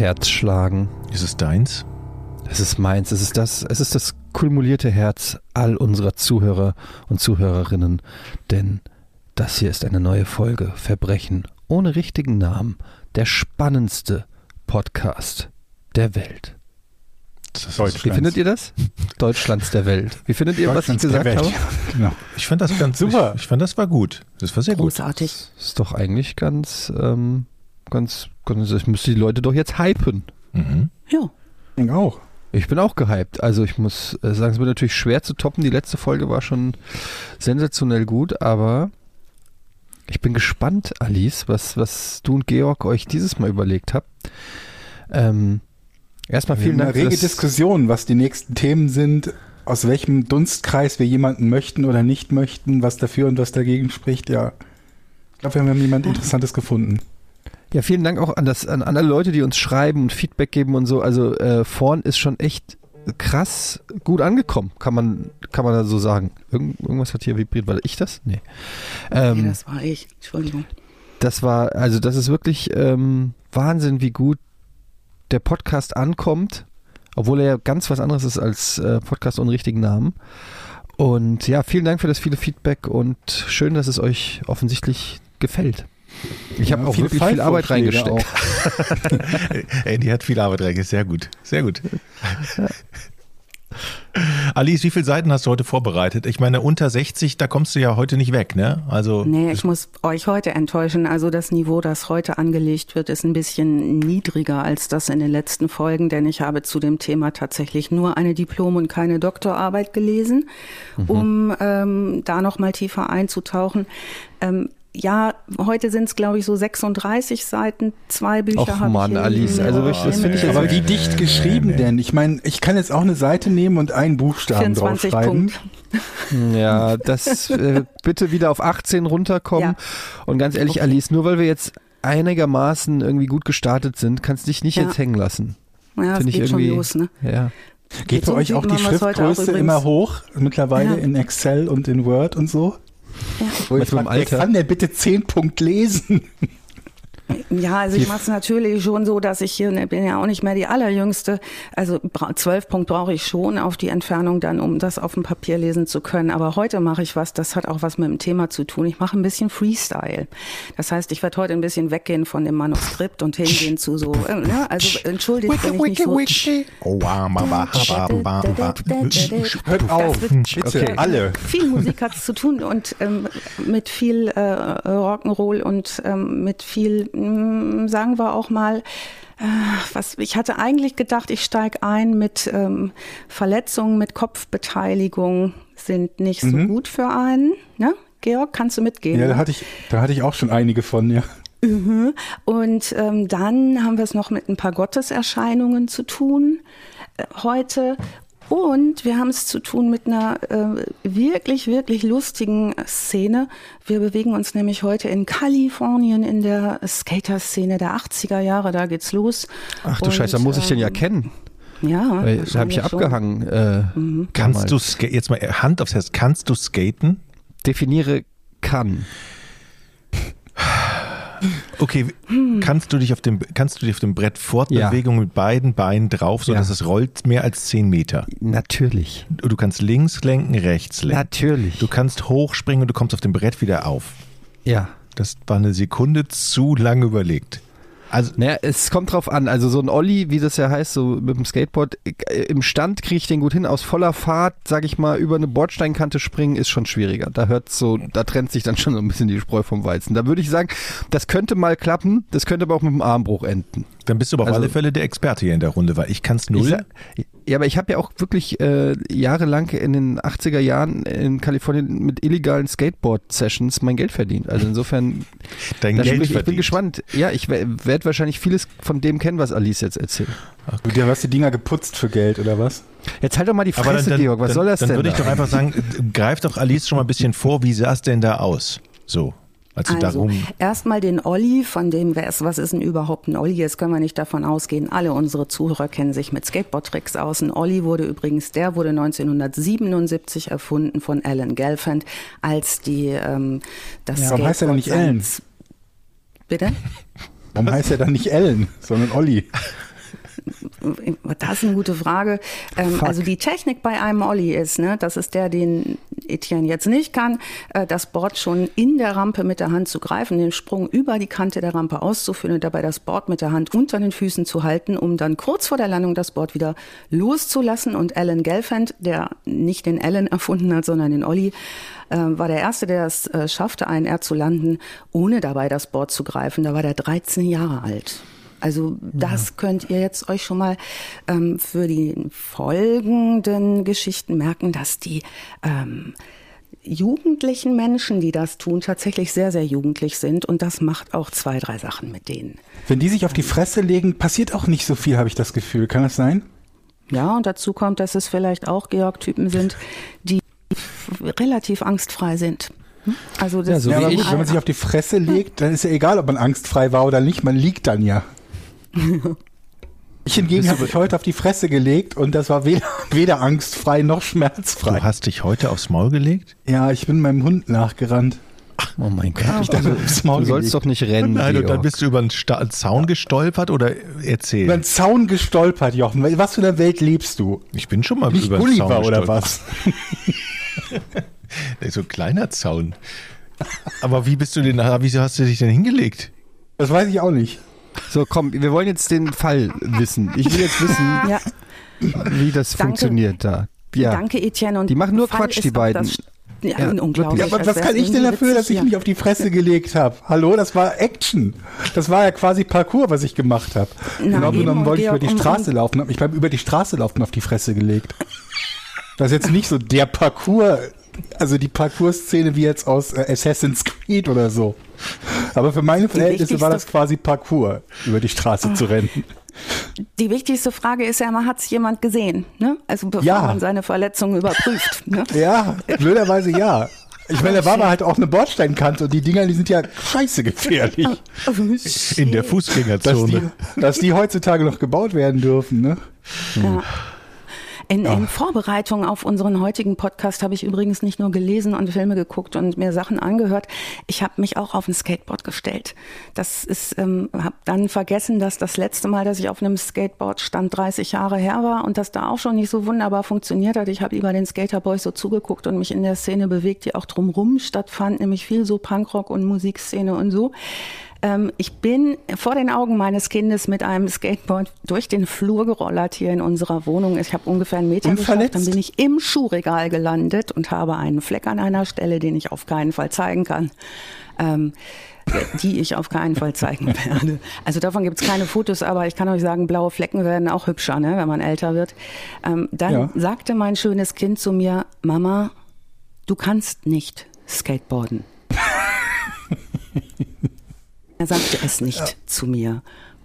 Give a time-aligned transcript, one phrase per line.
[0.00, 0.88] Herz schlagen?
[1.12, 1.84] Ist es deins?
[2.48, 3.12] Es ist meins.
[3.12, 6.74] Es ist das, es ist das kumulierte Herz all unserer Zuhörer
[7.08, 8.00] und Zuhörerinnen.
[8.50, 8.80] Denn
[9.34, 12.78] das hier ist eine neue Folge Verbrechen ohne richtigen Namen.
[13.14, 14.24] Der spannendste
[14.66, 15.50] Podcast
[15.94, 16.56] der Welt.
[18.02, 18.72] Wie findet ihr das?
[19.18, 20.18] Deutschlands der Welt.
[20.24, 21.52] Wie findet ihr, was ich gesagt habe?
[21.92, 22.12] Genau.
[22.36, 23.32] Ich fand das ganz super.
[23.34, 24.22] Ich, ich, fand, das war gut.
[24.38, 25.30] Das war sehr Großartig.
[25.30, 25.50] gut.
[25.58, 27.46] Das ist doch eigentlich ganz, ähm,
[27.90, 30.22] ganz, ganz, ich müsste die Leute doch jetzt hypen.
[30.52, 30.90] Mhm.
[31.08, 31.30] Ja.
[31.70, 32.20] Ich denke auch.
[32.52, 33.42] Ich bin auch gehypt.
[33.42, 35.62] Also ich muss äh, sagen, es wird natürlich schwer zu toppen.
[35.62, 36.74] Die letzte Folge war schon
[37.38, 38.90] sensationell gut, aber
[40.08, 44.08] ich bin gespannt, Alice, was, was du und Georg euch dieses Mal überlegt habt.
[45.12, 45.60] Ähm,
[46.28, 46.96] erstmal vielen Dank.
[46.96, 49.32] Eine rege Diskussion, was die nächsten Themen sind,
[49.64, 54.28] aus welchem Dunstkreis wir jemanden möchten oder nicht möchten, was dafür und was dagegen spricht.
[54.28, 54.52] Ja,
[55.34, 56.98] ich glaube, wir haben jemand Interessantes gefunden.
[57.72, 60.74] Ja, vielen Dank auch an, das, an alle Leute, die uns schreiben und Feedback geben
[60.74, 61.00] und so.
[61.00, 62.78] Also äh, Vorn ist schon echt
[63.18, 66.32] krass gut angekommen, kann man, kann man da so sagen.
[66.50, 67.66] Irgend, irgendwas hat hier vibriert.
[67.66, 68.20] War ich das?
[68.24, 68.40] Nee.
[69.10, 70.08] Ähm, nee, das war ich.
[70.16, 70.64] Entschuldigung.
[71.20, 74.38] Das war, also das ist wirklich ähm, Wahnsinn, wie gut
[75.30, 76.66] der Podcast ankommt,
[77.14, 80.14] obwohl er ja ganz was anderes ist als äh, Podcast ohne richtigen Namen.
[80.96, 85.86] Und ja, vielen Dank für das viele Feedback und schön, dass es euch offensichtlich gefällt.
[86.58, 88.26] Ich habe ja, auch viel, viel Arbeit reingesteckt.
[89.84, 90.90] Andy hat viel Arbeit reingesteckt.
[90.90, 91.30] Sehr gut.
[91.42, 91.82] Sehr gut.
[94.54, 96.26] Alice, wie viele Seiten hast du heute vorbereitet?
[96.26, 98.82] Ich meine, unter 60, da kommst du ja heute nicht weg, ne?
[98.88, 101.06] Also nee, ich muss euch heute enttäuschen.
[101.06, 105.30] Also das Niveau, das heute angelegt wird, ist ein bisschen niedriger als das in den
[105.30, 109.92] letzten Folgen, denn ich habe zu dem Thema tatsächlich nur eine Diplom- und keine Doktorarbeit
[109.92, 110.48] gelesen,
[110.96, 111.04] mhm.
[111.06, 113.86] um ähm, da nochmal tiefer einzutauchen.
[114.40, 119.18] Ähm, ja, heute sind es, glaube ich, so 36 Seiten, zwei Bücher habe Mann, ich.
[119.18, 121.98] Alice, also wirklich, das finde ich Aber wie dicht geschrieben denn?
[121.98, 125.52] Ich meine, ich kann jetzt auch eine Seite nehmen und einen Buchstaben draufschreiben.
[126.54, 129.70] Ja, das äh, bitte wieder auf 18 runterkommen.
[129.70, 130.24] Ja.
[130.26, 130.82] Und ganz ehrlich, okay.
[130.82, 134.84] Alice, nur weil wir jetzt einigermaßen irgendwie gut gestartet sind, kannst du dich nicht ja.
[134.84, 135.56] jetzt hängen lassen.
[135.96, 137.08] Ja, das geht ich irgendwie, schon los, ne?
[137.22, 137.50] Ja.
[138.06, 141.04] Geht bei euch auch die Schriftgröße immer hoch mittlerweile ja.
[141.04, 142.76] in Excel und in Word und so?
[143.40, 143.46] Ja.
[143.68, 146.22] Wo ich frag, wer kann der bitte 10 Punkt lesen?
[147.50, 150.26] Ja, also ich mache es natürlich schon so, dass ich hier ne, bin ja auch
[150.26, 151.40] nicht mehr die allerjüngste.
[151.74, 152.00] Also
[152.34, 155.86] zwölf Punkt brauche ich schon auf die Entfernung dann, um das auf dem Papier lesen
[155.86, 156.30] zu können.
[156.30, 158.86] Aber heute mache ich was, das hat auch was mit dem Thema zu tun.
[158.86, 160.26] Ich mache ein bisschen Freestyle.
[160.76, 164.12] Das heißt, ich werde heute ein bisschen weggehen von dem Manuskript und hingehen zu so.
[164.28, 164.70] Äh, ne?
[164.70, 166.10] Also entschuldigt, wenn ich nicht so.
[169.66, 170.98] Hört auf, bitte.
[170.98, 171.32] Alle.
[171.46, 176.62] Viel Musik hat es zu tun und ähm, mit viel äh, Rock'n'Roll und ähm, mit
[176.62, 177.08] viel
[177.88, 178.82] sagen wir auch mal,
[179.38, 179.44] äh,
[179.92, 182.92] was ich hatte eigentlich gedacht, ich steige ein mit ähm,
[183.28, 186.68] Verletzungen, mit Kopfbeteiligung sind nicht so mhm.
[186.68, 187.54] gut für einen.
[187.78, 187.94] Ne?
[188.20, 189.18] Georg, kannst du mitgehen?
[189.18, 191.22] Ja, da hatte ich, da hatte ich auch schon einige von, ja.
[191.62, 192.14] Mhm.
[192.44, 196.60] Und ähm, dann haben wir es noch mit ein paar Gotteserscheinungen zu tun
[197.16, 197.96] äh, heute.
[198.50, 203.48] Und wir haben es zu tun mit einer äh, wirklich, wirklich lustigen Szene.
[203.86, 208.72] Wir bewegen uns nämlich heute in Kalifornien in der Skater-Szene der 80er Jahre.
[208.72, 209.46] Da geht's los.
[209.84, 211.30] Ach du Und, Scheiße, da muss ich den ja ähm, kennen.
[211.80, 213.46] Ja, da habe ich abgehangen.
[213.46, 214.28] Äh, mhm.
[214.32, 217.20] Kannst du jetzt mal Hand aufs Herz, kannst du skaten?
[217.64, 218.24] Definiere
[218.60, 219.06] kann.
[221.80, 222.60] Okay, hm.
[222.60, 225.20] kannst du dich auf dem kannst du dich auf dem Brett Fortbewegung ja.
[225.20, 226.60] mit beiden Beinen drauf, so ja.
[226.60, 228.26] es rollt mehr als 10 Meter?
[228.40, 229.26] Natürlich.
[229.30, 231.18] Du kannst links lenken, rechts lenken.
[231.18, 231.78] Natürlich.
[231.78, 234.12] Du kannst hochspringen und du kommst auf dem Brett wieder auf.
[234.64, 234.88] Ja.
[235.14, 237.60] Das war eine Sekunde zu lange überlegt.
[238.10, 239.48] Also, naja, es kommt drauf an.
[239.48, 243.02] Also so ein Olli, wie das ja heißt, so mit dem Skateboard, äh, im Stand
[243.02, 243.66] kriege ich den gut hin.
[243.66, 247.30] Aus voller Fahrt, sag ich mal, über eine Bordsteinkante springen ist schon schwieriger.
[247.32, 250.14] Da hört so, da trennt sich dann schon so ein bisschen die Spreu vom Weizen.
[250.14, 250.68] Da würde ich sagen,
[251.10, 253.84] das könnte mal klappen, das könnte aber auch mit dem Armbruch enden.
[254.06, 256.10] Dann bist du aber auf also, alle Fälle der Experte hier in der Runde, weil
[256.10, 256.84] ich kann es null.
[257.14, 261.40] Ich, ja, aber ich habe ja auch wirklich äh, jahrelang in den 80er Jahren in
[261.40, 264.48] Kalifornien mit illegalen Skateboard-Sessions mein Geld verdient.
[264.48, 265.24] Also insofern,
[265.80, 266.36] Dein Geld ich, verdient.
[266.36, 267.04] ich bin gespannt.
[267.12, 270.28] Ja, ich werde wahrscheinlich vieles von dem kennen, was Alice jetzt erzählt.
[270.66, 272.84] Ach, du hast die Dinger geputzt für Geld oder was?
[273.20, 274.40] Jetzt halt doch mal die Fresse, dann, dann, Georg.
[274.40, 274.96] Was dann, soll das dann denn?
[274.96, 275.74] Dann würde ich doch einfach sagen,
[276.12, 277.62] greif doch Alice schon mal ein bisschen vor.
[277.62, 278.80] Wie sah es denn da aus?
[279.06, 279.34] So.
[279.74, 283.52] Also, also erstmal den Olli, von dem, was ist denn überhaupt ein Olli?
[283.52, 287.40] Jetzt können wir nicht davon ausgehen, alle unsere Zuhörer kennen sich mit Skateboard-Tricks aus.
[287.40, 292.04] Ein Olli wurde übrigens, der wurde 1977 erfunden von Alan Gelfand,
[292.42, 293.60] als die ähm,
[294.04, 295.22] das ja, Warum heißt er denn nicht Ellen?
[296.48, 296.72] Bitte?
[297.54, 299.48] Warum heißt er dann nicht Ellen, sondern Olli?
[301.38, 302.40] Das ist eine gute Frage.
[302.76, 305.98] Ähm, also die Technik bei einem Olli ist, ne, das ist der, den
[306.28, 307.38] Etienne jetzt nicht kann,
[307.74, 311.18] äh, das Board schon in der Rampe mit der Hand zu greifen, den Sprung über
[311.18, 314.46] die Kante der Rampe auszuführen und dabei das Board mit der Hand unter den Füßen
[314.46, 316.74] zu halten, um dann kurz vor der Landung das Board wieder
[317.10, 317.94] loszulassen.
[317.94, 321.52] Und Alan Gelfand, der nicht den Alan erfunden hat, sondern den Olli,
[322.08, 324.78] äh, war der Erste, der es äh, schaffte, einen R zu landen,
[325.12, 326.64] ohne dabei das Board zu greifen.
[326.64, 328.20] Da war der 13 Jahre alt.
[328.60, 329.54] Also das ja.
[329.56, 330.76] könnt ihr jetzt euch schon mal
[331.26, 335.22] ähm, für die folgenden Geschichten merken, dass die
[335.62, 336.14] ähm,
[336.82, 340.44] jugendlichen Menschen, die das tun, tatsächlich sehr, sehr jugendlich sind.
[340.46, 342.58] Und das macht auch zwei, drei Sachen mit denen.
[342.88, 345.52] Wenn die sich auf die Fresse legen, passiert auch nicht so viel, habe ich das
[345.52, 345.86] Gefühl.
[345.86, 346.42] Kann das sein?
[347.10, 349.76] Ja, und dazu kommt, dass es vielleicht auch Georg-Typen sind,
[350.22, 350.40] die
[351.22, 352.72] relativ angstfrei sind.
[353.04, 353.14] Hm?
[353.40, 355.84] Also das ja, so aber gut, wenn man sich auf die Fresse legt, dann ist
[355.84, 358.22] ja egal, ob man angstfrei war oder nicht, man liegt dann ja.
[360.24, 364.02] Ich hingegen habe mich heute auf die Fresse gelegt und das war weder, weder, angstfrei
[364.02, 364.98] noch schmerzfrei.
[364.98, 366.56] Du hast dich heute aufs Maul gelegt?
[366.68, 368.38] Ja, ich bin meinem Hund nachgerannt.
[368.76, 369.46] Ach, oh mein Gott.
[369.62, 371.32] Ich dachte, aufs Maul du sollst doch nicht rennen.
[371.32, 374.64] Nein, und dann bist du über einen Sta Zaun gestolpert oder erzählt?
[374.64, 376.22] Über einen Zaun gestolpert, Jochen.
[376.38, 377.62] Was für eine Welt lebst du?
[377.72, 379.62] Ich bin schon mal nicht über einen Zaun oder was?
[381.88, 382.94] so ein kleiner Zaun.
[384.00, 386.30] Aber wie bist du denn, wieso hast du dich denn hingelegt?
[386.78, 387.58] Das weiß ich auch nicht.
[388.10, 390.32] So, komm, wir wollen jetzt den Fall wissen.
[390.36, 391.40] Ich will jetzt wissen, ja.
[392.00, 392.84] wie das Danke.
[392.84, 393.68] funktioniert da.
[393.94, 394.12] Ja.
[394.12, 394.80] Danke, Etienne.
[394.80, 396.08] Und die machen nur Fall Quatsch, die beiden.
[396.62, 397.40] Ja, ja, unglaublich.
[397.40, 400.16] Ja, aber was kann ich denn dafür, dass ich mich auf die Fresse gelegt habe?
[400.28, 401.54] Hallo, das war Action.
[401.94, 403.88] Das war ja quasi Parcours, was ich gemacht habe.
[404.18, 407.22] Genau genommen wollte ich über die Straße laufen, habe mich beim über die Straße laufen
[407.22, 408.14] auf die Fresse gelegt.
[409.16, 410.78] Das ist jetzt nicht so der Parcours,
[411.38, 414.74] also die Parcours-Szene wie jetzt aus äh, Assassin's Creed oder so.
[415.54, 418.74] Aber für meine Verhältnisse war das quasi Parcours, über die Straße oh.
[418.74, 419.08] zu rennen.
[420.18, 422.46] Die wichtigste Frage ist ja immer, hat es jemand gesehen?
[422.58, 422.76] Ne?
[422.86, 423.42] Also bevor ja.
[423.42, 425.06] man seine Verletzung überprüft.
[425.06, 425.24] Ne?
[425.34, 426.88] Ja, blöderweise ja.
[427.28, 429.82] Ich meine, da war mal halt auch eine Bordsteinkante und die Dinger, die sind ja
[430.12, 431.06] scheiße gefährlich.
[431.46, 431.52] Oh,
[432.16, 433.32] In der Fußgängerzone.
[433.32, 435.96] Dass die, dass die heutzutage noch gebaut werden dürfen, ne?
[436.56, 436.82] Ja.
[437.90, 442.14] In, in Vorbereitung auf unseren heutigen Podcast habe ich übrigens nicht nur gelesen und Filme
[442.14, 443.66] geguckt und mir Sachen angehört.
[444.06, 445.96] Ich habe mich auch auf ein Skateboard gestellt.
[446.34, 450.40] Das ist, ähm, habe dann vergessen, dass das letzte Mal, dass ich auf einem Skateboard
[450.40, 453.88] stand, 30 Jahre her war und das da auch schon nicht so wunderbar funktioniert hat.
[453.88, 457.06] Ich habe über den Skaterboys so zugeguckt und mich in der Szene bewegt, die auch
[457.06, 460.52] drumrum stattfand, nämlich viel so Punkrock und Musikszene und so.
[461.22, 466.14] Ähm, ich bin vor den Augen meines Kindes mit einem Skateboard durch den Flur gerollert
[466.14, 467.18] hier in unserer Wohnung.
[467.18, 468.54] Ich habe ungefähr einen Meter geschafft.
[468.54, 472.52] Dann bin ich im Schuhregal gelandet und habe einen Fleck an einer Stelle, den ich
[472.52, 473.70] auf keinen Fall zeigen kann.
[474.38, 474.72] Ähm,
[475.62, 477.38] die ich auf keinen Fall zeigen werde.
[477.64, 480.66] Also davon gibt es keine Fotos, aber ich kann euch sagen, blaue Flecken werden auch
[480.66, 481.94] hübscher, ne, wenn man älter wird.
[482.44, 483.10] Ähm, dann ja.
[483.14, 485.52] sagte mein schönes Kind zu mir, Mama,
[486.26, 488.24] du kannst nicht Skateboarden.
[491.20, 492.06] Er sagte es nicht ja.
[492.24, 492.82] zu mir.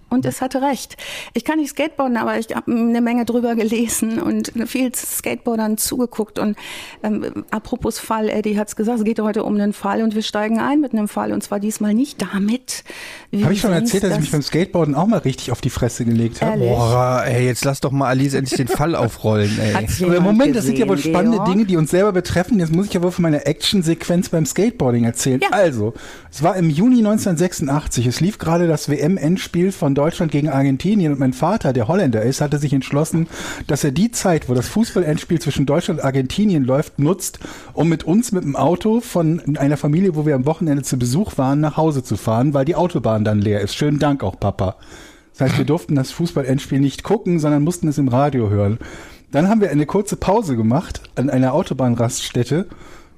[0.10, 0.98] Und es hatte recht.
[1.34, 6.40] Ich kann nicht Skateboarden, aber ich habe eine Menge drüber gelesen und viel Skateboardern zugeguckt.
[6.40, 6.56] Und
[7.04, 10.22] ähm, apropos Fall, Eddie hat es gesagt, es geht heute um einen Fall und wir
[10.22, 11.34] steigen ein mit einem Fall.
[11.34, 12.84] Und zwar diesmal nicht damit.
[13.42, 16.06] Habe ich schon erzählt, dass ich mich beim Skateboarden auch mal richtig auf die Fresse
[16.06, 16.60] gelegt habe?
[16.60, 20.20] Boah, ey, jetzt lass doch mal Alice endlich den Fall aufrollen, ey.
[20.20, 21.50] Moment, das sind ja wohl spannende Georg?
[21.50, 22.60] Dinge, die uns selber betreffen.
[22.60, 25.42] Jetzt muss ich ja wohl von meiner Action-Sequenz beim Skateboarding erzählen.
[25.42, 25.50] Ja.
[25.52, 25.94] Also,
[26.32, 28.06] es war im Juni 1986.
[28.08, 32.42] Es lief gerade das WM-Endspiel von Deutschland gegen Argentinien und mein Vater, der Holländer ist,
[32.42, 33.28] hatte sich entschlossen,
[33.68, 37.40] dass er die Zeit, wo das Fußballendspiel zwischen Deutschland und Argentinien läuft, nutzt,
[37.74, 41.38] um mit uns mit dem Auto von einer Familie, wo wir am Wochenende zu Besuch
[41.38, 43.76] waren, nach Hause zu fahren, weil die Autobahn dann leer ist.
[43.76, 44.76] Schönen Dank auch, Papa.
[45.32, 48.80] Das heißt, wir durften das Fußballendspiel nicht gucken, sondern mussten es im Radio hören.
[49.32, 52.68] Dann haben wir eine kurze Pause gemacht an einer Autobahnraststätte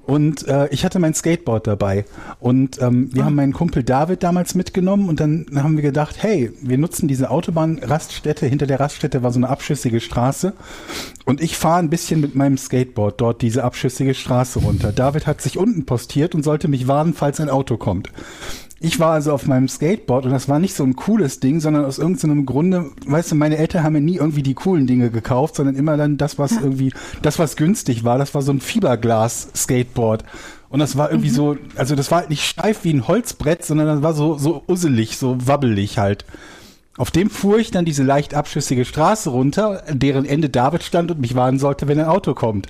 [0.08, 2.06] und äh, ich hatte mein Skateboard dabei.
[2.40, 3.26] Und ähm, wir ah.
[3.26, 7.30] haben meinen Kumpel David damals mitgenommen und dann haben wir gedacht, hey, wir nutzen diese
[7.30, 8.46] Autobahnraststätte.
[8.46, 10.54] Hinter der Raststätte war so eine abschüssige Straße.
[11.26, 14.92] Und ich fahre ein bisschen mit meinem Skateboard dort diese abschüssige Straße runter.
[14.92, 18.10] David hat sich unten postiert und sollte mich warnen, falls ein Auto kommt.
[18.80, 21.84] Ich war also auf meinem Skateboard und das war nicht so ein cooles Ding, sondern
[21.84, 25.56] aus irgendeinem Grunde, weißt du, meine Eltern haben mir nie irgendwie die coolen Dinge gekauft,
[25.56, 26.92] sondern immer dann das, was irgendwie,
[27.22, 30.24] das, was günstig war, das war so ein Fiberglas-Skateboard.
[30.68, 31.34] Und das war irgendwie mhm.
[31.34, 34.62] so, also das war halt nicht steif wie ein Holzbrett, sondern das war so, so
[34.68, 36.24] usselig, so wabbelig halt.
[36.98, 41.20] Auf dem fuhr ich dann diese leicht abschüssige Straße runter, deren Ende David stand und
[41.20, 42.66] mich warnen sollte, wenn ein Auto kommt.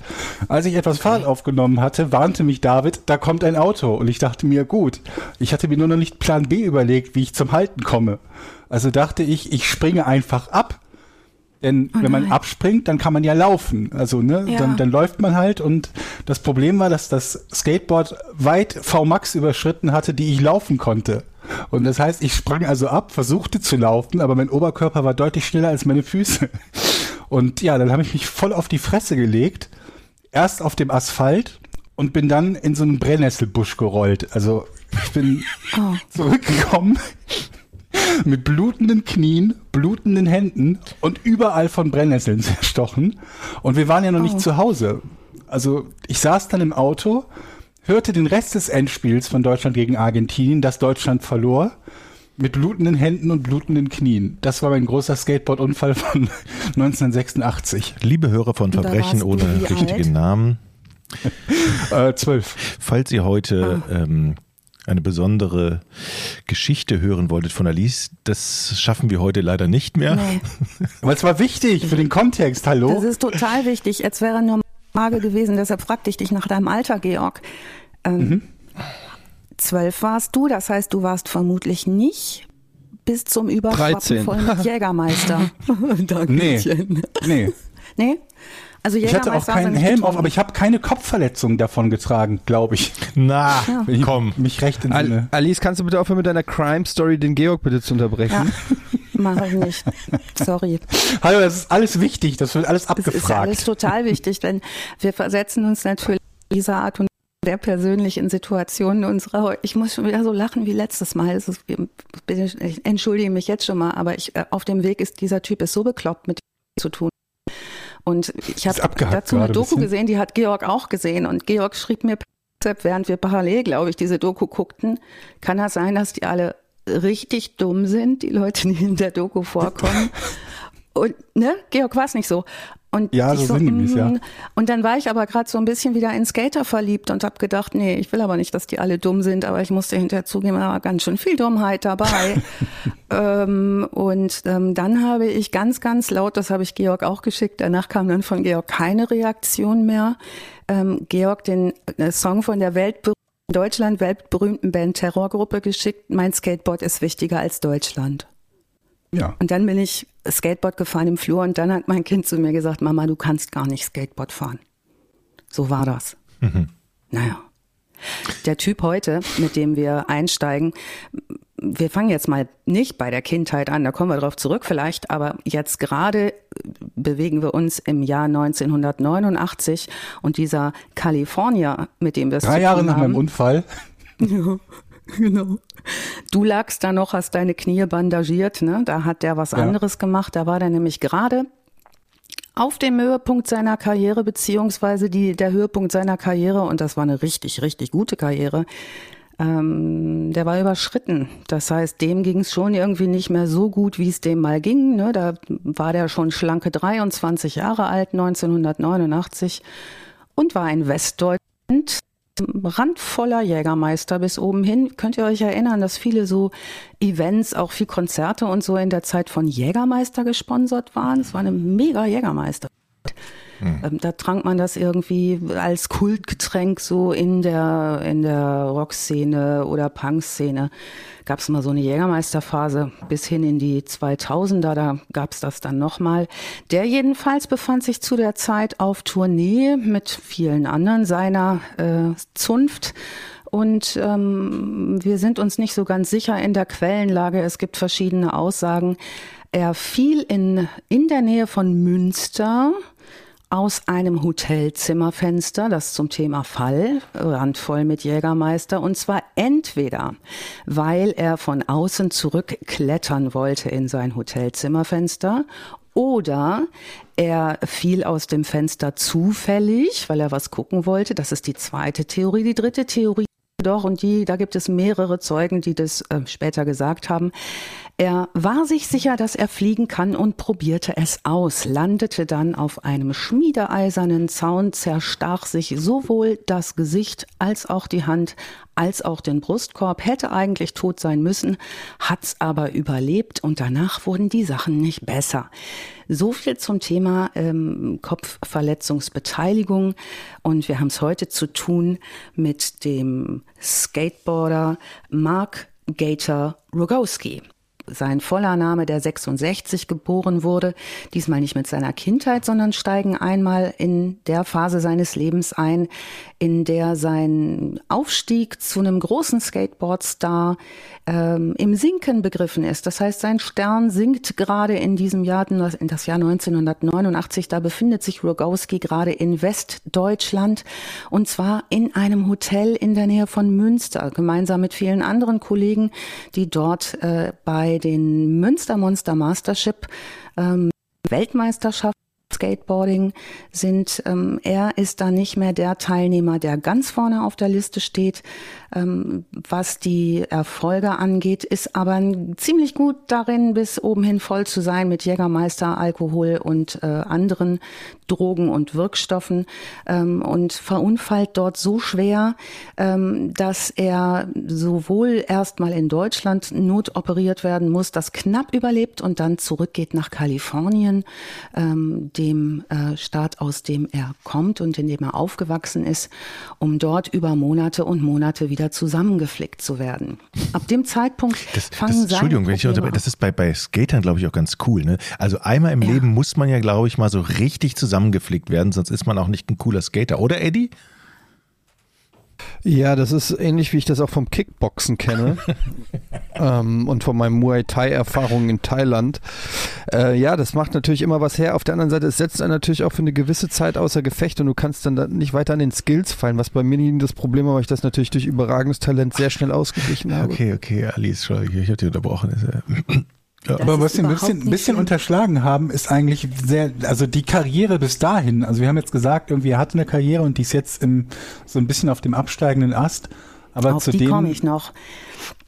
[0.48, 3.94] Als ich etwas Fahrt aufgenommen hatte, warnte mich David, da kommt ein Auto.
[3.94, 5.00] Und ich dachte mir, gut,
[5.38, 8.18] ich hatte mir nur noch nicht Plan B überlegt, wie ich zum Halten komme.
[8.68, 10.78] Also dachte ich, ich springe einfach ab.
[11.62, 13.90] Denn oh wenn man abspringt, dann kann man ja laufen.
[13.92, 14.58] Also, ne, ja.
[14.58, 15.60] dann, dann läuft man halt.
[15.60, 15.90] Und
[16.24, 21.24] das Problem war, dass das Skateboard weit VMAX überschritten hatte, die ich laufen konnte.
[21.70, 25.46] Und das heißt, ich sprang also ab, versuchte zu laufen, aber mein Oberkörper war deutlich
[25.46, 26.48] schneller als meine Füße.
[27.28, 29.68] Und ja, dann habe ich mich voll auf die Fresse gelegt,
[30.32, 31.60] erst auf dem Asphalt
[31.94, 34.32] und bin dann in so einen Brennnesselbusch gerollt.
[34.32, 34.66] Also
[35.04, 35.44] ich bin
[35.76, 35.94] oh.
[36.10, 36.98] zurückgekommen
[38.24, 43.18] mit blutenden Knien, blutenden Händen und überall von Brennnesseln zerstochen.
[43.62, 44.24] Und wir waren ja noch oh.
[44.24, 45.02] nicht zu Hause.
[45.46, 47.24] Also ich saß dann im Auto
[47.88, 51.72] hörte den Rest des Endspiels von Deutschland gegen Argentinien, das Deutschland verlor,
[52.36, 54.38] mit blutenden Händen und blutenden Knien.
[54.42, 56.28] Das war mein großer Skateboard-Unfall von
[56.66, 57.96] 1986.
[58.02, 60.12] Liebe Hörer von Verbrechen ohne richtigen alt?
[60.12, 60.58] Namen.
[61.90, 62.76] äh, zwölf.
[62.78, 63.92] Falls ihr heute ah.
[63.92, 64.34] ähm,
[64.86, 65.80] eine besondere
[66.46, 70.16] Geschichte hören wolltet von Alice, das schaffen wir heute leider nicht mehr.
[70.16, 70.40] Nee.
[71.02, 72.92] Aber es war wichtig für den Kontext, hallo?
[72.94, 74.00] Das ist total wichtig.
[74.00, 74.60] Jetzt wäre nur
[74.92, 77.40] Frage gewesen, deshalb fragte ich dich nach deinem Alter, Georg.
[78.04, 78.42] Ähm, mhm.
[79.56, 82.46] Zwölf warst du, das heißt, du warst vermutlich nicht
[83.04, 85.50] bis zum Überschwappen voll mit Jägermeister.
[86.28, 86.60] nee.
[87.26, 87.52] nee.
[87.96, 88.20] Nee?
[88.84, 92.76] Also ich hatte auch keinen Helm auf, aber ich habe keine Kopfverletzung davon getragen, glaube
[92.76, 92.92] ich.
[93.16, 94.04] Na, ja.
[94.04, 94.32] komm.
[94.36, 97.62] Mich recht in Al Alice, kannst du bitte aufhören mit deiner Crime Story den Georg
[97.62, 98.52] bitte zu unterbrechen?
[98.54, 98.76] Ja.
[99.14, 99.84] Mache ich nicht.
[100.36, 100.78] Sorry.
[101.22, 103.16] Hallo, das ist alles wichtig, das wird alles abgefragt.
[103.16, 104.60] Das ist alles total wichtig, denn
[105.00, 106.20] wir versetzen uns natürlich
[106.52, 107.08] dieser Art und
[107.48, 111.34] sehr persönlich in Situationen unserer, ich muss schon wieder so lachen wie letztes Mal.
[111.34, 111.64] Ist,
[112.28, 115.62] ich entschuldige mich jetzt schon mal, aber ich, äh, auf dem Weg ist dieser Typ
[115.62, 116.40] ist so bekloppt mit
[116.78, 117.08] zu tun.
[118.04, 119.80] Und ich habe dazu eine Doku bisschen.
[119.80, 121.24] gesehen, die hat Georg auch gesehen.
[121.24, 122.18] Und Georg schrieb mir,
[122.82, 125.00] während wir parallel, glaube ich, diese Doku guckten,
[125.40, 126.54] kann das sein, dass die alle
[126.86, 130.10] richtig dumm sind, die Leute, die in der Doku vorkommen.
[131.00, 132.44] Und, ne, Georg war es nicht so.
[132.90, 134.08] Und ja, so, so sinngemäß, ja.
[134.08, 134.20] Mm.
[134.54, 137.36] Und dann war ich aber gerade so ein bisschen wieder in Skater verliebt und habe
[137.38, 140.24] gedacht, nee, ich will aber nicht, dass die alle dumm sind, aber ich musste hinterher
[140.24, 142.40] zugeben, da war ganz schön viel Dummheit dabei.
[143.10, 147.60] ähm, und ähm, dann habe ich ganz, ganz laut, das habe ich Georg auch geschickt,
[147.60, 150.16] danach kam dann von Georg keine Reaktion mehr,
[150.66, 152.96] ähm, Georg den äh, Song von der Welt
[153.50, 158.26] Deutschland weltberühmten Band Terrorgruppe geschickt, mein Skateboard ist wichtiger als Deutschland.
[159.12, 159.34] Ja.
[159.38, 162.52] Und dann bin ich Skateboard gefahren im Flur und dann hat mein Kind zu mir
[162.52, 164.58] gesagt, Mama, du kannst gar nicht Skateboard fahren.
[165.50, 166.16] So war das.
[166.40, 166.68] Mhm.
[167.10, 167.40] Naja.
[168.46, 170.72] Der Typ heute, mit dem wir einsteigen,
[171.60, 175.10] wir fangen jetzt mal nicht bei der Kindheit an, da kommen wir drauf zurück vielleicht,
[175.10, 176.32] aber jetzt gerade
[176.94, 179.88] bewegen wir uns im Jahr 1989
[180.22, 183.64] und dieser California, mit dem wir es Drei Jahre nach haben, meinem Unfall.
[184.20, 184.58] Ja,
[185.16, 185.58] genau.
[186.30, 188.82] Du lagst da noch, hast deine Knie bandagiert, ne?
[188.84, 189.58] Da hat der was ja.
[189.58, 190.36] anderes gemacht.
[190.36, 191.46] Da war der nämlich gerade
[192.54, 197.22] auf dem Höhepunkt seiner Karriere, beziehungsweise die, der Höhepunkt seiner Karriere, und das war eine
[197.22, 198.66] richtig, richtig gute Karriere,
[199.38, 201.28] ähm, der war überschritten.
[201.46, 204.60] Das heißt, dem ging es schon irgendwie nicht mehr so gut, wie es dem mal
[204.60, 204.96] ging.
[204.96, 205.12] Ne?
[205.12, 209.62] Da war der schon schlanke 23 Jahre alt, 1989,
[210.34, 212.00] und war in Westdeutschland
[212.64, 214.96] randvoller Jägermeister bis oben hin.
[214.96, 216.50] Könnt ihr euch erinnern, dass viele so
[217.00, 221.20] Events, auch viel Konzerte und so in der Zeit von Jägermeister gesponsert waren?
[221.20, 222.68] Es war eine mega Jägermeister.
[223.60, 223.98] Mhm.
[224.00, 230.70] Da trank man das irgendwie als Kultgetränk so in der, in der Rockszene oder Punkszene.
[231.24, 235.60] Gab es mal so eine Jägermeisterphase bis hin in die 2000er, da gab es das
[235.60, 236.26] dann nochmal.
[236.70, 242.94] Der jedenfalls befand sich zu der Zeit auf Tournee mit vielen anderen seiner äh, Zunft.
[243.50, 247.40] Und ähm, wir sind uns nicht so ganz sicher in der Quellenlage.
[247.40, 248.96] Es gibt verschiedene Aussagen.
[249.52, 252.72] Er fiel in, in der Nähe von Münster
[253.50, 260.14] aus einem Hotelzimmerfenster, das zum Thema Fall, randvoll mit Jägermeister, und zwar entweder,
[260.66, 265.44] weil er von außen zurückklettern wollte in sein Hotelzimmerfenster
[265.94, 266.66] oder
[267.16, 271.14] er fiel aus dem Fenster zufällig, weil er was gucken wollte.
[271.14, 272.44] Das ist die zweite Theorie.
[272.44, 273.24] Die dritte Theorie
[273.60, 277.32] doch, und die, da gibt es mehrere Zeugen, die das äh, später gesagt haben.
[278.00, 282.84] Er war sich sicher, dass er fliegen kann und probierte es aus, landete dann auf
[282.84, 288.36] einem schmiedeeisernen Zaun, zerstach sich sowohl das Gesicht als auch die Hand
[288.76, 291.56] als auch den Brustkorb, hätte eigentlich tot sein müssen,
[291.98, 295.50] hat's aber überlebt und danach wurden die Sachen nicht besser.
[296.06, 299.96] So viel zum Thema ähm, Kopfverletzungsbeteiligung.
[300.42, 301.98] Und wir haben es heute zu tun
[302.36, 304.78] mit dem Skateboarder
[305.10, 307.42] Mark Gator Rogowski
[307.92, 310.74] sein voller Name, der 66 geboren wurde,
[311.14, 315.88] diesmal nicht mit seiner Kindheit, sondern steigen einmal in der Phase seines Lebens ein,
[316.38, 320.56] in der sein Aufstieg zu einem großen Skateboardstar
[321.06, 322.86] ähm, im Sinken begriffen ist.
[322.86, 327.48] Das heißt, sein Stern sinkt gerade in diesem Jahr, in das Jahr 1989.
[327.48, 330.64] Da befindet sich Rogowski gerade in Westdeutschland
[331.10, 335.90] und zwar in einem Hotel in der Nähe von Münster, gemeinsam mit vielen anderen Kollegen,
[336.34, 339.86] die dort äh, bei den Münster Monster Mastership
[340.36, 340.70] ähm,
[341.08, 341.94] Weltmeisterschaft
[342.32, 343.12] Skateboarding
[343.50, 344.02] sind.
[344.06, 348.22] Ähm, er ist da nicht mehr der Teilnehmer, der ganz vorne auf der Liste steht,
[348.74, 352.00] ähm, was die Erfolge angeht, ist aber
[352.36, 357.60] ziemlich gut darin, bis oben hin voll zu sein mit Jägermeister, Alkohol und äh, anderen
[358.06, 359.46] Drogen und Wirkstoffen.
[359.86, 362.36] Ähm, und verunfallt dort so schwer,
[362.76, 369.38] ähm, dass er sowohl erstmal in Deutschland notoperiert werden muss, das knapp überlebt und dann
[369.38, 371.04] zurückgeht nach Kalifornien,
[371.54, 376.10] ähm, dem äh, Staat, aus dem er kommt und in dem er aufgewachsen ist,
[376.58, 380.18] um dort über Monate und Monate wieder zusammengeflickt zu werden.
[380.52, 384.02] Ab dem Zeitpunkt das, fangen das, Entschuldigung, wenn ich unterbreche, das ist bei, bei Skatern,
[384.02, 384.84] glaube ich, auch ganz cool.
[384.84, 384.98] Ne?
[385.18, 385.92] Also einmal im ja.
[385.92, 389.28] Leben muss man ja, glaube ich, mal so richtig zusammengeflickt werden, sonst ist man auch
[389.28, 390.70] nicht ein cooler Skater, oder Eddie?
[392.64, 395.36] Ja, das ist ähnlich, wie ich das auch vom Kickboxen kenne
[396.34, 399.20] ähm, und von meinen Muay Thai-Erfahrungen in Thailand.
[399.92, 401.54] Äh, ja, das macht natürlich immer was her.
[401.54, 404.40] Auf der anderen Seite, es setzt einen natürlich auch für eine gewisse Zeit außer Gefecht
[404.40, 406.98] und du kannst dann da nicht weiter an den Skills fallen, was bei mir nie
[406.98, 410.32] das Problem war, weil ich das natürlich durch überragendes Talent sehr schnell ausgeglichen habe.
[410.32, 412.62] Okay, okay, Alice, ich habe dich unterbrochen.
[413.48, 413.60] Ja.
[413.60, 417.78] Aber was wir ein bisschen, ein bisschen unterschlagen haben, ist eigentlich sehr, also die Karriere
[417.78, 418.44] bis dahin.
[418.44, 421.06] Also wir haben jetzt gesagt, irgendwie er hatte eine Karriere und die ist jetzt im,
[421.46, 423.08] so ein bisschen auf dem absteigenden Ast.
[423.54, 424.72] Aber auf zu die komme ich noch.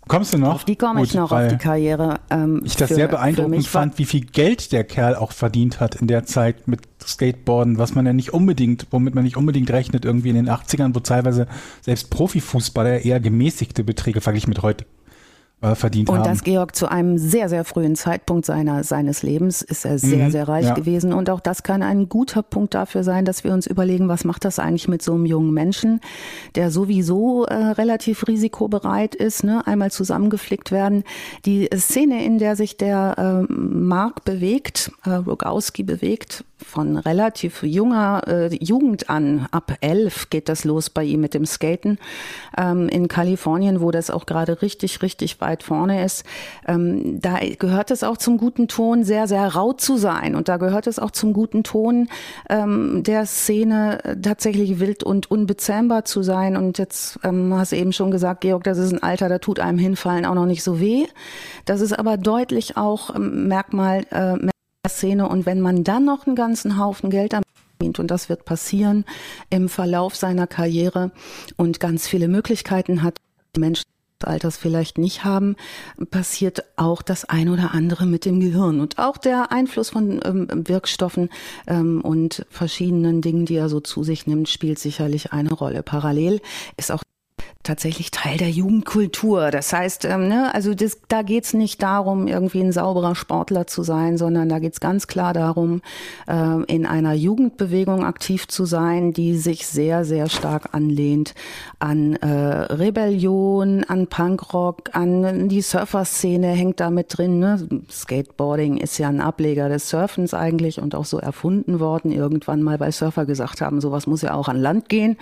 [0.09, 0.55] Kommst du noch?
[0.55, 2.19] Auf die komme ich noch, auf die Karriere.
[2.31, 5.95] Ähm, ich das für, sehr beeindruckend fand, wie viel Geld der Kerl auch verdient hat
[5.95, 10.05] in der Zeit mit Skateboarden, was man ja nicht unbedingt, womit man nicht unbedingt rechnet,
[10.05, 11.47] irgendwie in den 80ern, wo teilweise
[11.83, 14.85] selbst Profifußballer eher gemäßigte Beträge verglichen mit heute
[15.63, 16.23] äh, verdient und haben.
[16.23, 20.27] Und das Georg zu einem sehr, sehr frühen Zeitpunkt seiner, seines Lebens ist er sehr,
[20.27, 20.75] mhm, sehr reich ja.
[20.75, 21.13] gewesen.
[21.13, 24.45] Und auch das kann ein guter Punkt dafür sein, dass wir uns überlegen, was macht
[24.45, 26.01] das eigentlich mit so einem jungen Menschen,
[26.55, 29.67] der sowieso äh, relativ risikobereit ist, ne?
[29.67, 31.05] einmal zusammengeflickt werden.
[31.45, 38.23] Die Szene, in der sich der äh, Mark bewegt, äh, Rogowski bewegt, von relativ junger
[38.27, 41.99] äh, Jugend an, ab elf geht das los bei ihm mit dem Skaten
[42.57, 46.25] ähm, in Kalifornien, wo das auch gerade richtig, richtig weit vorne ist,
[46.67, 50.35] ähm, da gehört es auch zum guten Ton, sehr, sehr rau zu sein.
[50.35, 52.09] Und da gehört es auch zum guten Ton
[52.49, 56.57] ähm, der Szene äh, tatsächlich wild und unbezähmbar zu sein.
[56.57, 59.61] Und jetzt ähm, hast du eben schon gesagt, Georg, das ist ein Alter, da tut
[59.61, 61.07] einem Hinfallen auch noch nicht so weh.
[61.65, 64.51] Das ist aber deutlich auch ähm, Merkmal äh,
[64.89, 65.29] Szene.
[65.29, 67.43] Und wenn man dann noch einen ganzen Haufen Geld am
[67.81, 69.07] und das wird passieren
[69.49, 71.13] im Verlauf seiner Karriere
[71.57, 73.17] und ganz viele Möglichkeiten hat,
[73.57, 73.85] Menschen
[74.23, 75.57] Alters vielleicht nicht haben,
[76.11, 80.47] passiert auch das ein oder andere mit dem Gehirn und auch der Einfluss von ähm,
[80.51, 81.31] Wirkstoffen
[81.67, 85.83] ähm, und verschiedenen Dingen, die er so zu sich nimmt, spielt sicherlich eine Rolle.
[85.83, 86.43] Parallel
[86.77, 87.03] ist auch
[87.63, 89.51] tatsächlich Teil der Jugendkultur.
[89.51, 93.83] Das heißt, ähm, ne, also das, da geht's nicht darum, irgendwie ein sauberer Sportler zu
[93.83, 95.83] sein, sondern da geht's ganz klar darum,
[96.27, 101.35] äh, in einer Jugendbewegung aktiv zu sein, die sich sehr, sehr stark anlehnt
[101.79, 107.39] an äh, Rebellion, an Punkrock, an die Surfer-Szene hängt da mit drin.
[107.39, 107.69] Ne?
[107.91, 112.11] Skateboarding ist ja ein Ableger des Surfens eigentlich und auch so erfunden worden.
[112.11, 115.17] Irgendwann mal bei Surfer gesagt haben, sowas muss ja auch an Land gehen.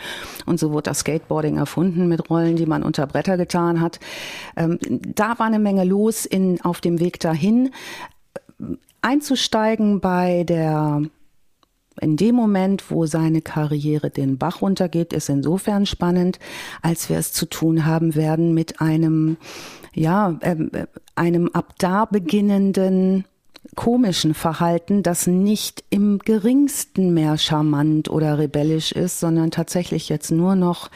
[0.46, 4.00] Und so wurde das Skateboarding erfunden mit Rollen, die man unter Bretter getan hat.
[4.56, 7.70] Ähm, da war eine Menge los in, auf dem Weg dahin.
[9.00, 11.02] Einzusteigen bei der
[12.00, 16.38] in dem Moment, wo seine Karriere den Bach runtergeht, ist insofern spannend,
[16.80, 19.36] als wir es zu tun haben werden mit einem,
[19.94, 23.24] ja, äh, einem ab da beginnenden
[23.74, 30.54] komischen Verhalten, das nicht im geringsten mehr charmant oder rebellisch ist, sondern tatsächlich jetzt nur
[30.54, 30.90] noch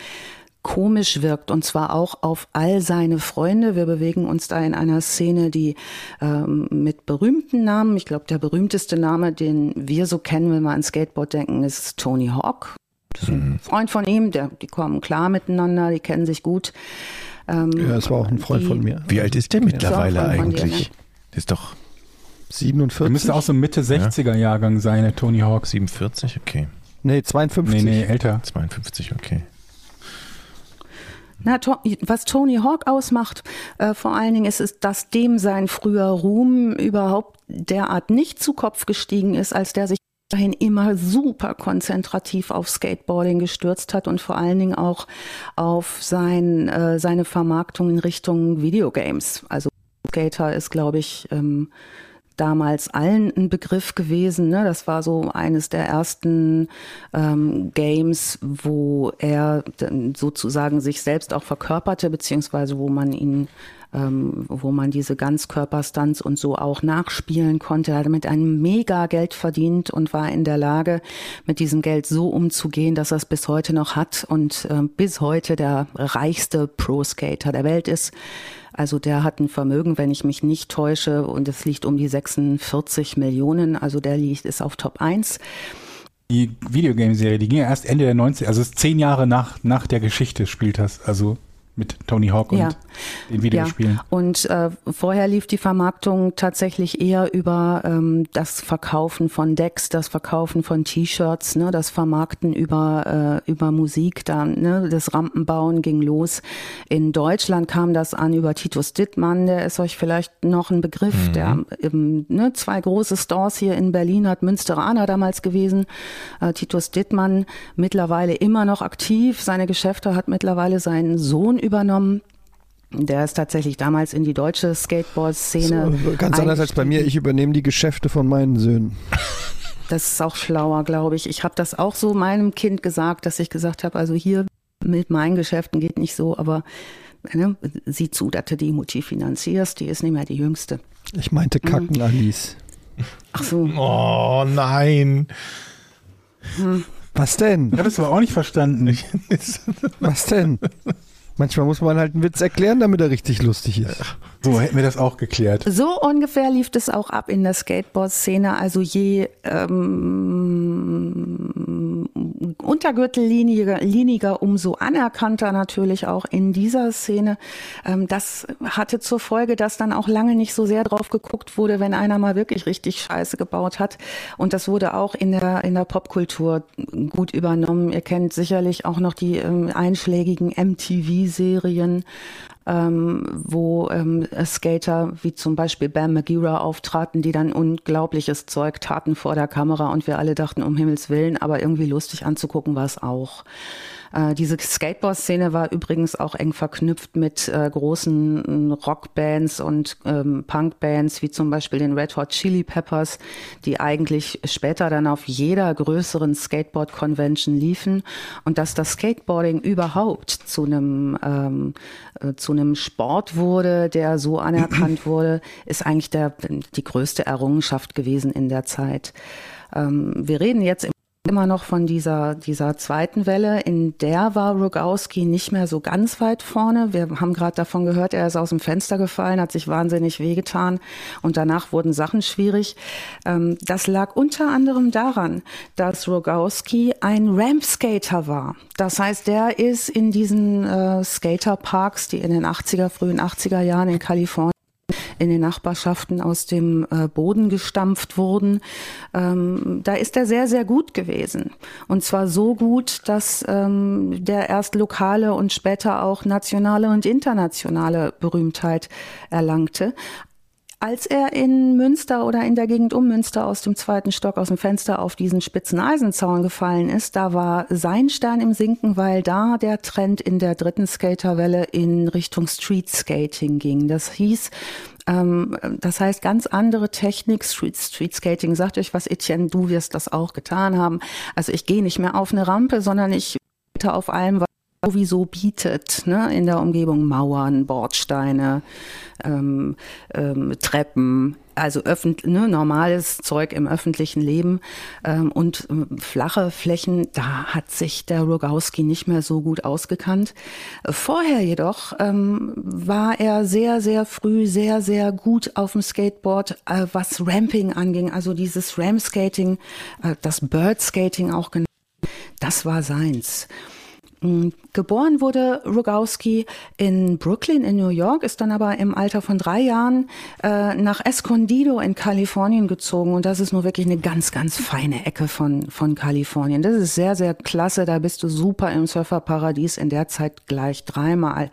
[0.62, 3.75] komisch wirkt und zwar auch auf all seine Freunde.
[3.75, 5.75] Wir bewegen uns da in einer Szene, die
[6.20, 10.70] ähm, mit berühmten Namen, ich glaube der berühmteste Name, den wir so kennen, wenn wir
[10.70, 12.77] an Skateboard denken, ist Tony Hawk.
[13.12, 13.59] Das ist ein mhm.
[13.59, 16.72] Freund von ihm, der, die kommen klar miteinander, die kennen sich gut.
[17.48, 19.03] Ähm, ja, es war auch ein Freund die, von mir.
[19.09, 20.62] Wie alt ist der mittlerweile eigentlich?
[20.62, 20.96] Dir, ne?
[21.33, 21.75] Der ist doch
[22.51, 22.98] 47.
[23.05, 25.66] Der müsste auch so Mitte 60er Jahrgang sein, der Tony Hawk.
[25.66, 26.68] 47, okay.
[27.03, 27.83] Nee, 52.
[27.83, 28.40] Nee, nee, älter.
[28.42, 29.42] 52, okay.
[31.44, 31.59] Na,
[32.00, 33.42] was Tony Hawk ausmacht,
[33.78, 38.52] äh, vor allen Dingen ist es, dass dem sein früher Ruhm überhaupt derart nicht zu
[38.52, 39.98] Kopf gestiegen ist, als der sich
[40.33, 45.07] dahin immer super konzentrativ auf Skateboarding gestürzt hat und vor allen Dingen auch
[45.57, 49.44] auf sein, äh, seine Vermarktung in Richtung Videogames.
[49.48, 49.68] Also
[50.09, 51.70] Skater ist, glaube ich, ähm,
[52.42, 54.48] damals allen ein Begriff gewesen.
[54.48, 54.64] Ne?
[54.64, 56.68] Das war so eines der ersten
[57.14, 59.62] ähm, Games, wo er
[60.16, 63.46] sozusagen sich selbst auch verkörperte, beziehungsweise wo man ihn
[63.94, 67.92] ähm, wo man diese Ganzkörperstunts und so auch nachspielen konnte.
[67.92, 71.02] Er hat damit ein mega Geld verdient und war in der Lage,
[71.44, 75.20] mit diesem Geld so umzugehen, dass er es bis heute noch hat und äh, bis
[75.20, 78.12] heute der reichste Pro-Skater der Welt ist.
[78.72, 82.08] Also der hat ein Vermögen, wenn ich mich nicht täusche, und es liegt um die
[82.08, 83.76] 46 Millionen.
[83.76, 85.38] Also der liegt, ist auf Top 1
[86.32, 90.00] die Videogame-Serie, die ging ja erst Ende der 90 also zehn Jahre nach, nach der
[90.00, 91.02] Geschichte spielt das.
[91.02, 91.37] Also
[91.74, 92.68] mit Tony Hawk und ja.
[93.30, 93.94] den Videospielen.
[93.94, 94.04] Ja.
[94.11, 100.08] Und äh, vorher lief die Vermarktung tatsächlich eher über ähm, das Verkaufen von Decks, das
[100.08, 104.26] Verkaufen von T-Shirts, ne, das Vermarkten über äh, über Musik.
[104.26, 106.42] Dann ne, das Rampenbauen ging los.
[106.90, 111.28] In Deutschland kam das an über Titus Dittmann, der ist euch vielleicht noch ein Begriff.
[111.28, 111.32] Mhm.
[111.32, 115.87] Der ähm, ne, zwei große Stores hier in Berlin hat Münsteraner damals gewesen.
[116.42, 119.40] Äh, Titus Dittmann mittlerweile immer noch aktiv.
[119.40, 122.22] Seine Geschäfte hat mittlerweile seinen Sohn übernommen.
[122.90, 125.98] Der ist tatsächlich damals in die deutsche Skateboard-Szene.
[126.05, 128.96] So, ganz anders als bei mir, ich übernehme die Geschäfte von meinen Söhnen.
[129.88, 131.29] Das ist auch schlauer, glaube ich.
[131.29, 134.46] Ich habe das auch so meinem Kind gesagt, dass ich gesagt habe, also hier
[134.85, 136.64] mit meinen Geschäften geht nicht so, aber
[137.33, 140.81] ne, sieh zu, dass du die Mutti finanzierst, die ist nicht mehr die jüngste.
[141.14, 142.03] Ich meinte Kacken, mhm.
[142.03, 142.57] Alice.
[143.33, 143.68] Ach so.
[143.77, 145.29] Oh nein.
[146.57, 146.85] Hm.
[147.14, 147.70] Was denn?
[147.72, 148.96] Ich habe es aber auch nicht verstanden.
[150.01, 150.59] Was denn?
[151.36, 154.16] Manchmal muss man halt einen Witz erklären, damit er richtig lustig ist.
[154.42, 155.64] So hätten wir das auch geklärt.
[155.66, 158.59] So ungefähr lief das auch ab in der Skateboard-Szene.
[158.59, 160.02] Also je ähm,
[162.62, 167.38] untergürtelliniger, umso anerkannter natürlich auch in dieser Szene.
[167.85, 171.78] Ähm, das hatte zur Folge, dass dann auch lange nicht so sehr drauf geguckt wurde,
[171.81, 173.98] wenn einer mal wirklich richtig Scheiße gebaut hat.
[174.38, 176.64] Und das wurde auch in der, in der Popkultur
[177.11, 177.92] gut übernommen.
[177.92, 182.05] Ihr kennt sicherlich auch noch die ähm, einschlägigen MTV-Serien
[182.66, 189.14] ähm, wo ähm, Skater wie zum Beispiel Bam Magira auftraten, die dann unglaubliches Zeug taten
[189.14, 192.85] vor der Kamera und wir alle dachten, um Himmels Willen, aber irgendwie lustig anzugucken war
[192.85, 193.44] es auch.
[194.12, 201.22] Äh, diese Skateboard-Szene war übrigens auch eng verknüpft mit äh, großen Rockbands und ähm, Punkbands,
[201.22, 203.18] wie zum Beispiel den Red Hot Chili Peppers,
[203.64, 208.03] die eigentlich später dann auf jeder größeren Skateboard-Convention liefen.
[208.44, 211.75] Und dass das Skateboarding überhaupt zu einem ähm,
[212.20, 216.35] äh, zu einem Sport wurde, der so anerkannt wurde, ist eigentlich der,
[216.75, 219.12] die größte Errungenschaft gewesen in der Zeit.
[219.75, 220.92] Ähm, wir reden jetzt im
[221.28, 223.61] immer noch von dieser, dieser zweiten Welle.
[223.61, 226.92] In der war Rogowski nicht mehr so ganz weit vorne.
[226.92, 230.80] Wir haben gerade davon gehört, er ist aus dem Fenster gefallen, hat sich wahnsinnig wehgetan
[231.22, 232.74] und danach wurden Sachen schwierig.
[233.24, 235.42] Ähm, das lag unter anderem daran,
[235.76, 238.56] dass Rogowski ein Rampskater war.
[238.76, 243.88] Das heißt, der ist in diesen äh, Skaterparks, die in den 80er, frühen 80er Jahren
[243.88, 244.51] in Kalifornien
[245.22, 248.61] in den Nachbarschaften aus dem äh, Boden gestampft wurden.
[249.14, 251.52] Ähm, da ist er sehr, sehr gut gewesen.
[251.87, 258.12] Und zwar so gut, dass ähm, der erst lokale und später auch nationale und internationale
[258.18, 258.88] Berühmtheit
[259.30, 259.94] erlangte.
[260.82, 264.48] Als er in Münster oder in der Gegend um Münster aus dem zweiten Stock aus
[264.48, 269.22] dem Fenster auf diesen spitzen Eisenzaun gefallen ist, da war sein Stern im Sinken, weil
[269.22, 273.86] da der Trend in der dritten Skaterwelle in Richtung Street Skating ging.
[273.86, 274.50] Das hieß,
[275.06, 278.56] ähm, das heißt ganz andere Technik, Street, Street Skating.
[278.56, 280.98] Sagt euch was, Etienne, du wirst das auch getan haben.
[281.36, 283.36] Also ich gehe nicht mehr auf eine Rampe, sondern ich
[283.84, 284.46] auf allem, was
[284.84, 288.62] sowieso bietet, ne, in der Umgebung Mauern, Bordsteine,
[289.22, 289.76] ähm,
[290.12, 294.58] ähm, Treppen, also öffentlich, ne, normales Zeug im öffentlichen Leben
[295.04, 300.34] ähm, und ähm, flache Flächen, da hat sich der Rogowski nicht mehr so gut ausgekannt.
[300.90, 306.86] Vorher jedoch ähm, war er sehr, sehr früh sehr, sehr gut auf dem Skateboard, äh,
[306.92, 309.58] was Ramping anging, also dieses Ramskating,
[310.02, 311.68] äh, das Birdskating auch genannt.
[312.40, 313.46] Das war seins.
[314.22, 316.46] Mm, geboren wurde Rogowski
[316.78, 320.08] in Brooklyn in New York, ist dann aber im Alter von drei Jahren
[320.42, 325.04] äh, nach Escondido in Kalifornien gezogen und das ist nur wirklich eine ganz, ganz feine
[325.04, 326.62] Ecke von, von Kalifornien.
[326.62, 330.85] Das ist sehr, sehr klasse, da bist du super im Surferparadies in der Zeit gleich
[330.85, 331.50] dreimal.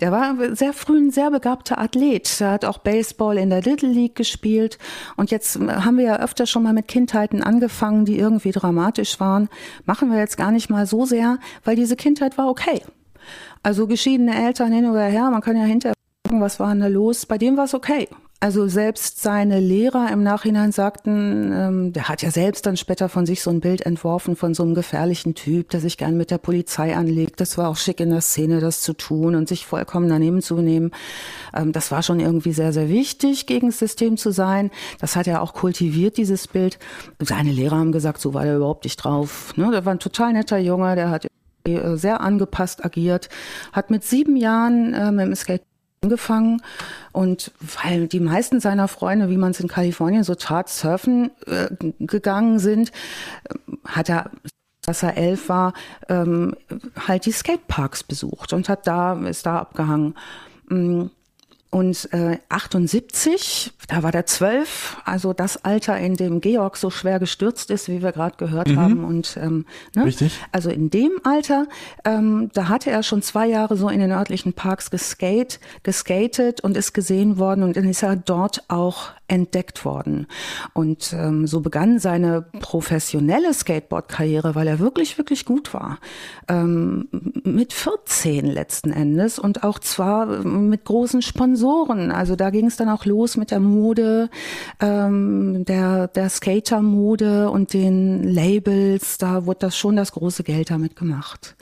[0.00, 3.90] Der war sehr früh ein sehr begabter Athlet, er hat auch Baseball in der Little
[3.90, 4.78] League gespielt
[5.16, 9.18] und jetzt äh, haben wir ja öfter schon mal mit Kindheiten angefangen, die irgendwie dramatisch
[9.18, 9.48] waren.
[9.84, 12.82] Machen wir jetzt gar nicht mal so sehr, weil diese Kindheit war okay.
[13.62, 16.86] Also geschiedene Eltern hin oder her, man kann ja hinterher gucken, was war denn da
[16.86, 17.26] los.
[17.26, 18.08] Bei dem war es okay.
[18.42, 23.24] Also selbst seine Lehrer im Nachhinein sagten, ähm, der hat ja selbst dann später von
[23.24, 26.38] sich so ein Bild entworfen von so einem gefährlichen Typ, der sich gern mit der
[26.38, 27.40] Polizei anlegt.
[27.40, 30.56] Das war auch schick in der Szene, das zu tun und sich vollkommen daneben zu
[30.56, 30.90] nehmen.
[31.54, 34.72] Ähm, das war schon irgendwie sehr, sehr wichtig, gegen das System zu sein.
[34.98, 36.80] Das hat er auch kultiviert, dieses Bild.
[37.20, 39.56] Seine Lehrer haben gesagt, so war der überhaupt nicht drauf.
[39.56, 39.70] Ne?
[39.70, 41.28] Der war ein total netter Junge, der hat
[41.66, 43.28] sehr angepasst agiert,
[43.72, 45.62] hat mit sieben Jahren äh, mit dem Skate
[46.02, 46.60] angefangen
[47.12, 51.68] und weil die meisten seiner Freunde, wie man es in Kalifornien so tat, surfen äh,
[52.00, 52.90] gegangen sind,
[53.44, 53.54] äh,
[53.86, 54.30] hat er
[54.84, 55.74] dass er elf war,
[56.08, 56.56] ähm,
[57.06, 60.16] halt die Skateparks besucht und hat da, ist da abgehangen.
[61.72, 67.18] Und äh, 78, da war der zwölf, also das Alter, in dem Georg so schwer
[67.18, 68.76] gestürzt ist, wie wir gerade gehört mhm.
[68.78, 69.04] haben.
[69.04, 69.64] Und ähm,
[69.96, 70.04] ne?
[70.04, 70.38] Richtig.
[70.52, 71.66] Also in dem Alter,
[72.04, 76.76] ähm, da hatte er schon zwei Jahre so in den örtlichen Parks geskate, geskatet und
[76.76, 80.26] ist gesehen worden und dann ist er dort auch entdeckt worden.
[80.74, 85.98] Und ähm, so begann seine professionelle Skateboard-Karriere, weil er wirklich, wirklich gut war.
[86.48, 87.08] Ähm,
[87.42, 92.10] mit 14 letzten Endes und auch zwar mit großen Sponsoren.
[92.10, 94.28] Also da ging es dann auch los mit der Mode,
[94.80, 99.16] ähm, der, der Skater-Mode und den Labels.
[99.16, 101.56] Da wurde das schon das große Geld damit gemacht.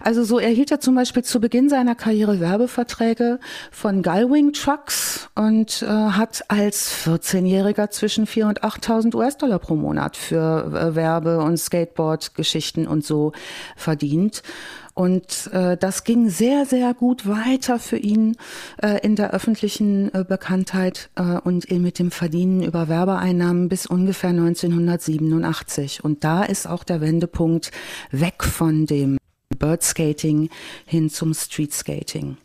[0.00, 3.38] Also so erhielt er zum Beispiel zu Beginn seiner Karriere Werbeverträge
[3.70, 10.16] von Gullwing Trucks und äh, hat als 14-Jähriger zwischen 4.000 und 8.000 US-Dollar pro Monat
[10.16, 13.32] für äh, Werbe- und Skateboard-Geschichten und so
[13.76, 14.42] verdient.
[14.94, 18.36] Und äh, das ging sehr, sehr gut weiter für ihn
[18.82, 24.30] äh, in der öffentlichen äh, Bekanntheit äh, und mit dem Verdienen über Werbeeinnahmen bis ungefähr
[24.30, 26.04] 1987.
[26.04, 27.70] Und da ist auch der Wendepunkt
[28.10, 29.16] weg von dem
[29.52, 30.50] Birdskating
[30.86, 32.36] hin zum Streetskating.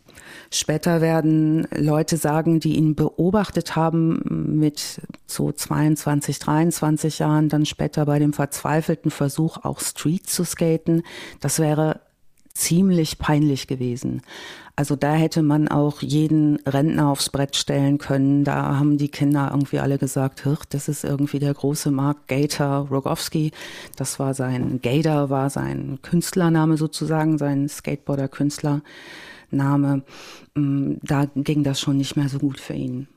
[0.50, 8.06] Später werden Leute sagen, die ihn beobachtet haben mit so 22, 23 Jahren, dann später
[8.06, 11.02] bei dem verzweifelten Versuch, auch Street zu skaten,
[11.40, 12.00] das wäre
[12.54, 14.22] ziemlich peinlich gewesen.
[14.78, 18.44] Also da hätte man auch jeden Rentner aufs Brett stellen können.
[18.44, 23.50] Da haben die Kinder irgendwie alle gesagt, das ist irgendwie der große Mark Gator Rogowski.
[23.96, 30.02] Das war sein, Gator war sein Künstlername sozusagen, sein Skateboarder-Künstlername.
[30.54, 33.08] Mm, da ging das schon nicht mehr so gut für ihn.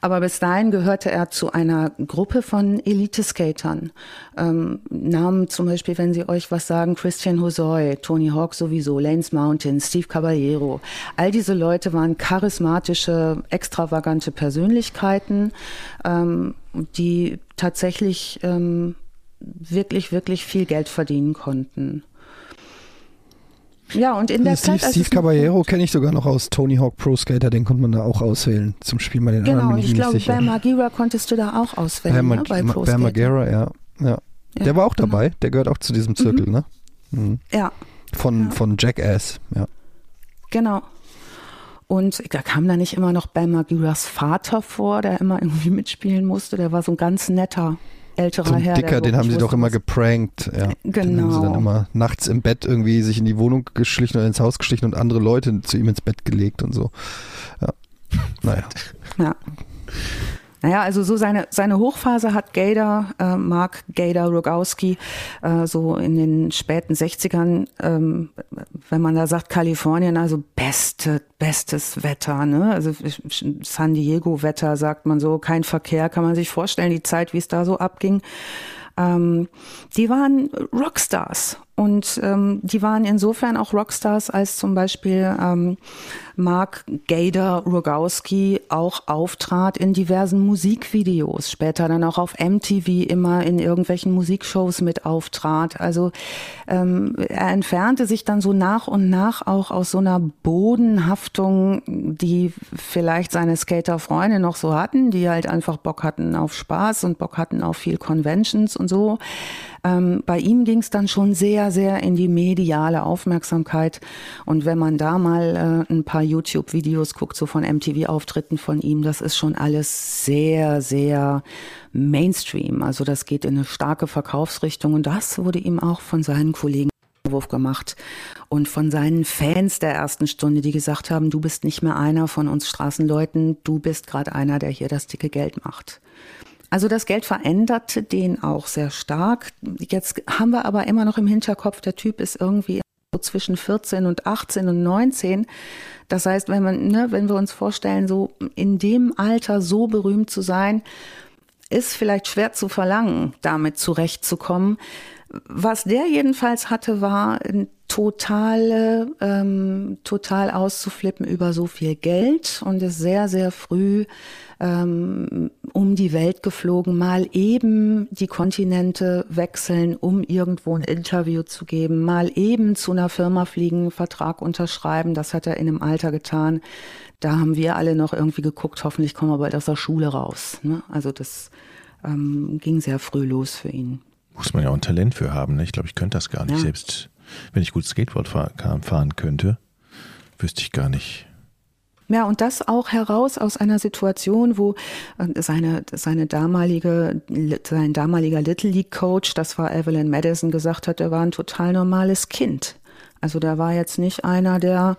[0.00, 3.92] Aber bis dahin gehörte er zu einer Gruppe von Elite-Skatern.
[4.36, 9.32] Ähm, Namen zum Beispiel, wenn sie euch was sagen, Christian Hosoi, Tony Hawk sowieso, Lanes
[9.32, 10.80] Mountain, Steve Caballero.
[11.16, 15.52] All diese Leute waren charismatische, extravagante Persönlichkeiten,
[16.04, 16.54] ähm,
[16.96, 18.94] die tatsächlich ähm,
[19.40, 22.02] wirklich, wirklich viel Geld verdienen konnten.
[23.92, 24.92] Ja, und in der Steve, Zeit.
[24.92, 28.02] Steve Caballero kenne ich sogar noch aus Tony Hawk Pro Skater, den konnte man da
[28.02, 28.74] auch auswählen.
[28.80, 29.80] Zum Spiel bei den genau, anderen.
[29.80, 32.28] Genau, ich glaube, bei Magira konntest du da auch auswählen.
[32.28, 33.70] Bei, ne, bei Pro bei Magira, ja.
[34.00, 34.08] ja.
[34.08, 34.18] ja.
[34.64, 35.08] Der war auch genau.
[35.08, 36.52] dabei, der gehört auch zu diesem Zirkel, mhm.
[36.52, 36.64] ne?
[37.10, 37.38] Mhm.
[37.52, 37.72] Ja.
[38.12, 38.50] Von, ja.
[38.50, 39.66] von Jackass, ja.
[40.50, 40.82] Genau.
[41.86, 46.24] Und da kam da nicht immer noch Ben Magiras Vater vor, der immer irgendwie mitspielen
[46.24, 46.56] musste.
[46.56, 47.78] Der war so ein ganz netter
[48.18, 48.74] älterer so Herr.
[48.74, 50.50] Dicker, den haben sie doch immer geprankt.
[50.56, 50.68] Ja.
[50.82, 51.06] Genau.
[51.06, 54.26] Den haben sie dann immer nachts im Bett irgendwie sich in die Wohnung geschlichen oder
[54.26, 56.90] ins Haus geschlichen und andere Leute zu ihm ins Bett gelegt und so.
[57.60, 57.68] Ja.
[58.42, 58.64] Naja.
[59.18, 59.36] Ja.
[60.62, 64.98] Naja, also so seine, seine Hochphase hat Gator, äh, Mark Gator Rogowski,
[65.42, 68.30] äh, so in den späten 60ern, ähm,
[68.90, 72.72] wenn man da sagt Kalifornien, also beste, bestes Wetter, ne?
[72.72, 72.92] Also
[73.62, 77.38] San Diego Wetter sagt man so, kein Verkehr, kann man sich vorstellen, die Zeit, wie
[77.38, 78.22] es da so abging.
[78.96, 79.48] Ähm,
[79.96, 85.76] die waren Rockstars Und ähm, die waren insofern auch Rockstars, als zum Beispiel ähm,
[86.34, 93.60] Mark Gader Rogowski auch auftrat in diversen Musikvideos, später dann auch auf MTV immer in
[93.60, 95.80] irgendwelchen Musikshows mit auftrat.
[95.80, 96.10] Also
[96.66, 102.52] ähm, er entfernte sich dann so nach und nach auch aus so einer Bodenhaftung, die
[102.74, 107.38] vielleicht seine Skaterfreunde noch so hatten, die halt einfach Bock hatten auf Spaß und Bock
[107.38, 109.20] hatten auf viel Conventions und so.
[109.84, 114.00] Ähm, bei ihm ging es dann schon sehr, sehr in die mediale Aufmerksamkeit.
[114.44, 119.02] Und wenn man da mal äh, ein paar YouTube-Videos guckt, so von MTV-Auftritten von ihm,
[119.02, 121.42] das ist schon alles sehr, sehr
[121.92, 122.82] Mainstream.
[122.82, 124.94] Also das geht in eine starke Verkaufsrichtung.
[124.94, 126.90] Und das wurde ihm auch von seinen Kollegen
[127.28, 127.96] Vorwurf gemacht
[128.48, 132.26] und von seinen Fans der ersten Stunde, die gesagt haben, du bist nicht mehr einer
[132.26, 136.00] von uns Straßenleuten, du bist gerade einer, der hier das dicke Geld macht.
[136.70, 139.52] Also das Geld veränderte den auch sehr stark.
[139.78, 142.80] Jetzt haben wir aber immer noch im Hinterkopf, der Typ ist irgendwie
[143.12, 145.46] so zwischen 14 und 18 und 19.
[146.08, 150.30] Das heißt, wenn man, ne, wenn wir uns vorstellen, so in dem Alter so berühmt
[150.30, 150.82] zu sein,
[151.70, 154.78] ist vielleicht schwer zu verlangen, damit zurechtzukommen.
[155.44, 157.38] Was der jedenfalls hatte, war
[157.88, 164.06] totale, ähm, total auszuflippen über so viel Geld und ist sehr, sehr früh
[164.60, 171.64] ähm, um die Welt geflogen, mal eben die Kontinente wechseln, um irgendwo ein Interview zu
[171.64, 175.14] geben, mal eben zu einer Firma fliegen, einen Vertrag unterschreiben.
[175.14, 176.60] Das hat er in einem Alter getan.
[177.20, 180.58] Da haben wir alle noch irgendwie geguckt, hoffentlich kommen wir bald aus der Schule raus.
[180.62, 180.82] Ne?
[180.88, 181.50] Also das
[182.04, 184.00] ähm, ging sehr früh los für ihn.
[184.34, 185.56] Muss man ja auch ein Talent für haben.
[185.56, 185.64] Ne?
[185.64, 186.56] Ich glaube, ich könnte das gar nicht.
[186.58, 186.62] Ja.
[186.62, 187.10] Selbst
[187.52, 189.58] wenn ich gut Skateboard fahren könnte,
[190.38, 191.27] wüsste ich gar nicht,
[192.08, 194.74] ja, und das auch heraus aus einer Situation, wo
[195.18, 197.20] äh, seine, seine damalige,
[197.66, 201.72] sein damaliger Little League Coach, das war Evelyn Madison, gesagt hat, er war ein total
[201.74, 202.76] normales Kind.
[203.20, 204.96] Also da war jetzt nicht einer, der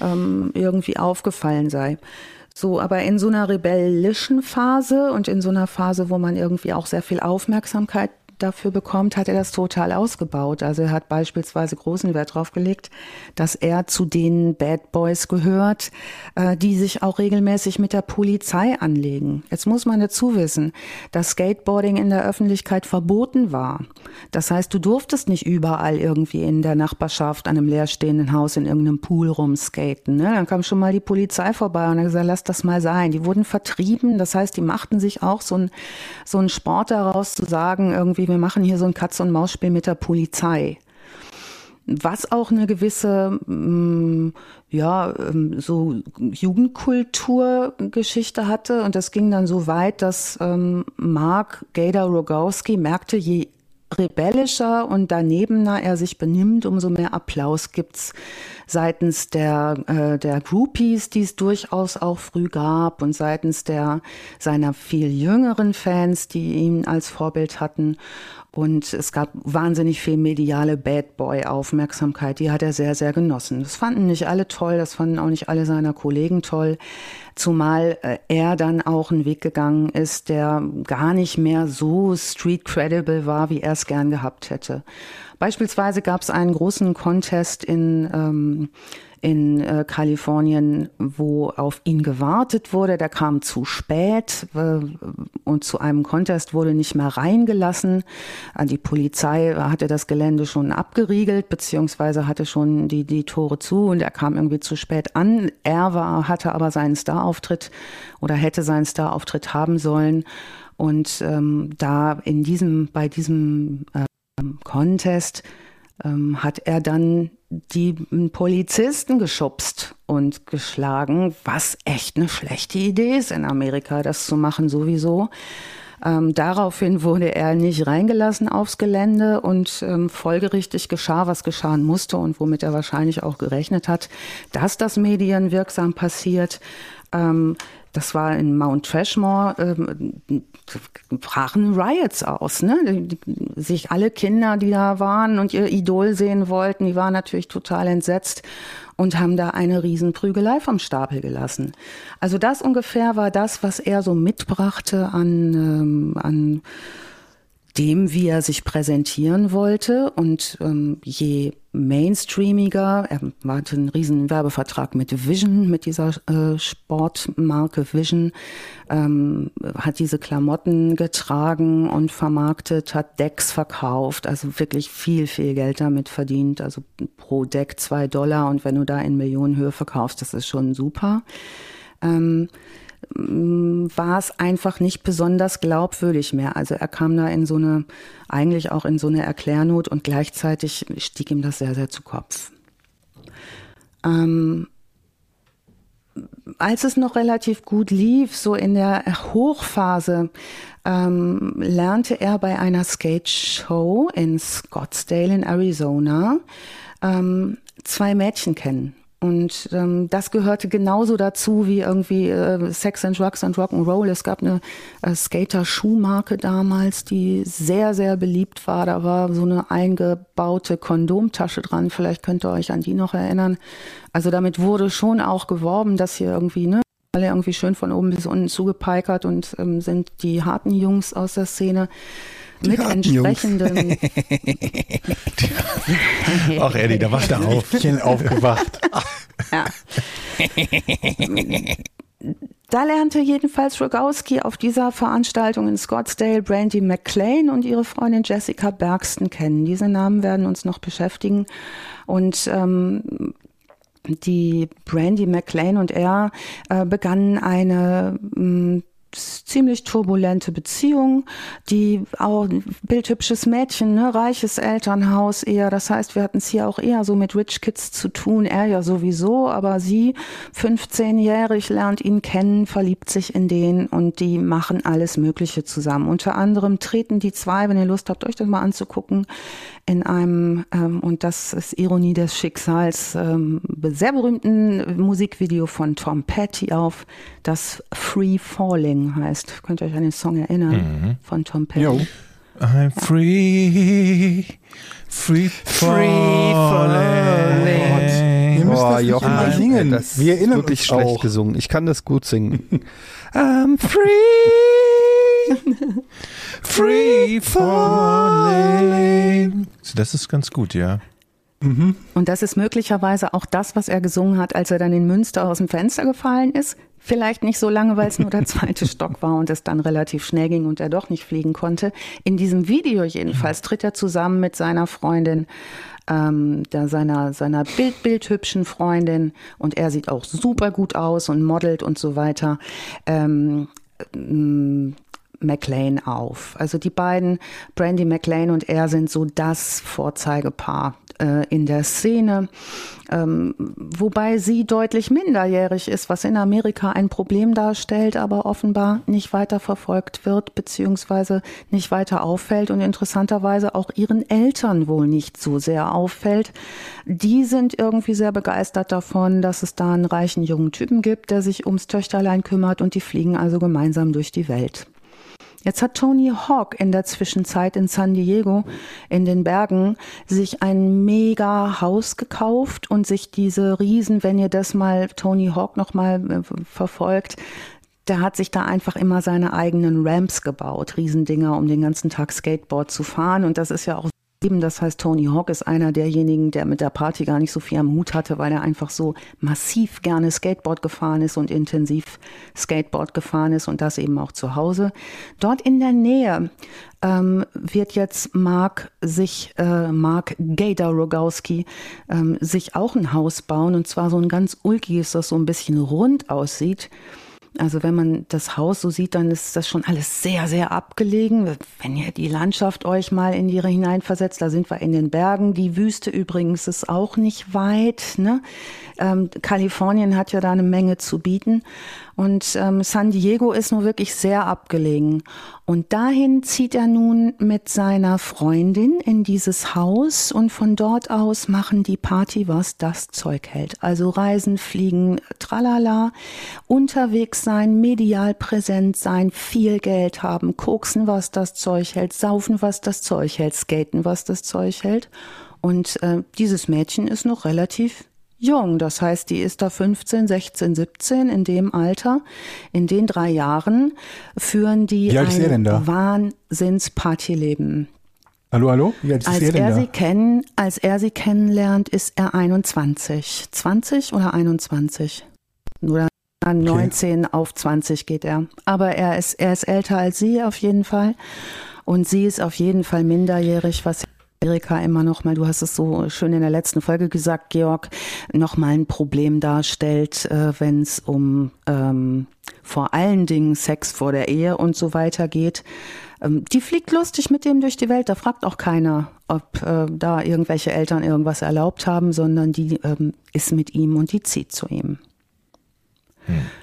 [0.00, 1.98] ähm, irgendwie aufgefallen sei.
[2.54, 6.72] So, aber in so einer rebellischen Phase und in so einer Phase, wo man irgendwie
[6.72, 10.62] auch sehr viel Aufmerksamkeit dafür bekommt, hat er das total ausgebaut.
[10.62, 12.90] Also er hat beispielsweise großen Wert darauf gelegt,
[13.34, 15.90] dass er zu den Bad Boys gehört,
[16.34, 19.42] äh, die sich auch regelmäßig mit der Polizei anlegen.
[19.50, 20.72] Jetzt muss man dazu wissen,
[21.12, 23.80] dass Skateboarding in der Öffentlichkeit verboten war.
[24.30, 28.66] Das heißt, du durftest nicht überall irgendwie in der Nachbarschaft an einem leerstehenden Haus in
[28.66, 30.16] irgendeinem Pool rumskaten.
[30.16, 30.32] Ne?
[30.34, 33.10] Dann kam schon mal die Polizei vorbei und hat gesagt, lass das mal sein.
[33.10, 34.18] Die wurden vertrieben.
[34.18, 35.70] Das heißt, die machten sich auch so ein,
[36.24, 39.94] so ein Sport daraus zu sagen, irgendwie wir machen hier so ein Katz-und-Maus-Spiel mit der
[39.94, 40.78] Polizei.
[41.86, 44.32] Was auch eine gewisse, mm,
[44.70, 48.82] ja, ähm, so Jugendkulturgeschichte hatte.
[48.82, 53.46] Und das ging dann so weit, dass ähm, Mark Gader Rogowski merkte, je
[53.96, 58.12] rebellischer und danebener er sich benimmt, umso mehr Applaus gibt's
[58.66, 64.00] seitens der, äh, der Groupies, die es durchaus auch früh gab und seitens der
[64.38, 67.96] seiner viel jüngeren Fans, die ihn als Vorbild hatten.
[68.56, 72.38] Und es gab wahnsinnig viel mediale Bad Boy Aufmerksamkeit.
[72.38, 73.62] Die hat er sehr, sehr genossen.
[73.62, 74.78] Das fanden nicht alle toll.
[74.78, 76.78] Das fanden auch nicht alle seiner Kollegen toll.
[77.34, 82.64] Zumal äh, er dann auch einen Weg gegangen ist, der gar nicht mehr so street
[82.64, 84.84] credible war, wie er es gern gehabt hätte.
[85.38, 88.68] Beispielsweise gab es einen großen Contest in ähm,
[89.26, 92.96] in äh, Kalifornien, wo auf ihn gewartet wurde.
[92.96, 94.78] Der kam zu spät äh,
[95.44, 98.04] und zu einem Contest wurde nicht mehr reingelassen.
[98.56, 103.86] Äh, die Polizei hatte das Gelände schon abgeriegelt, beziehungsweise hatte schon die, die Tore zu
[103.86, 105.50] und er kam irgendwie zu spät an.
[105.64, 107.70] Er war, hatte aber seinen Star-Auftritt
[108.20, 110.24] oder hätte seinen Star-Auftritt haben sollen.
[110.76, 114.06] Und ähm, da in diesem, bei diesem ähm,
[114.64, 115.42] Contest
[116.04, 117.94] ähm, hat er dann die
[118.32, 124.68] Polizisten geschubst und geschlagen, was echt eine schlechte Idee ist in Amerika, das zu machen
[124.68, 125.30] sowieso.
[126.04, 132.18] Ähm, daraufhin wurde er nicht reingelassen aufs Gelände und ähm, folgerichtig geschah, was geschahen musste
[132.18, 134.10] und womit er wahrscheinlich auch gerechnet hat,
[134.52, 136.60] dass das medienwirksam passiert.
[137.12, 137.56] Ähm,
[137.96, 140.20] das war in Mount Trashmore, ähm,
[141.08, 142.62] brachen Riots aus.
[142.62, 143.08] Ne?
[143.56, 147.86] Sich alle Kinder, die da waren und ihr Idol sehen wollten, die waren natürlich total
[147.86, 148.42] entsetzt
[148.96, 151.72] und haben da eine Riesenprügelei vom Stapel gelassen.
[152.20, 156.62] Also das ungefähr war das, was er so mitbrachte an, ähm, an
[157.78, 160.10] dem, wie er sich präsentieren wollte.
[160.16, 167.86] Und ähm, je mainstreamiger, er hatte einen riesen Werbevertrag mit Vision, mit dieser äh, Sportmarke
[167.92, 168.32] Vision,
[168.88, 175.80] ähm, hat diese Klamotten getragen und vermarktet, hat Decks verkauft, also wirklich viel, viel Geld
[175.80, 176.60] damit verdient.
[176.60, 176.82] Also
[177.16, 181.22] pro Deck zwei Dollar und wenn du da in Millionenhöhe verkaufst, das ist schon super.
[182.02, 182.48] Ähm,
[183.14, 186.56] war es einfach nicht besonders glaubwürdig mehr.
[186.56, 187.84] Also er kam da in so eine,
[188.28, 192.50] eigentlich auch in so eine Erklärnot und gleichzeitig stieg ihm das sehr, sehr zu Kopf.
[194.04, 194.68] Ähm,
[196.58, 199.04] als es noch relativ gut lief, so in der
[199.34, 200.30] Hochphase,
[200.84, 206.38] ähm, lernte er bei einer Skate Show in Scottsdale in Arizona
[207.02, 208.94] ähm, zwei Mädchen kennen.
[209.18, 214.10] Und ähm, das gehörte genauso dazu wie irgendwie äh, Sex and Drugs and Rock'n'Roll.
[214.10, 214.60] Es gab eine
[215.00, 218.84] äh, Skater-Schuhmarke damals, die sehr, sehr beliebt war.
[218.84, 221.88] Da war so eine eingebaute Kondomtasche dran.
[221.88, 223.56] Vielleicht könnt ihr euch an die noch erinnern.
[224.12, 228.10] Also damit wurde schon auch geworben, dass hier irgendwie, ne, alle irgendwie schön von oben
[228.10, 231.88] bis unten zugepeikert und ähm, sind die harten Jungs aus der Szene
[232.62, 233.98] mit entsprechenden.
[236.60, 237.74] Ach, Eddie, da wacht er auf.
[238.02, 238.80] aufgewacht.
[239.52, 239.64] ja.
[242.68, 248.72] Da lernte jedenfalls Rogowski auf dieser Veranstaltung in Scottsdale Brandy McLean und ihre Freundin Jessica
[248.72, 249.64] Bergston kennen.
[249.64, 251.46] Diese Namen werden uns noch beschäftigen.
[252.06, 253.34] Und ähm,
[254.08, 256.30] die Brandy McLean und er
[256.68, 258.82] äh, begannen eine mh,
[259.16, 261.24] ziemlich turbulente Beziehung,
[261.70, 262.48] die auch
[262.82, 265.70] bildhübsches Mädchen, ne, reiches Elternhaus eher.
[265.70, 268.44] Das heißt, wir hatten es hier auch eher so mit Rich Kids zu tun.
[268.44, 270.14] Er ja sowieso, aber sie,
[270.54, 276.08] 15-jährig, lernt ihn kennen, verliebt sich in den und die machen alles Mögliche zusammen.
[276.08, 279.26] Unter anderem treten die zwei, wenn ihr Lust habt, euch das mal anzugucken,
[279.86, 286.24] in einem, ähm, und das ist Ironie des Schicksals, ähm, sehr berühmten Musikvideo von Tom
[286.24, 287.06] Petty auf,
[287.44, 289.62] das Free Falling heißt.
[289.62, 291.16] Könnt ihr euch an den Song erinnern mhm.
[291.22, 291.84] von Tom Petty?
[291.84, 292.00] Jo.
[292.58, 294.44] I'm free,
[295.08, 297.66] free, free falling.
[298.58, 299.90] Ihr müsst das Jochen, mal singen.
[299.90, 301.20] Das Wir erinnern wirklich uns schlecht auch.
[301.20, 301.54] gesungen.
[301.56, 302.62] Ich kann das gut singen.
[303.34, 304.00] I'm free.
[306.62, 308.86] Free falling.
[309.94, 311.00] Das ist ganz gut, ja.
[311.60, 311.96] Mhm.
[312.14, 315.48] Und das ist möglicherweise auch das, was er gesungen hat, als er dann in Münster
[315.48, 316.76] aus dem Fenster gefallen ist.
[316.98, 320.24] Vielleicht nicht so lange, weil es nur der zweite Stock war und es dann relativ
[320.24, 321.92] schnell ging und er doch nicht fliegen konnte.
[322.24, 325.46] In diesem Video jedenfalls tritt er zusammen mit seiner Freundin,
[326.08, 331.42] ähm, der, seiner, seiner Bild, bildhübschen Freundin und er sieht auch super gut aus und
[331.42, 332.58] modelt und so weiter.
[333.06, 333.68] Ähm,
[335.40, 336.54] McLean auf.
[336.58, 337.38] Also die beiden,
[337.74, 342.48] Brandy McLean und er, sind so das Vorzeigepaar äh, in der Szene,
[343.10, 349.32] ähm, wobei sie deutlich minderjährig ist, was in Amerika ein Problem darstellt, aber offenbar nicht
[349.32, 355.58] weiter verfolgt wird, beziehungsweise nicht weiter auffällt und interessanterweise auch ihren Eltern wohl nicht so
[355.58, 356.52] sehr auffällt.
[357.04, 361.42] Die sind irgendwie sehr begeistert davon, dass es da einen reichen jungen Typen gibt, der
[361.42, 364.86] sich ums Töchterlein kümmert und die fliegen also gemeinsam durch die Welt.
[365.64, 368.64] Jetzt hat Tony Hawk in der Zwischenzeit in San Diego
[369.08, 369.96] in den Bergen
[370.26, 375.76] sich ein mega Haus gekauft und sich diese Riesen, wenn ihr das mal Tony Hawk
[375.76, 377.36] noch mal äh, verfolgt,
[378.08, 382.32] der hat sich da einfach immer seine eigenen Ramps gebaut, Riesendinger, um den ganzen Tag
[382.32, 383.44] Skateboard zu fahren.
[383.44, 384.08] Und das ist ja auch
[384.60, 387.78] das heißt, Tony Hawk ist einer derjenigen, der mit der Party gar nicht so viel
[387.78, 392.18] am Hut hatte, weil er einfach so massiv gerne Skateboard gefahren ist und intensiv
[392.56, 394.92] Skateboard gefahren ist und das eben auch zu Hause.
[395.40, 396.50] Dort in der Nähe
[397.02, 401.66] ähm, wird jetzt Mark sich, äh, Mark Gator Rogowski,
[402.08, 405.46] ähm, sich auch ein Haus bauen und zwar so ein ganz ulkiges, das so ein
[405.46, 406.90] bisschen rund aussieht.
[407.58, 411.56] Also wenn man das Haus so sieht, dann ist das schon alles sehr, sehr abgelegen.
[411.80, 415.54] Wenn ihr die Landschaft euch mal in die hineinversetzt, da sind wir in den Bergen.
[415.54, 418.14] Die Wüste übrigens ist auch nicht weit.
[418.18, 418.42] Ne?
[418.98, 421.62] Ähm, Kalifornien hat ja da eine Menge zu bieten.
[422.16, 425.22] Und ähm, San Diego ist nur wirklich sehr abgelegen.
[425.66, 431.48] Und dahin zieht er nun mit seiner Freundin in dieses Haus und von dort aus
[431.48, 433.74] machen die Party, was das Zeug hält.
[433.82, 436.12] Also reisen, fliegen, tralala,
[436.66, 442.80] unterwegs sein, medial präsent sein, viel Geld haben, koksen, was das Zeug hält, saufen, was
[442.80, 445.10] das Zeug hält, skaten, was das Zeug hält.
[445.60, 448.04] Und äh, dieses Mädchen ist noch relativ
[448.38, 448.78] jung.
[448.78, 452.20] Das heißt, die ist da 15, 16, 17 in dem Alter.
[452.72, 453.92] In den drei Jahren
[454.36, 457.88] führen die ein Wahnsinnspartyleben.
[458.52, 458.94] Hallo, hallo?
[459.02, 459.76] Wie alt ist Als er denn er, da?
[459.76, 463.46] sie kennen, als er sie kennenlernt, ist er 21.
[463.50, 465.26] 20 oder 21?
[465.82, 466.08] Oder
[466.46, 468.46] 19 auf 20 geht er.
[468.64, 471.14] Aber er ist, er ist älter als sie auf jeden Fall.
[471.84, 474.04] Und sie ist auf jeden Fall minderjährig, was
[474.40, 477.88] Erika immer noch mal, du hast es so schön in der letzten Folge gesagt, Georg,
[478.32, 482.26] noch mal ein Problem darstellt, äh, wenn es um ähm,
[482.62, 485.64] vor allen Dingen Sex vor der Ehe und so weiter geht.
[486.20, 488.08] Ähm, die fliegt lustig mit dem durch die Welt.
[488.08, 493.14] Da fragt auch keiner, ob äh, da irgendwelche Eltern irgendwas erlaubt haben, sondern die ähm,
[493.32, 494.98] ist mit ihm und die zieht zu ihm.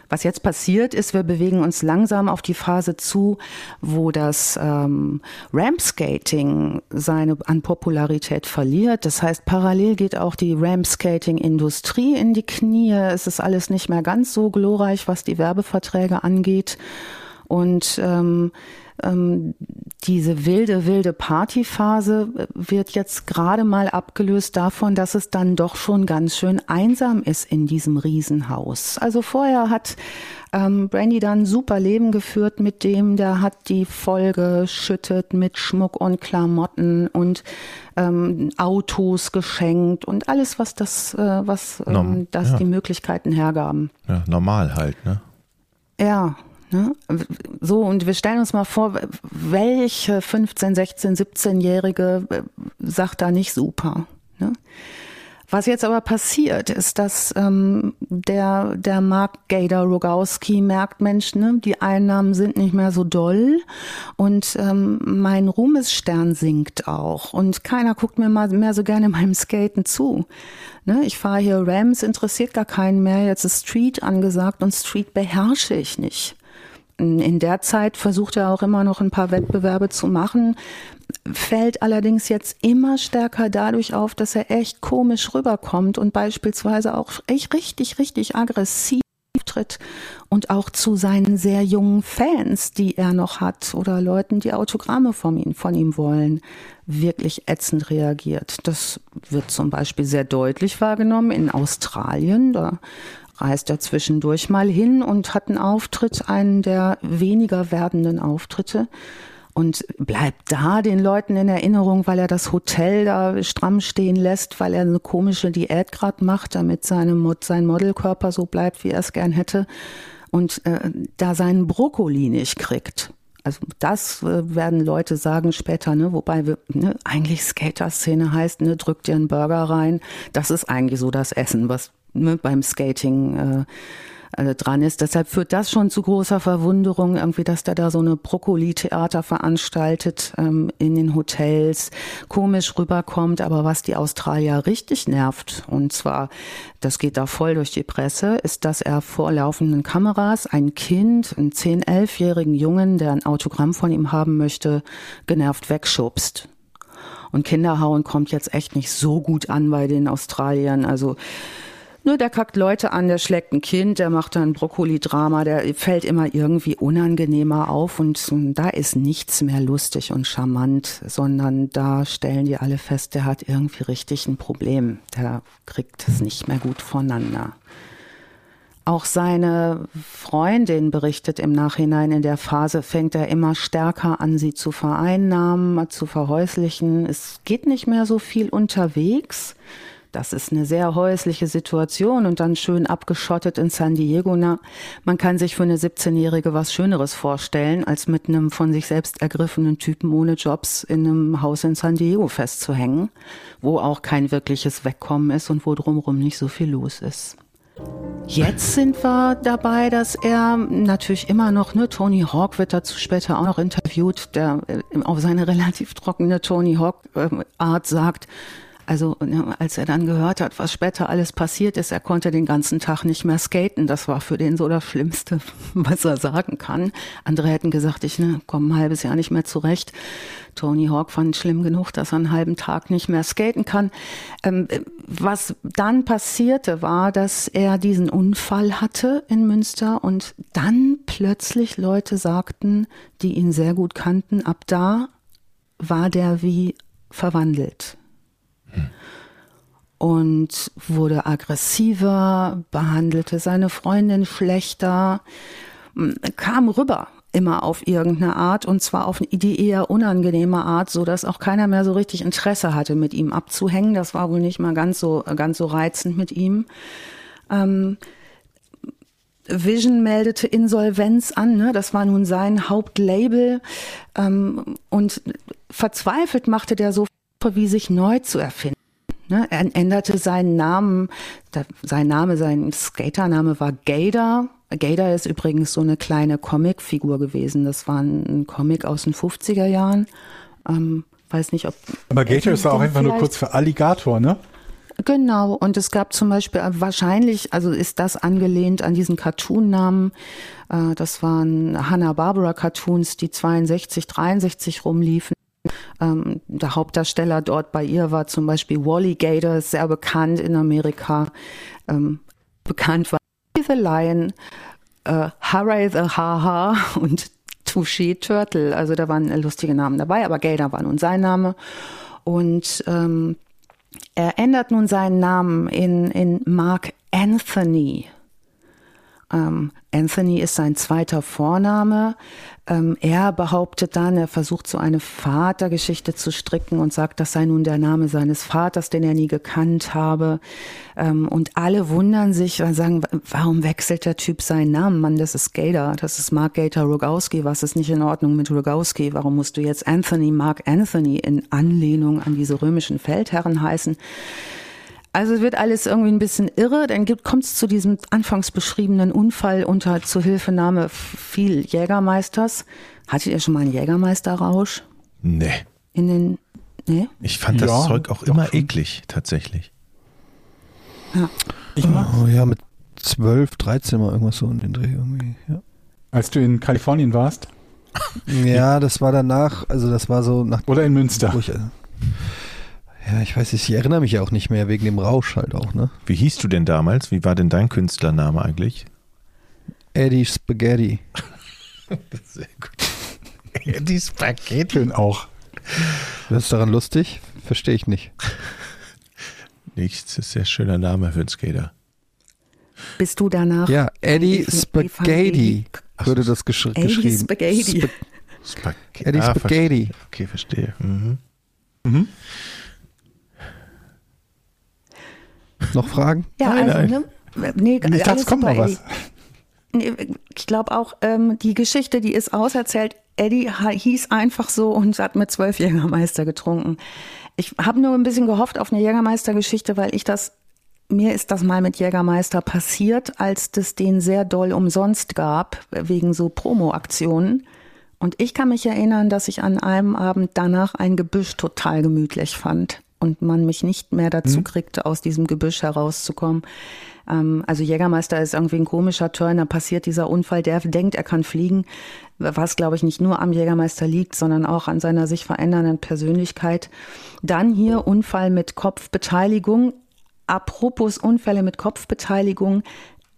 [0.09, 3.37] Was jetzt passiert ist, wir bewegen uns langsam auf die Phase zu,
[3.81, 9.05] wo das ähm, Rampskating seine an Popularität verliert.
[9.05, 12.91] Das heißt, parallel geht auch die Rampskating-Industrie in die Knie.
[12.91, 16.77] Es ist alles nicht mehr ganz so glorreich, was die Werbeverträge angeht.
[17.47, 18.51] Und ähm,
[19.01, 19.55] ähm,
[20.03, 26.05] diese wilde, wilde Partyphase wird jetzt gerade mal abgelöst davon, dass es dann doch schon
[26.05, 28.97] ganz schön einsam ist in diesem Riesenhaus.
[28.97, 29.95] Also vorher hat
[30.51, 35.57] ähm, Brandy dann ein super Leben geführt mit dem, der hat die voll geschüttet mit
[35.57, 37.43] Schmuck und Klamotten und
[37.95, 42.57] ähm, Autos geschenkt und alles, was das, äh, was ähm, Norm- das ja.
[42.57, 43.89] die Möglichkeiten hergaben.
[44.07, 45.21] Ja, normal halt, ne?
[45.99, 46.35] Ja,
[46.73, 46.93] ne?
[47.61, 48.99] so und wir stellen uns mal vor,
[49.31, 52.41] welche 15, 16, 17-Jährige äh,
[52.79, 54.07] sagt da nicht super.
[54.39, 54.53] Ne?
[55.53, 61.59] Was jetzt aber passiert, ist, dass ähm, der, der Mark Gator Rogowski merkt, Mensch, ne,
[61.63, 63.59] die Einnahmen sind nicht mehr so doll
[64.15, 69.35] und ähm, mein Ruhmesstern sinkt auch und keiner guckt mir mal mehr so gerne beim
[69.35, 70.25] Skaten zu.
[70.85, 75.13] Ne, ich fahre hier Rams, interessiert gar keinen mehr, jetzt ist Street angesagt und Street
[75.13, 76.35] beherrsche ich nicht.
[76.97, 80.55] In der Zeit versucht er auch immer noch ein paar Wettbewerbe zu machen,
[81.31, 87.11] fällt allerdings jetzt immer stärker dadurch auf, dass er echt komisch rüberkommt und beispielsweise auch
[87.27, 89.01] echt richtig, richtig aggressiv
[89.45, 89.79] tritt
[90.29, 95.13] und auch zu seinen sehr jungen Fans, die er noch hat oder Leuten, die Autogramme
[95.13, 96.41] von ihm, von ihm wollen,
[96.85, 98.67] wirklich ätzend reagiert.
[98.67, 102.53] Das wird zum Beispiel sehr deutlich wahrgenommen in Australien.
[102.53, 102.79] Da
[103.37, 108.87] reist er zwischendurch mal hin und hat einen Auftritt, einen der weniger werdenden Auftritte
[109.53, 114.59] und bleibt da den Leuten in Erinnerung, weil er das Hotel da stramm stehen lässt,
[114.59, 118.99] weil er eine komische Diät gerade macht, damit seine, sein Modelkörper so bleibt, wie er
[118.99, 119.67] es gern hätte
[120.31, 123.13] und äh, da seinen Brokkoli nicht kriegt.
[123.43, 128.77] Also das äh, werden Leute sagen später, ne, wobei wir, ne, eigentlich Skater-Szene heißt, ne,
[128.77, 129.99] drückt dir einen Burger rein.
[130.31, 133.65] Das ist eigentlich so das Essen, was ne, beim Skating äh,
[134.37, 135.01] äh, dran ist.
[135.01, 140.33] Deshalb führt das schon zu großer Verwunderung, irgendwie, dass der da so eine Brokkoli-Theater veranstaltet
[140.37, 141.91] ähm, in den Hotels,
[142.29, 146.29] komisch rüberkommt, aber was die Australier richtig nervt, und zwar,
[146.79, 151.35] das geht da voll durch die Presse, ist, dass er vor laufenden Kameras ein Kind,
[151.37, 154.83] einen 10-, 11-jährigen Jungen, der ein Autogramm von ihm haben möchte,
[155.27, 156.49] genervt wegschubst.
[157.31, 160.85] Und Kinderhauen kommt jetzt echt nicht so gut an bei den Australiern.
[160.85, 161.15] Also
[162.05, 166.03] nur der kackt Leute an, der schlägt ein Kind, der macht dann Brokkoli-Drama, der fällt
[166.03, 168.19] immer irgendwie unangenehmer auf und
[168.57, 173.47] da ist nichts mehr lustig und charmant, sondern da stellen die alle fest, der hat
[173.47, 174.99] irgendwie richtig ein Problem.
[175.15, 177.53] Der kriegt es nicht mehr gut voneinander.
[178.85, 184.53] Auch seine Freundin berichtet im Nachhinein, in der Phase fängt er immer stärker an, sie
[184.53, 187.05] zu vereinnahmen, zu verhäuslichen.
[187.05, 189.55] Es geht nicht mehr so viel unterwegs.
[190.13, 194.35] Das ist eine sehr häusliche Situation und dann schön abgeschottet in San Diego.
[194.35, 194.59] Na,
[195.03, 199.23] man kann sich für eine 17-Jährige was Schöneres vorstellen, als mit einem von sich selbst
[199.23, 203.09] ergriffenen Typen ohne Jobs in einem Haus in San Diego festzuhängen,
[203.59, 207.37] wo auch kein wirkliches Wegkommen ist und wo drumherum nicht so viel los ist.
[208.27, 213.39] Jetzt sind wir dabei, dass er natürlich immer noch, ne, Tony Hawk wird dazu später
[213.39, 218.27] auch noch interviewt, der äh, auf seine relativ trockene Tony Hawk äh, Art sagt,
[218.85, 222.45] also ne, als er dann gehört hat, was später alles passiert ist, er konnte den
[222.45, 223.87] ganzen Tag nicht mehr skaten.
[223.87, 225.39] Das war für den so das Schlimmste,
[225.73, 226.91] was er sagen kann.
[227.23, 229.93] Andere hätten gesagt, ich ne, komme ein halbes Jahr nicht mehr zurecht.
[230.55, 233.91] Tony Hawk fand schlimm genug, dass er einen halben Tag nicht mehr skaten kann.
[234.43, 234.67] Ähm,
[235.07, 242.17] was dann passierte, war, dass er diesen Unfall hatte in Münster und dann plötzlich Leute
[242.17, 242.87] sagten,
[243.21, 245.09] die ihn sehr gut kannten, ab da
[245.79, 246.75] war der wie
[247.09, 247.97] verwandelt.
[250.03, 255.21] Und wurde aggressiver, behandelte seine Freundin schlechter,
[256.35, 261.23] kam rüber immer auf irgendeine Art und zwar auf die eher unangenehme Art, so dass
[261.23, 263.93] auch keiner mehr so richtig Interesse hatte, mit ihm abzuhängen.
[263.93, 266.65] Das war wohl nicht mal ganz so ganz so reizend mit ihm.
[267.49, 267.95] Ähm,
[269.47, 271.71] Vision meldete Insolvenz an, ne?
[271.71, 273.61] das war nun sein Hauptlabel
[274.15, 275.21] ähm, und
[275.69, 277.07] verzweifelt machte der so
[277.53, 278.82] wie sich neu zu erfinden.
[279.29, 279.47] Ne?
[279.49, 281.09] Er änderte seinen Namen,
[281.53, 284.49] der, sein Name, sein Skatername war Gator.
[284.69, 287.65] Gator ist übrigens so eine kleine Comicfigur gewesen.
[287.65, 290.07] Das war ein Comic aus den 50er Jahren.
[290.67, 291.75] Ähm, weiß nicht, ob.
[292.09, 294.37] Aber Gator ist auch einfach nur kurz für Alligator, ne?
[295.05, 300.11] Genau, und es gab zum Beispiel äh, wahrscheinlich, also ist das angelehnt an diesen Cartoon-Namen.
[300.69, 305.33] Äh, das waren Hanna-Barbera-Cartoons, die 62, 63 rumliefen.
[306.01, 311.27] Ähm, der Hauptdarsteller dort bei ihr war zum Beispiel Wally Gator, sehr bekannt in Amerika.
[311.87, 312.19] Ähm,
[312.63, 313.19] bekannt war
[313.55, 314.33] the Lion,
[315.05, 317.31] äh, Hurray the Haha und
[317.65, 318.75] Touché Turtle.
[318.75, 321.55] Also da waren lustige Namen dabei, aber Gator war nun sein Name.
[322.23, 323.37] Und ähm,
[324.15, 328.07] er ändert nun seinen Namen in, in Mark Anthony.
[329.33, 332.15] Ähm, Anthony ist sein zweiter Vorname.
[332.65, 337.45] Ähm, er behauptet dann, er versucht so eine Vatergeschichte zu stricken und sagt, das sei
[337.45, 340.39] nun der Name seines Vaters, den er nie gekannt habe.
[340.95, 344.99] Ähm, und alle wundern sich und sagen, warum wechselt der Typ seinen Namen?
[344.99, 347.43] Mann, das ist Gator, das ist Mark Gator Rogowski.
[347.43, 349.13] Was ist nicht in Ordnung mit Rogowski?
[349.13, 353.97] Warum musst du jetzt Anthony, Mark Anthony in Anlehnung an diese römischen Feldherren heißen?
[355.13, 356.87] Also es wird alles irgendwie ein bisschen irre.
[356.87, 362.65] Dann kommt es zu diesem anfangs beschriebenen Unfall unter Zuhilfenahme viel Jägermeisters.
[363.07, 364.83] Hattet ihr schon mal einen Jägermeisterrausch?
[365.21, 365.53] Nee.
[365.93, 366.37] In den,
[366.87, 367.07] nee?
[367.21, 369.71] Ich fand das ja, Zeug auch immer eklig, tatsächlich.
[371.13, 371.29] Ja.
[371.75, 372.07] Ich mag.
[372.19, 372.59] Oh, ja, mit
[372.95, 375.61] 12, 13 mal irgendwas so in den Dreh irgendwie, ja.
[376.09, 377.47] Als du in Kalifornien warst?
[378.25, 380.61] ja, das war danach, also das war so nach.
[380.65, 381.35] Oder in Münster.
[381.37, 381.51] Ich,
[383.07, 385.53] ja, ich weiß nicht, ich erinnere mich ja auch nicht mehr wegen dem Rausch halt
[385.55, 385.89] auch, ne?
[386.05, 387.11] Wie hieß du denn damals?
[387.11, 388.85] Wie war denn dein Künstlername eigentlich?
[389.93, 390.99] Eddie Spaghetti.
[392.23, 393.65] Sehr gut.
[393.65, 394.73] Eddie Spaghetti.
[394.73, 395.27] Schön auch.
[396.29, 397.21] Was ist daran lustig?
[397.45, 398.11] Verstehe ich nicht.
[399.75, 401.73] Nichts, ist ein sehr schöner Name für einen Skater.
[402.97, 403.67] Bist du danach?
[403.69, 405.65] Ja, Eddie Spaghetti
[406.03, 407.19] würde das gesch Eddie geschrieben.
[407.19, 407.79] Spaghetti.
[407.81, 407.89] Sp
[408.45, 409.05] Spaghetti.
[409.05, 409.89] Eddie ah, Spaghetti.
[410.07, 410.73] okay, verstehe.
[410.79, 411.17] Mhm.
[411.85, 412.07] Mhm.
[415.73, 416.25] Noch Fragen?
[416.39, 417.03] Ja, nein, also, nein.
[417.35, 418.81] Ne, nee, ich dachte, kommt noch was.
[420.35, 422.95] Ich glaube auch, ähm, die Geschichte, die ist auserzählt.
[423.15, 426.77] Eddie hieß einfach so und hat mit zwölf Jägermeister getrunken.
[427.35, 430.33] Ich habe nur ein bisschen gehofft auf eine Jägermeister-Geschichte, weil ich das,
[430.89, 436.13] mir ist das mal mit Jägermeister passiert, als das den sehr doll umsonst gab, wegen
[436.13, 437.47] so Promo-Aktionen.
[437.97, 442.37] Und ich kann mich erinnern, dass ich an einem Abend danach ein Gebüsch total gemütlich
[442.37, 444.43] fand und man mich nicht mehr dazu mhm.
[444.45, 446.43] kriegte, aus diesem Gebüsch herauszukommen.
[447.07, 451.03] Ähm, also Jägermeister ist irgendwie ein komischer Turn, da passiert dieser Unfall, der denkt, er
[451.03, 451.65] kann fliegen,
[452.17, 456.69] was glaube ich nicht nur am Jägermeister liegt, sondern auch an seiner sich verändernden Persönlichkeit.
[457.21, 459.73] Dann hier Unfall mit Kopfbeteiligung.
[460.25, 462.63] Apropos Unfälle mit Kopfbeteiligung,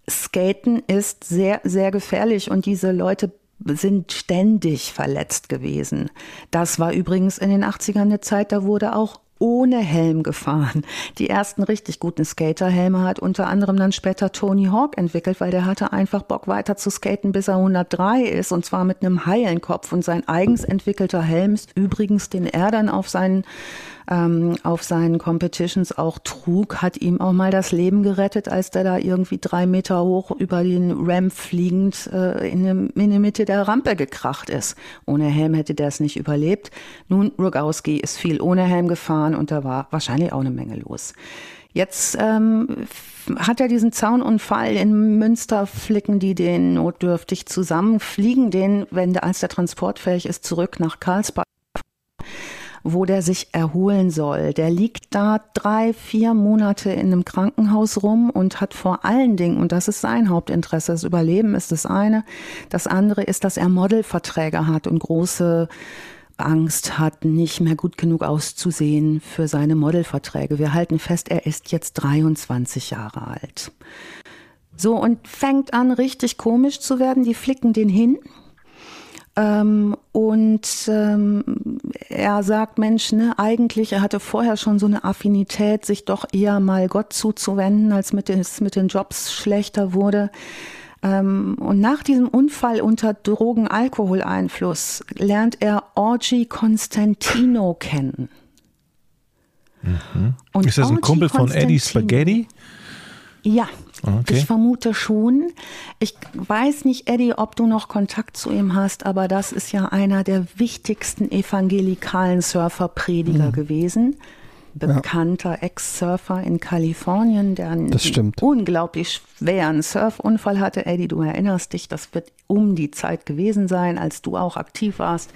[0.10, 3.32] Skaten ist sehr, sehr gefährlich und diese Leute
[3.64, 6.10] sind ständig verletzt gewesen.
[6.50, 10.86] Das war übrigens in den 80ern eine Zeit, da wurde auch ohne Helm gefahren.
[11.18, 15.66] Die ersten richtig guten Skaterhelme hat unter anderem dann später Tony Hawk entwickelt, weil der
[15.66, 19.62] hatte einfach Bock weiter zu skaten, bis er 103 ist und zwar mit einem heilen
[19.62, 23.44] Kopf und sein eigens entwickelter Helm ist übrigens, den er dann auf seinen
[24.10, 28.84] ähm, auf seinen Competitions auch trug, hat ihm auch mal das Leben gerettet, als der
[28.84, 33.46] da irgendwie drei Meter hoch über den Ramp fliegend äh, in, dem, in die Mitte
[33.46, 34.76] der Rampe gekracht ist.
[35.06, 36.72] Ohne Helm hätte der es nicht überlebt.
[37.08, 41.14] Nun, Rogowski ist viel ohne Helm gefahren und da war wahrscheinlich auch eine Menge los.
[41.74, 42.88] Jetzt ähm,
[43.38, 49.26] hat er diesen Zaununfall in Münster, flicken die den notdürftig zusammen, fliegen den, wenn der,
[49.26, 51.46] als der transportfähig ist, zurück nach Karlsbad
[52.86, 54.54] wo der sich erholen soll.
[54.54, 59.58] Der liegt da drei, vier Monate in einem Krankenhaus rum und hat vor allen Dingen,
[59.58, 62.24] und das ist sein Hauptinteresse, das Überleben ist das eine.
[62.70, 65.68] Das andere ist, dass er Modelverträge hat und große
[66.38, 70.60] Angst hat, nicht mehr gut genug auszusehen für seine Modelverträge.
[70.60, 73.72] Wir halten fest, er ist jetzt 23 Jahre alt.
[74.78, 77.24] So, und fängt an, richtig komisch zu werden.
[77.24, 78.20] Die flicken den hin
[79.38, 81.44] Ähm, und ähm,
[82.08, 86.60] er sagt, Mensch, ne, eigentlich, er hatte vorher schon so eine Affinität, sich doch eher
[86.60, 90.32] mal Gott zuzuwenden, als mit, des, mit den Jobs schlechter wurde.
[91.04, 98.30] Ähm, und nach diesem Unfall unter Drogen-Alkoholeinfluss lernt er Orgy Constantino kennen.
[99.82, 100.34] Mhm.
[100.66, 102.48] Ist das ein Kumpel von Eddie Spaghetti?
[103.46, 103.68] Ja,
[104.02, 104.34] okay.
[104.34, 105.52] ich vermute schon.
[106.00, 109.86] Ich weiß nicht, Eddie, ob du noch Kontakt zu ihm hast, aber das ist ja
[109.86, 113.52] einer der wichtigsten evangelikalen Surferprediger mhm.
[113.52, 114.16] gewesen.
[114.74, 115.62] Bekannter ja.
[115.62, 117.96] Ex-Surfer in Kalifornien, der einen
[118.42, 120.86] unglaublich schweren Surfunfall hatte.
[120.86, 125.00] Eddie, du erinnerst dich, das wird um die Zeit gewesen sein, als du auch aktiv
[125.00, 125.32] warst.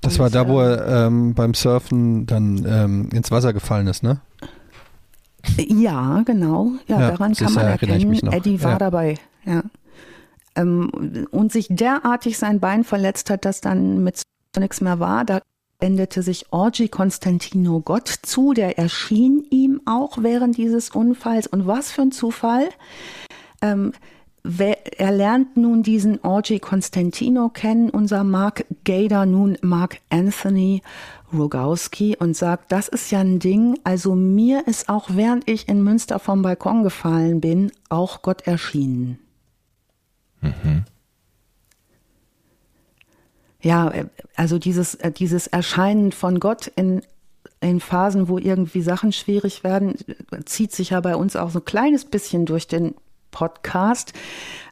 [0.00, 4.20] Das war da, wo er ähm, beim Surfen dann ähm, ins Wasser gefallen ist, ne?
[5.56, 6.72] Ja, genau.
[6.86, 8.78] Ja, ja daran kann man erkennen, Eddie war ja.
[8.78, 9.14] dabei.
[9.44, 9.62] Ja.
[10.56, 14.22] Ähm, und sich derartig sein Bein verletzt hat, dass dann mit
[14.58, 15.24] nichts mehr war.
[15.24, 15.40] Da
[15.80, 21.46] wendete sich Orgi Constantino Gott zu, der erschien ihm auch während dieses Unfalls.
[21.46, 22.68] Und was für ein Zufall.
[23.60, 23.92] Ähm,
[24.98, 30.82] er lernt nun diesen Orgi Constantino kennen, unser Mark Gader, nun Mark Anthony
[31.34, 35.82] Rogowski und sagt, das ist ja ein Ding, also mir ist auch während ich in
[35.82, 39.18] Münster vom Balkon gefallen bin, auch Gott erschienen.
[40.40, 40.84] Mhm.
[43.60, 43.92] Ja,
[44.36, 47.02] also dieses, äh, dieses Erscheinen von Gott in,
[47.60, 49.94] in Phasen, wo irgendwie Sachen schwierig werden,
[50.44, 52.94] zieht sich ja bei uns auch so ein kleines bisschen durch den
[53.30, 54.12] Podcast.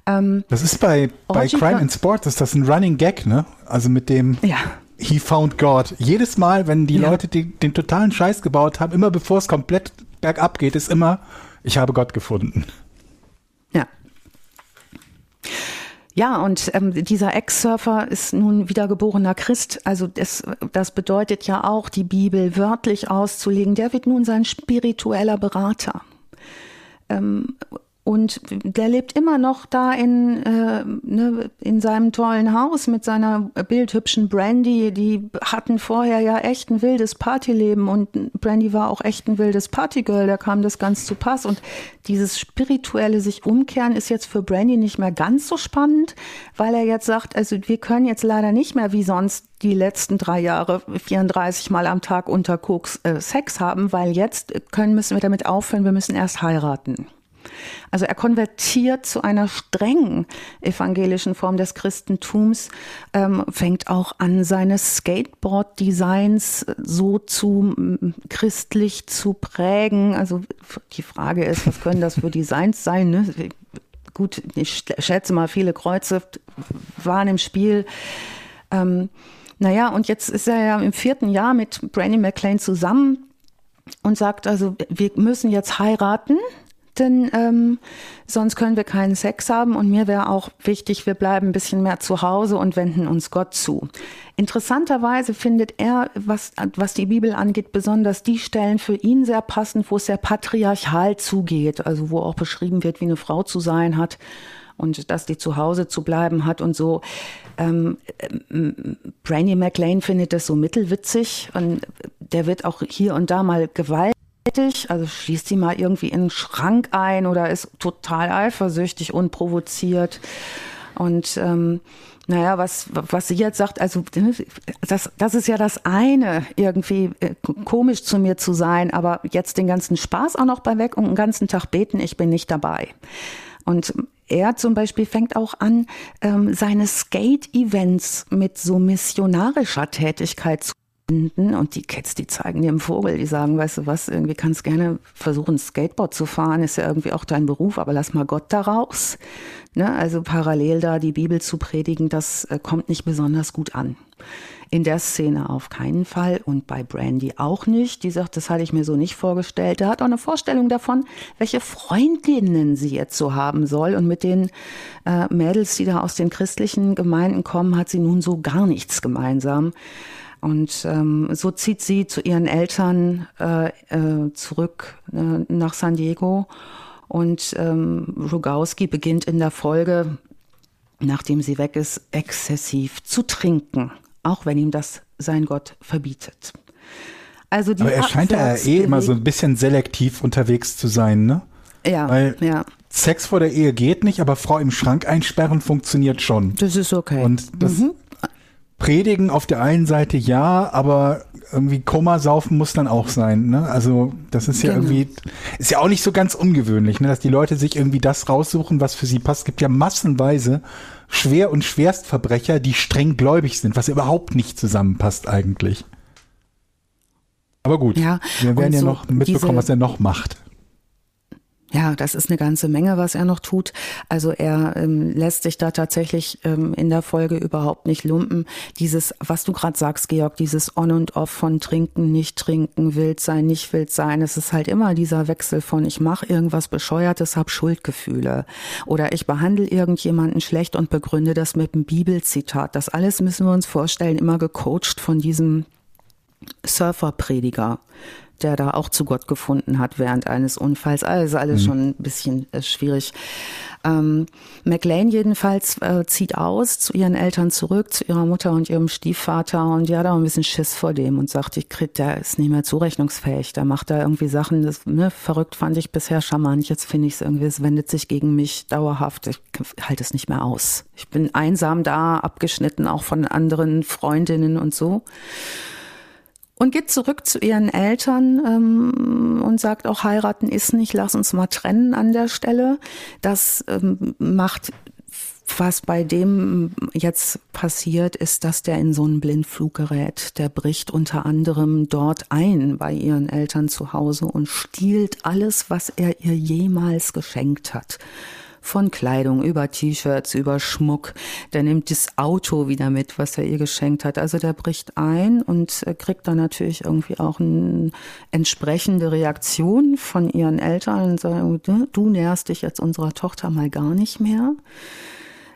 [0.06, 3.46] Ähm, das ist bei, bei Crime in Sport, ist das ein Running Gag, ne?
[3.66, 4.36] Also mit dem.
[4.42, 4.58] Ja.
[4.99, 5.95] He found God.
[5.99, 7.11] Jedes Mal, wenn die ja.
[7.11, 11.20] Leute die, den totalen Scheiß gebaut haben, immer bevor es komplett bergab geht, ist immer,
[11.62, 12.64] ich habe Gott gefunden.
[13.72, 13.86] Ja.
[16.14, 19.80] Ja, und ähm, dieser Ex-Surfer ist nun wiedergeborener Christ.
[19.84, 23.74] Also das, das bedeutet ja auch, die Bibel wörtlich auszulegen.
[23.74, 26.03] Der wird nun sein spiritueller Berater.
[27.09, 27.57] Ähm,
[28.05, 33.50] und der lebt immer noch da in, äh, ne, in seinem tollen Haus mit seiner
[33.68, 34.90] bildhübschen Brandy.
[34.90, 39.68] Die hatten vorher ja echt ein wildes Partyleben und Brandy war auch echt ein wildes
[39.68, 40.26] Partygirl.
[40.26, 41.46] Da kam das ganz zu Pass.
[41.46, 41.62] Und
[42.09, 46.16] dieses spirituelle sich umkehren ist jetzt für Brandy nicht mehr ganz so spannend,
[46.57, 50.18] weil er jetzt sagt, also wir können jetzt leider nicht mehr wie sonst die letzten
[50.18, 55.16] drei Jahre 34 Mal am Tag unter Koks äh, Sex haben, weil jetzt können, müssen
[55.16, 57.07] wir damit aufhören, wir müssen erst heiraten.
[57.90, 60.26] Also er konvertiert zu einer strengen
[60.60, 62.70] evangelischen Form des Christentums,
[63.12, 67.74] ähm, fängt auch an, seine Skateboard-Designs so zu
[68.28, 70.14] christlich zu prägen.
[70.14, 70.42] Also
[70.92, 73.10] die Frage ist, was können das für Designs sein?
[73.10, 73.26] Ne?
[74.14, 76.22] Gut, ich schätze mal, viele Kreuze
[77.02, 77.86] waren im Spiel.
[78.70, 79.08] Ähm,
[79.58, 83.28] naja, und jetzt ist er ja im vierten Jahr mit Brandy McLean zusammen
[84.02, 86.36] und sagt also, wir müssen jetzt heiraten
[86.99, 87.78] denn ähm,
[88.26, 91.82] sonst können wir keinen Sex haben und mir wäre auch wichtig, wir bleiben ein bisschen
[91.82, 93.88] mehr zu Hause und wenden uns Gott zu.
[94.36, 99.90] Interessanterweise findet er, was, was die Bibel angeht, besonders die Stellen für ihn sehr passend,
[99.90, 103.97] wo es sehr patriarchal zugeht, also wo auch beschrieben wird, wie eine Frau zu sein
[103.97, 104.18] hat
[104.76, 107.01] und dass die zu Hause zu bleiben hat und so.
[107.57, 107.99] Ähm,
[108.51, 111.80] ähm, Brainy McLean findet das so mittelwitzig und
[112.18, 114.14] der wird auch hier und da mal Gewalt
[114.88, 120.20] also schließt sie mal irgendwie in einen Schrank ein oder ist total eifersüchtig, unprovoziert.
[120.95, 121.80] Und ähm,
[122.26, 124.05] naja, was, was sie jetzt sagt, also
[124.86, 127.34] das, das ist ja das eine, irgendwie äh,
[127.64, 131.05] komisch zu mir zu sein, aber jetzt den ganzen Spaß auch noch bei weg und
[131.05, 132.88] den ganzen Tag beten, ich bin nicht dabei.
[133.64, 133.95] Und
[134.28, 135.86] er zum Beispiel fängt auch an,
[136.20, 140.72] ähm, seine Skate-Events mit so missionarischer Tätigkeit zu
[141.11, 144.64] und die Kids, die zeigen dir im Vogel, die sagen, weißt du was, irgendwie kannst
[144.64, 148.44] gerne versuchen, Skateboard zu fahren, ist ja irgendwie auch dein Beruf, aber lass mal Gott
[148.48, 149.18] da raus.
[149.74, 149.92] Ne?
[149.92, 153.96] Also parallel da die Bibel zu predigen, das äh, kommt nicht besonders gut an.
[154.70, 158.05] In der Szene auf keinen Fall und bei Brandy auch nicht.
[158.05, 159.82] Die sagt, das hatte ich mir so nicht vorgestellt.
[159.82, 161.05] Da hat auch eine Vorstellung davon,
[161.36, 163.94] welche Freundinnen sie jetzt so haben soll.
[163.94, 164.48] Und mit den
[165.05, 169.03] äh, Mädels, die da aus den christlichen Gemeinden kommen, hat sie nun so gar nichts
[169.03, 169.72] gemeinsam.
[170.43, 176.49] Und ähm, so zieht sie zu ihren Eltern äh, äh, zurück äh, nach San Diego.
[177.07, 180.18] Und ähm, Rogowski beginnt in der Folge,
[180.99, 183.93] nachdem sie weg ist, exzessiv zu trinken,
[184.24, 186.53] auch wenn ihm das sein Gott verbietet.
[187.49, 191.24] Also die Aber er scheint ja eh immer so ein bisschen selektiv unterwegs zu sein,
[191.24, 191.43] ne?
[191.86, 192.64] Ja, Weil ja.
[192.88, 196.55] Sex vor der Ehe geht nicht, aber Frau im Schrank einsperren funktioniert schon.
[196.57, 197.22] Das ist okay.
[197.22, 197.93] Und das, mhm.
[198.83, 201.22] Predigen auf der einen Seite ja, aber
[201.53, 203.49] irgendwie Komasaufen muss dann auch sein.
[203.49, 203.70] Ne?
[203.70, 204.89] Also das ist ja genau.
[204.89, 205.14] irgendwie,
[205.61, 207.07] ist ja auch nicht so ganz ungewöhnlich, ne?
[207.07, 209.43] dass die Leute sich irgendwie das raussuchen, was für sie passt.
[209.43, 210.62] Es gibt ja massenweise
[211.07, 215.85] Schwer- und Schwerstverbrecher, die streng gläubig sind, was überhaupt nicht zusammenpasst eigentlich.
[217.62, 220.39] Aber gut, ja, wir werden ja so noch mitbekommen, was er noch macht.
[221.73, 223.73] Ja, das ist eine ganze Menge, was er noch tut.
[224.11, 228.45] Also er ähm, lässt sich da tatsächlich ähm, in der Folge überhaupt nicht lumpen.
[228.79, 233.20] Dieses, was du gerade sagst, Georg, dieses On und Off von trinken, nicht trinken, wild
[233.20, 234.20] sein, nicht wild sein.
[234.20, 238.45] Es ist halt immer dieser Wechsel von ich mache irgendwas Bescheuertes, hab Schuldgefühle.
[238.85, 242.77] Oder ich behandle irgendjemanden schlecht und begründe das mit einem Bibelzitat.
[242.77, 245.64] Das alles müssen wir uns vorstellen, immer gecoacht von diesem
[246.66, 247.79] Surferprediger,
[248.43, 251.05] der da auch zu Gott gefunden hat während eines Unfalls.
[251.05, 251.66] Also alles mhm.
[251.66, 253.12] schon ein bisschen äh, schwierig.
[253.84, 254.26] Ähm,
[254.64, 259.64] McLean jedenfalls äh, zieht aus zu ihren Eltern zurück, zu ihrer Mutter und ihrem Stiefvater
[259.66, 262.51] und hat auch ein bisschen Schiss vor dem und sagt, ich krieg, der ist nicht
[262.51, 266.84] mehr zurechnungsfähig, der macht da irgendwie Sachen, das ne, verrückt fand ich bisher charmant, jetzt
[266.84, 269.40] finde ich es irgendwie, es wendet sich gegen mich dauerhaft, ich
[269.80, 270.84] halte es nicht mehr aus.
[270.95, 275.03] Ich bin einsam da, abgeschnitten auch von anderen Freundinnen und so
[276.62, 281.32] und geht zurück zu ihren Eltern ähm, und sagt auch, heiraten ist nicht, lass uns
[281.32, 282.78] mal trennen an der Stelle.
[283.20, 284.72] Das ähm, macht
[285.58, 290.38] was bei dem jetzt passiert, ist, dass der in so einen Blindflug gerät.
[290.38, 295.90] Der bricht unter anderem dort ein bei ihren Eltern zu Hause und stiehlt alles, was
[295.90, 297.98] er ihr jemals geschenkt hat.
[298.64, 301.12] Von Kleidung über T-Shirts, über Schmuck.
[301.52, 304.16] Der nimmt das Auto wieder mit, was er ihr geschenkt hat.
[304.16, 307.90] Also der bricht ein und kriegt dann natürlich irgendwie auch eine
[308.30, 311.60] entsprechende Reaktion von ihren Eltern und sagen,
[311.92, 314.54] du näherst dich jetzt unserer Tochter mal gar nicht mehr.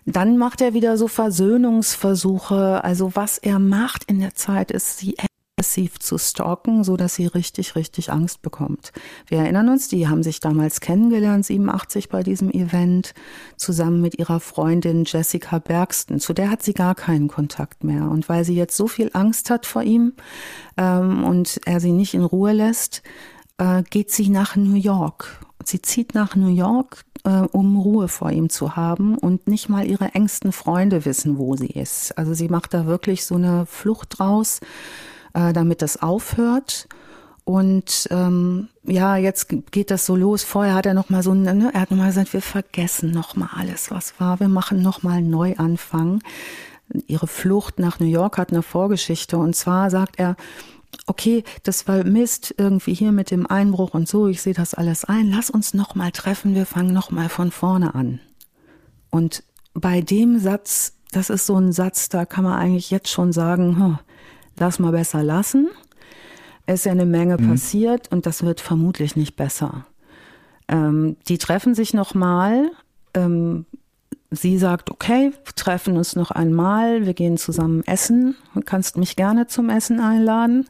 [0.04, 2.84] Dann macht er wieder so Versöhnungsversuche.
[2.84, 5.16] Also was er macht in der Zeit ist, sie
[5.66, 8.92] aggressiv zu stalken, so dass sie richtig, richtig Angst bekommt.
[9.26, 13.14] Wir erinnern uns, die haben sich damals kennengelernt, 87 bei diesem Event,
[13.56, 16.20] zusammen mit ihrer Freundin Jessica Bergsten.
[16.20, 18.08] Zu der hat sie gar keinen Kontakt mehr.
[18.08, 20.12] Und weil sie jetzt so viel Angst hat vor ihm
[20.76, 23.02] ähm, und er sie nicht in Ruhe lässt,
[23.58, 25.40] äh, geht sie nach New York.
[25.64, 29.84] Sie zieht nach New York, äh, um Ruhe vor ihm zu haben und nicht mal
[29.84, 32.16] ihre engsten Freunde wissen, wo sie ist.
[32.16, 34.60] Also sie macht da wirklich so eine Flucht draus
[35.36, 36.88] äh, damit das aufhört.
[37.44, 40.42] Und ähm, ja, jetzt geht das so los.
[40.42, 43.36] Vorher hat er noch mal so, ne, er hat noch mal gesagt, wir vergessen noch
[43.36, 44.40] mal alles, was war.
[44.40, 46.22] Wir machen noch mal einen Neuanfang.
[47.06, 49.38] Ihre Flucht nach New York hat eine Vorgeschichte.
[49.38, 50.34] Und zwar sagt er,
[51.06, 54.26] okay, das war Mist irgendwie hier mit dem Einbruch und so.
[54.26, 55.30] Ich sehe das alles ein.
[55.30, 56.54] Lass uns noch mal treffen.
[56.54, 58.20] Wir fangen noch mal von vorne an.
[59.10, 63.32] Und bei dem Satz, das ist so ein Satz, da kann man eigentlich jetzt schon
[63.32, 63.98] sagen, hm,
[64.58, 65.68] lass mal besser lassen.
[66.66, 67.50] Es ist ja eine Menge mhm.
[67.50, 69.86] passiert und das wird vermutlich nicht besser.
[70.68, 72.70] Ähm, die treffen sich nochmal.
[73.14, 73.66] Ähm,
[74.30, 78.36] sie sagt, okay, treffen uns noch einmal, wir gehen zusammen essen.
[78.54, 80.66] Du kannst mich gerne zum Essen einladen.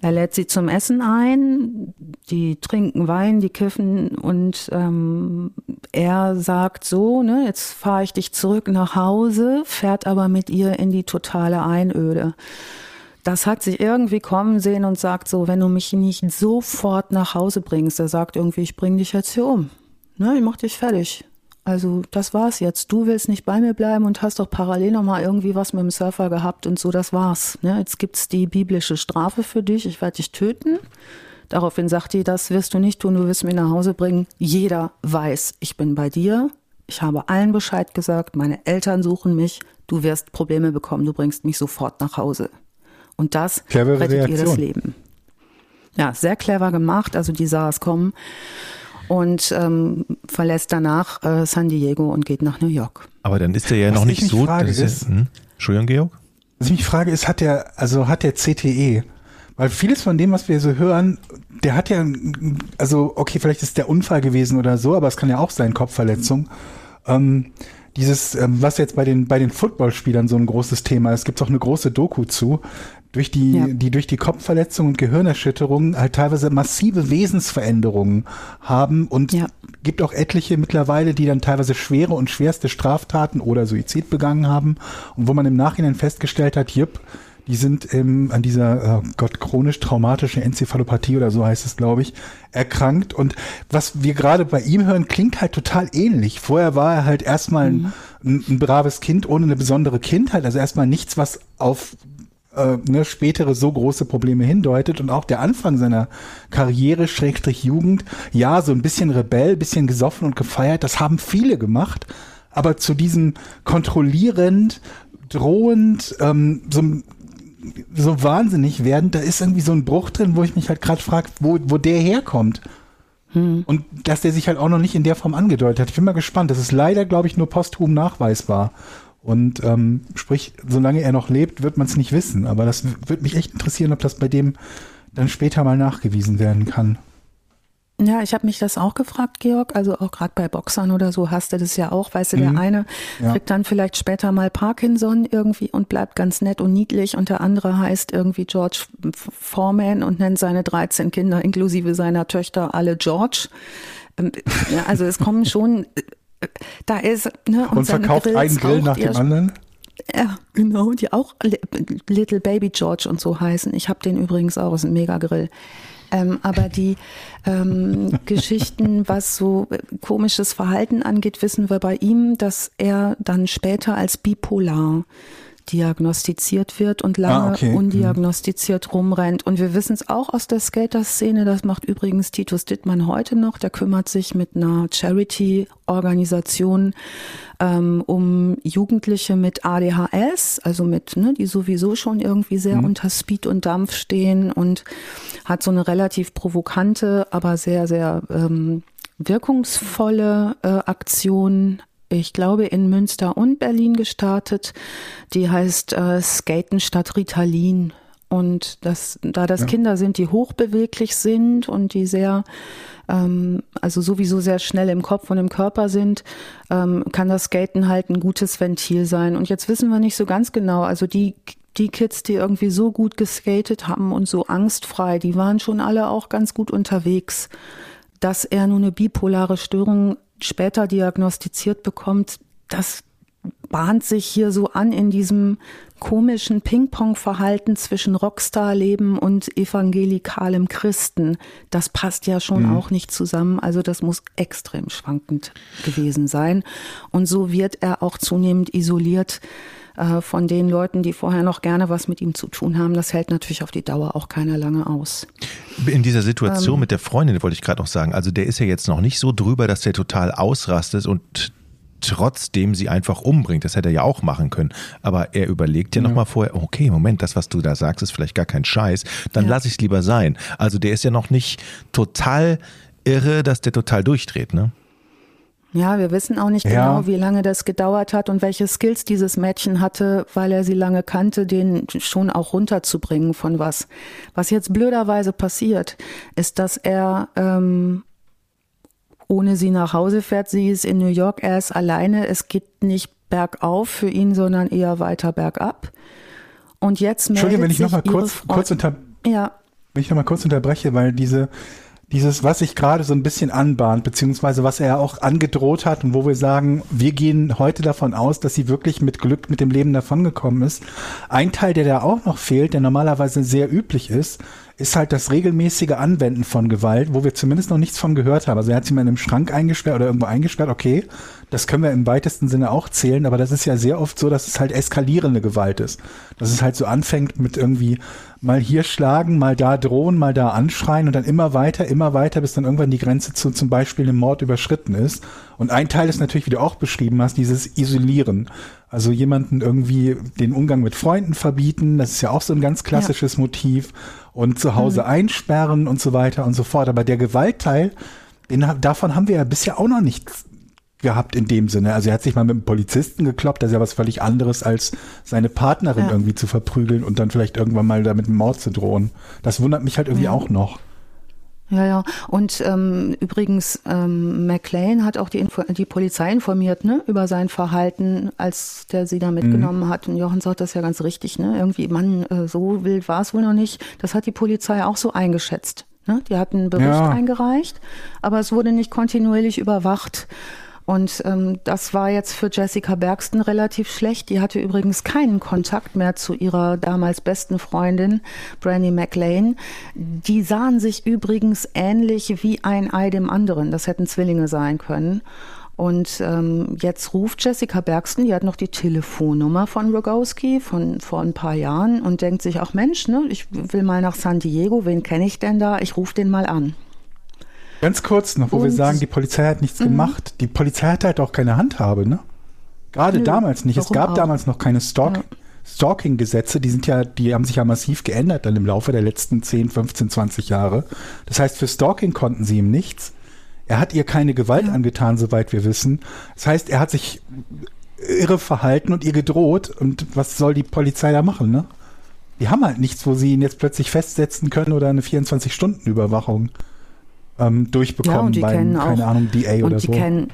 [0.00, 1.94] Er lädt sie zum Essen ein,
[2.28, 5.52] die trinken Wein, die kiffen und ähm,
[5.92, 10.80] er sagt so, ne, jetzt fahre ich dich zurück nach Hause, fährt aber mit ihr
[10.80, 12.34] in die totale Einöde
[13.22, 17.34] das hat sich irgendwie kommen sehen und sagt so, wenn du mich nicht sofort nach
[17.34, 19.70] Hause bringst, er sagt irgendwie, ich bring dich jetzt hier um.
[20.16, 21.24] Ne, ich mach dich fertig.
[21.64, 22.90] Also das war's jetzt.
[22.90, 25.82] Du willst nicht bei mir bleiben und hast doch parallel noch mal irgendwie was mit
[25.82, 27.58] dem Surfer gehabt und so, das war's.
[27.62, 30.78] Ne, jetzt gibt's die biblische Strafe für dich, ich werde dich töten.
[31.48, 34.26] Daraufhin sagt die, das wirst du nicht tun, du wirst mich nach Hause bringen.
[34.38, 36.50] Jeder weiß, ich bin bei dir.
[36.88, 41.44] Ich habe allen Bescheid gesagt, meine Eltern suchen mich, du wirst Probleme bekommen, du bringst
[41.44, 42.50] mich sofort nach Hause.
[43.16, 44.38] Und das Clevere rettet Reaktion.
[44.38, 44.94] ihr das Leben.
[45.96, 47.16] Ja, sehr clever gemacht.
[47.16, 48.12] Also die sah es kommen
[49.08, 53.08] und ähm, verlässt danach äh, San Diego und geht nach New York.
[53.22, 54.44] Aber dann ist er ja Was noch nicht so.
[54.46, 55.26] Frage ist, hm?
[55.54, 56.18] Entschuldigung, Georg?
[56.58, 59.04] Was ich mich frage, ist, hat der, also hat der CTE,
[59.56, 61.18] weil vieles von dem, was wir so hören,
[61.62, 62.04] der hat ja,
[62.78, 65.74] also okay, vielleicht ist der Unfall gewesen oder so, aber es kann ja auch sein,
[65.74, 66.48] Kopfverletzung.
[67.06, 67.52] Ähm,
[67.96, 71.38] dieses, ähm, was jetzt bei den, bei den Footballspielern so ein großes Thema ist, gibt
[71.38, 72.60] es auch eine große Doku zu,
[73.12, 73.66] durch die, ja.
[73.68, 78.24] die durch die Kopfverletzung und Gehirnerschütterung halt teilweise massive Wesensveränderungen
[78.60, 79.46] haben und ja.
[79.82, 84.76] gibt auch etliche mittlerweile, die dann teilweise schwere und schwerste Straftaten oder Suizid begangen haben
[85.16, 87.00] und wo man im Nachhinein festgestellt hat, jupp,
[87.48, 92.02] Die sind ähm, an dieser, oh Gott, chronisch traumatische Enzephalopathie oder so heißt es, glaube
[92.02, 92.14] ich,
[92.52, 93.12] erkrankt.
[93.12, 93.34] Und
[93.68, 96.38] was wir gerade bei ihm hören, klingt halt total ähnlich.
[96.40, 97.92] Vorher war er halt erstmal mhm.
[98.24, 101.96] ein, ein, braves Kind ohne eine besondere Kindheit, also erstmal nichts, was auf
[102.56, 106.08] äh, ne, spätere so große Probleme hindeutet und auch der Anfang seiner
[106.50, 111.58] Karriere, Schrägstrich Jugend, ja, so ein bisschen Rebell, bisschen gesoffen und gefeiert, das haben viele
[111.58, 112.06] gemacht,
[112.50, 113.34] aber zu diesem
[113.64, 114.80] kontrollierend,
[115.28, 116.82] drohend, ähm, so
[117.94, 121.00] so wahnsinnig werden, da ist irgendwie so ein Bruch drin, wo ich mich halt gerade
[121.00, 122.60] frage, wo, wo der herkommt.
[123.28, 123.62] Hm.
[123.66, 125.88] Und dass der sich halt auch noch nicht in der Form angedeutet hat.
[125.88, 126.50] Ich bin mal gespannt.
[126.50, 128.72] Das ist leider, glaube ich, nur posthum nachweisbar.
[129.22, 132.46] Und ähm, sprich, solange er noch lebt, wird man es nicht wissen.
[132.46, 134.54] Aber das würde mich echt interessieren, ob das bei dem
[135.12, 136.98] dann später mal nachgewiesen werden kann.
[138.00, 139.76] Ja, ich habe mich das auch gefragt, Georg.
[139.76, 142.12] Also auch gerade bei Boxern oder so hast du das ja auch.
[142.12, 142.58] Weißt du, der mhm.
[142.58, 142.86] eine
[143.20, 143.32] ja.
[143.32, 147.40] kriegt dann vielleicht später mal Parkinson irgendwie und bleibt ganz nett und niedlich und der
[147.40, 153.48] andere heißt irgendwie George Foreman und nennt seine 13 Kinder inklusive seiner Töchter alle George.
[154.18, 154.32] Ähm,
[154.74, 155.86] ja, also es kommen schon,
[156.86, 159.52] da ist ne, und, und verkauft Grills einen Grill nach dem anderen.
[160.14, 161.34] Ja, genau, die auch
[162.08, 163.74] Little Baby George und so heißen.
[163.74, 165.48] Ich habe den übrigens auch, ist ein Mega-Grill.
[166.10, 166.96] Ähm, aber die
[167.46, 169.66] ähm, Geschichten, was so
[170.00, 175.04] komisches Verhalten angeht, wissen wir bei ihm, dass er dann später als bipolar
[175.70, 177.70] diagnostiziert wird und lange ah, okay.
[177.70, 177.76] Mhm.
[177.76, 179.46] undiagnostiziert rumrennt.
[179.46, 183.58] Und wir wissen es auch aus der Skater-Szene, das macht übrigens Titus Dittmann heute noch,
[183.58, 186.94] der kümmert sich mit einer Charity-Organisation
[187.60, 192.86] ähm, um Jugendliche mit ADHS, also mit, ne, die sowieso schon irgendwie sehr mhm.
[192.86, 194.84] unter Speed und Dampf stehen und
[195.44, 198.82] hat so eine relativ provokante, aber sehr, sehr ähm,
[199.18, 201.82] wirkungsvolle äh, Aktion
[202.16, 204.72] ich glaube, in Münster und Berlin gestartet.
[205.34, 207.92] Die heißt äh, Skaten statt Ritalin.
[208.28, 209.66] Und das, da das ja.
[209.66, 212.44] Kinder sind, die hochbeweglich sind und die sehr,
[213.06, 216.24] ähm, also sowieso sehr schnell im Kopf und im Körper sind,
[216.70, 219.36] ähm, kann das Skaten halt ein gutes Ventil sein.
[219.36, 221.34] Und jetzt wissen wir nicht so ganz genau, also die
[221.76, 226.08] die Kids, die irgendwie so gut geskatet haben und so angstfrei, die waren schon alle
[226.08, 227.48] auch ganz gut unterwegs.
[228.20, 232.38] Dass er nur eine bipolare Störung später diagnostiziert bekommt,
[232.68, 233.04] das
[233.68, 235.58] bahnt sich hier so an in diesem
[235.98, 241.38] komischen Ping-Pong-Verhalten zwischen Rockstar-Leben und evangelikalem Christen.
[241.70, 242.76] Das passt ja schon mhm.
[242.76, 243.58] auch nicht zusammen.
[243.60, 245.52] Also das muss extrem schwankend
[245.84, 246.64] gewesen sein.
[247.10, 249.40] Und so wird er auch zunehmend isoliert
[249.96, 252.94] äh, von den Leuten, die vorher noch gerne was mit ihm zu tun haben.
[252.94, 255.26] Das hält natürlich auf die Dauer auch keiner lange aus.
[255.86, 258.58] In dieser Situation ähm, mit der Freundin wollte ich gerade noch sagen, also der ist
[258.58, 261.52] ja jetzt noch nicht so drüber, dass der total ausrastet und
[262.02, 263.64] trotzdem sie einfach umbringt.
[263.64, 264.74] Das hätte er ja auch machen können.
[265.00, 266.08] Aber er überlegt ja, ja.
[266.08, 269.04] nochmal vorher, okay, Moment, das, was du da sagst, ist vielleicht gar kein Scheiß.
[269.32, 269.50] Dann ja.
[269.50, 270.36] lasse ich es lieber sein.
[270.58, 271.62] Also der ist ja noch nicht
[271.92, 272.58] total
[273.04, 274.72] irre, dass der total durchdreht, ne?
[275.74, 276.70] Ja, wir wissen auch nicht ja.
[276.70, 280.74] genau, wie lange das gedauert hat und welche Skills dieses Mädchen hatte, weil er sie
[280.74, 283.88] lange kannte, den schon auch runterzubringen von was.
[284.34, 285.96] Was jetzt blöderweise passiert,
[286.36, 288.04] ist, dass er ähm,
[289.28, 290.50] ohne sie nach Hause fährt.
[290.50, 292.26] Sie ist in New York, er ist alleine.
[292.26, 295.90] Es geht nicht bergauf für ihn, sondern eher weiter bergab.
[296.80, 298.94] Und jetzt meldet Entschuldigung, wenn ich nochmal kurz, kurz unter,
[299.26, 299.52] ja.
[299.94, 301.48] wenn ich noch mal kurz unterbreche, weil diese
[302.12, 306.12] dieses, was sich gerade so ein bisschen anbahnt, beziehungsweise was er auch angedroht hat und
[306.12, 309.70] wo wir sagen, wir gehen heute davon aus, dass sie wirklich mit Glück mit dem
[309.70, 310.82] Leben davongekommen ist.
[311.30, 314.40] Ein Teil, der da auch noch fehlt, der normalerweise sehr üblich ist,
[314.76, 318.58] ist halt das regelmäßige Anwenden von Gewalt, wo wir zumindest noch nichts von gehört haben.
[318.58, 321.06] Also er hat sie mal in einem Schrank eingesperrt oder irgendwo eingesperrt, okay,
[321.50, 324.28] das können wir im weitesten Sinne auch zählen, aber das ist ja sehr oft so,
[324.28, 326.00] dass es halt eskalierende Gewalt ist.
[326.38, 327.98] Dass es halt so anfängt mit irgendwie
[328.42, 332.40] mal hier schlagen, mal da drohen, mal da anschreien und dann immer weiter, immer weiter,
[332.40, 335.24] bis dann irgendwann die Grenze zu zum Beispiel einem Mord überschritten ist.
[335.58, 338.50] Und ein Teil ist natürlich, wie du auch beschrieben hast, dieses Isolieren.
[338.88, 342.82] Also jemanden irgendwie den Umgang mit Freunden verbieten, das ist ja auch so ein ganz
[342.82, 343.40] klassisches ja.
[343.40, 343.92] Motiv
[344.32, 345.06] und zu Hause mhm.
[345.06, 346.88] einsperren und so weiter und so fort.
[346.88, 347.92] Aber der Gewaltteil,
[348.50, 350.46] den, davon haben wir ja bisher auch noch nichts
[351.02, 351.94] gehabt in dem Sinne.
[351.94, 354.62] Also er hat sich mal mit einem Polizisten gekloppt, das ist ja was völlig anderes,
[354.62, 354.92] als
[355.24, 356.10] seine Partnerin ja.
[356.10, 359.10] irgendwie zu verprügeln und dann vielleicht irgendwann mal damit einem Mord zu drohen.
[359.42, 360.32] Das wundert mich halt irgendwie ja.
[360.32, 360.78] auch noch.
[361.72, 362.04] Ja, ja.
[362.28, 367.48] Und ähm, übrigens, ähm, McLean hat auch die, Info die Polizei informiert, ne, über sein
[367.48, 369.88] Verhalten, als der sie da mitgenommen mhm.
[369.88, 370.06] hat.
[370.06, 371.56] Und Jochen sagt das ja ganz richtig, ne?
[371.56, 373.82] Irgendwie, Mann, äh, so wild war es wohl noch nicht.
[374.00, 375.86] Das hat die Polizei auch so eingeschätzt.
[376.06, 376.20] Ne?
[376.28, 377.08] Die hatten einen Bericht ja.
[377.08, 377.80] eingereicht,
[378.22, 380.26] aber es wurde nicht kontinuierlich überwacht.
[380.84, 384.28] Und ähm, das war jetzt für Jessica Bergston relativ schlecht.
[384.30, 388.20] Die hatte übrigens keinen Kontakt mehr zu ihrer damals besten Freundin,
[388.60, 389.56] Brandy McLean.
[389.94, 393.70] Die sahen sich übrigens ähnlich wie ein Ei dem anderen.
[393.70, 395.22] Das hätten Zwillinge sein können.
[395.76, 401.22] Und ähm, jetzt ruft Jessica Bergsten, die hat noch die Telefonnummer von Rogowski von vor
[401.22, 404.84] ein paar Jahren und denkt sich, ach Mensch, ne, ich will mal nach San Diego,
[404.84, 405.78] wen kenne ich denn da?
[405.78, 406.74] Ich rufe den mal an.
[407.82, 409.84] Ganz kurz noch, wo und, wir sagen, die Polizei hat nichts mhm.
[409.84, 410.34] gemacht.
[410.40, 412.20] Die Polizei hat halt auch keine Handhabe, ne?
[412.92, 413.76] Gerade Nö, damals nicht.
[413.76, 414.14] Es gab auch?
[414.14, 415.22] damals noch keine Stalk ja.
[415.64, 419.42] Stalking-Gesetze, die sind ja, die haben sich ja massiv geändert dann im Laufe der letzten
[419.42, 420.84] 10, 15, 20 Jahre.
[421.26, 423.12] Das heißt, für Stalking konnten sie ihm nichts.
[423.66, 424.72] Er hat ihr keine Gewalt ja.
[424.72, 426.00] angetan, soweit wir wissen.
[426.36, 427.20] Das heißt, er hat sich
[427.98, 429.70] irre verhalten und ihr gedroht.
[429.70, 431.64] Und was soll die Polizei da machen, ne?
[432.38, 436.50] Die haben halt nichts, wo sie ihn jetzt plötzlich festsetzen können oder eine 24-Stunden-Überwachung
[437.46, 439.92] ähm, durchbekommen ja, beim, keine Ahnung, DA oder so.
[439.92, 440.28] Kennen,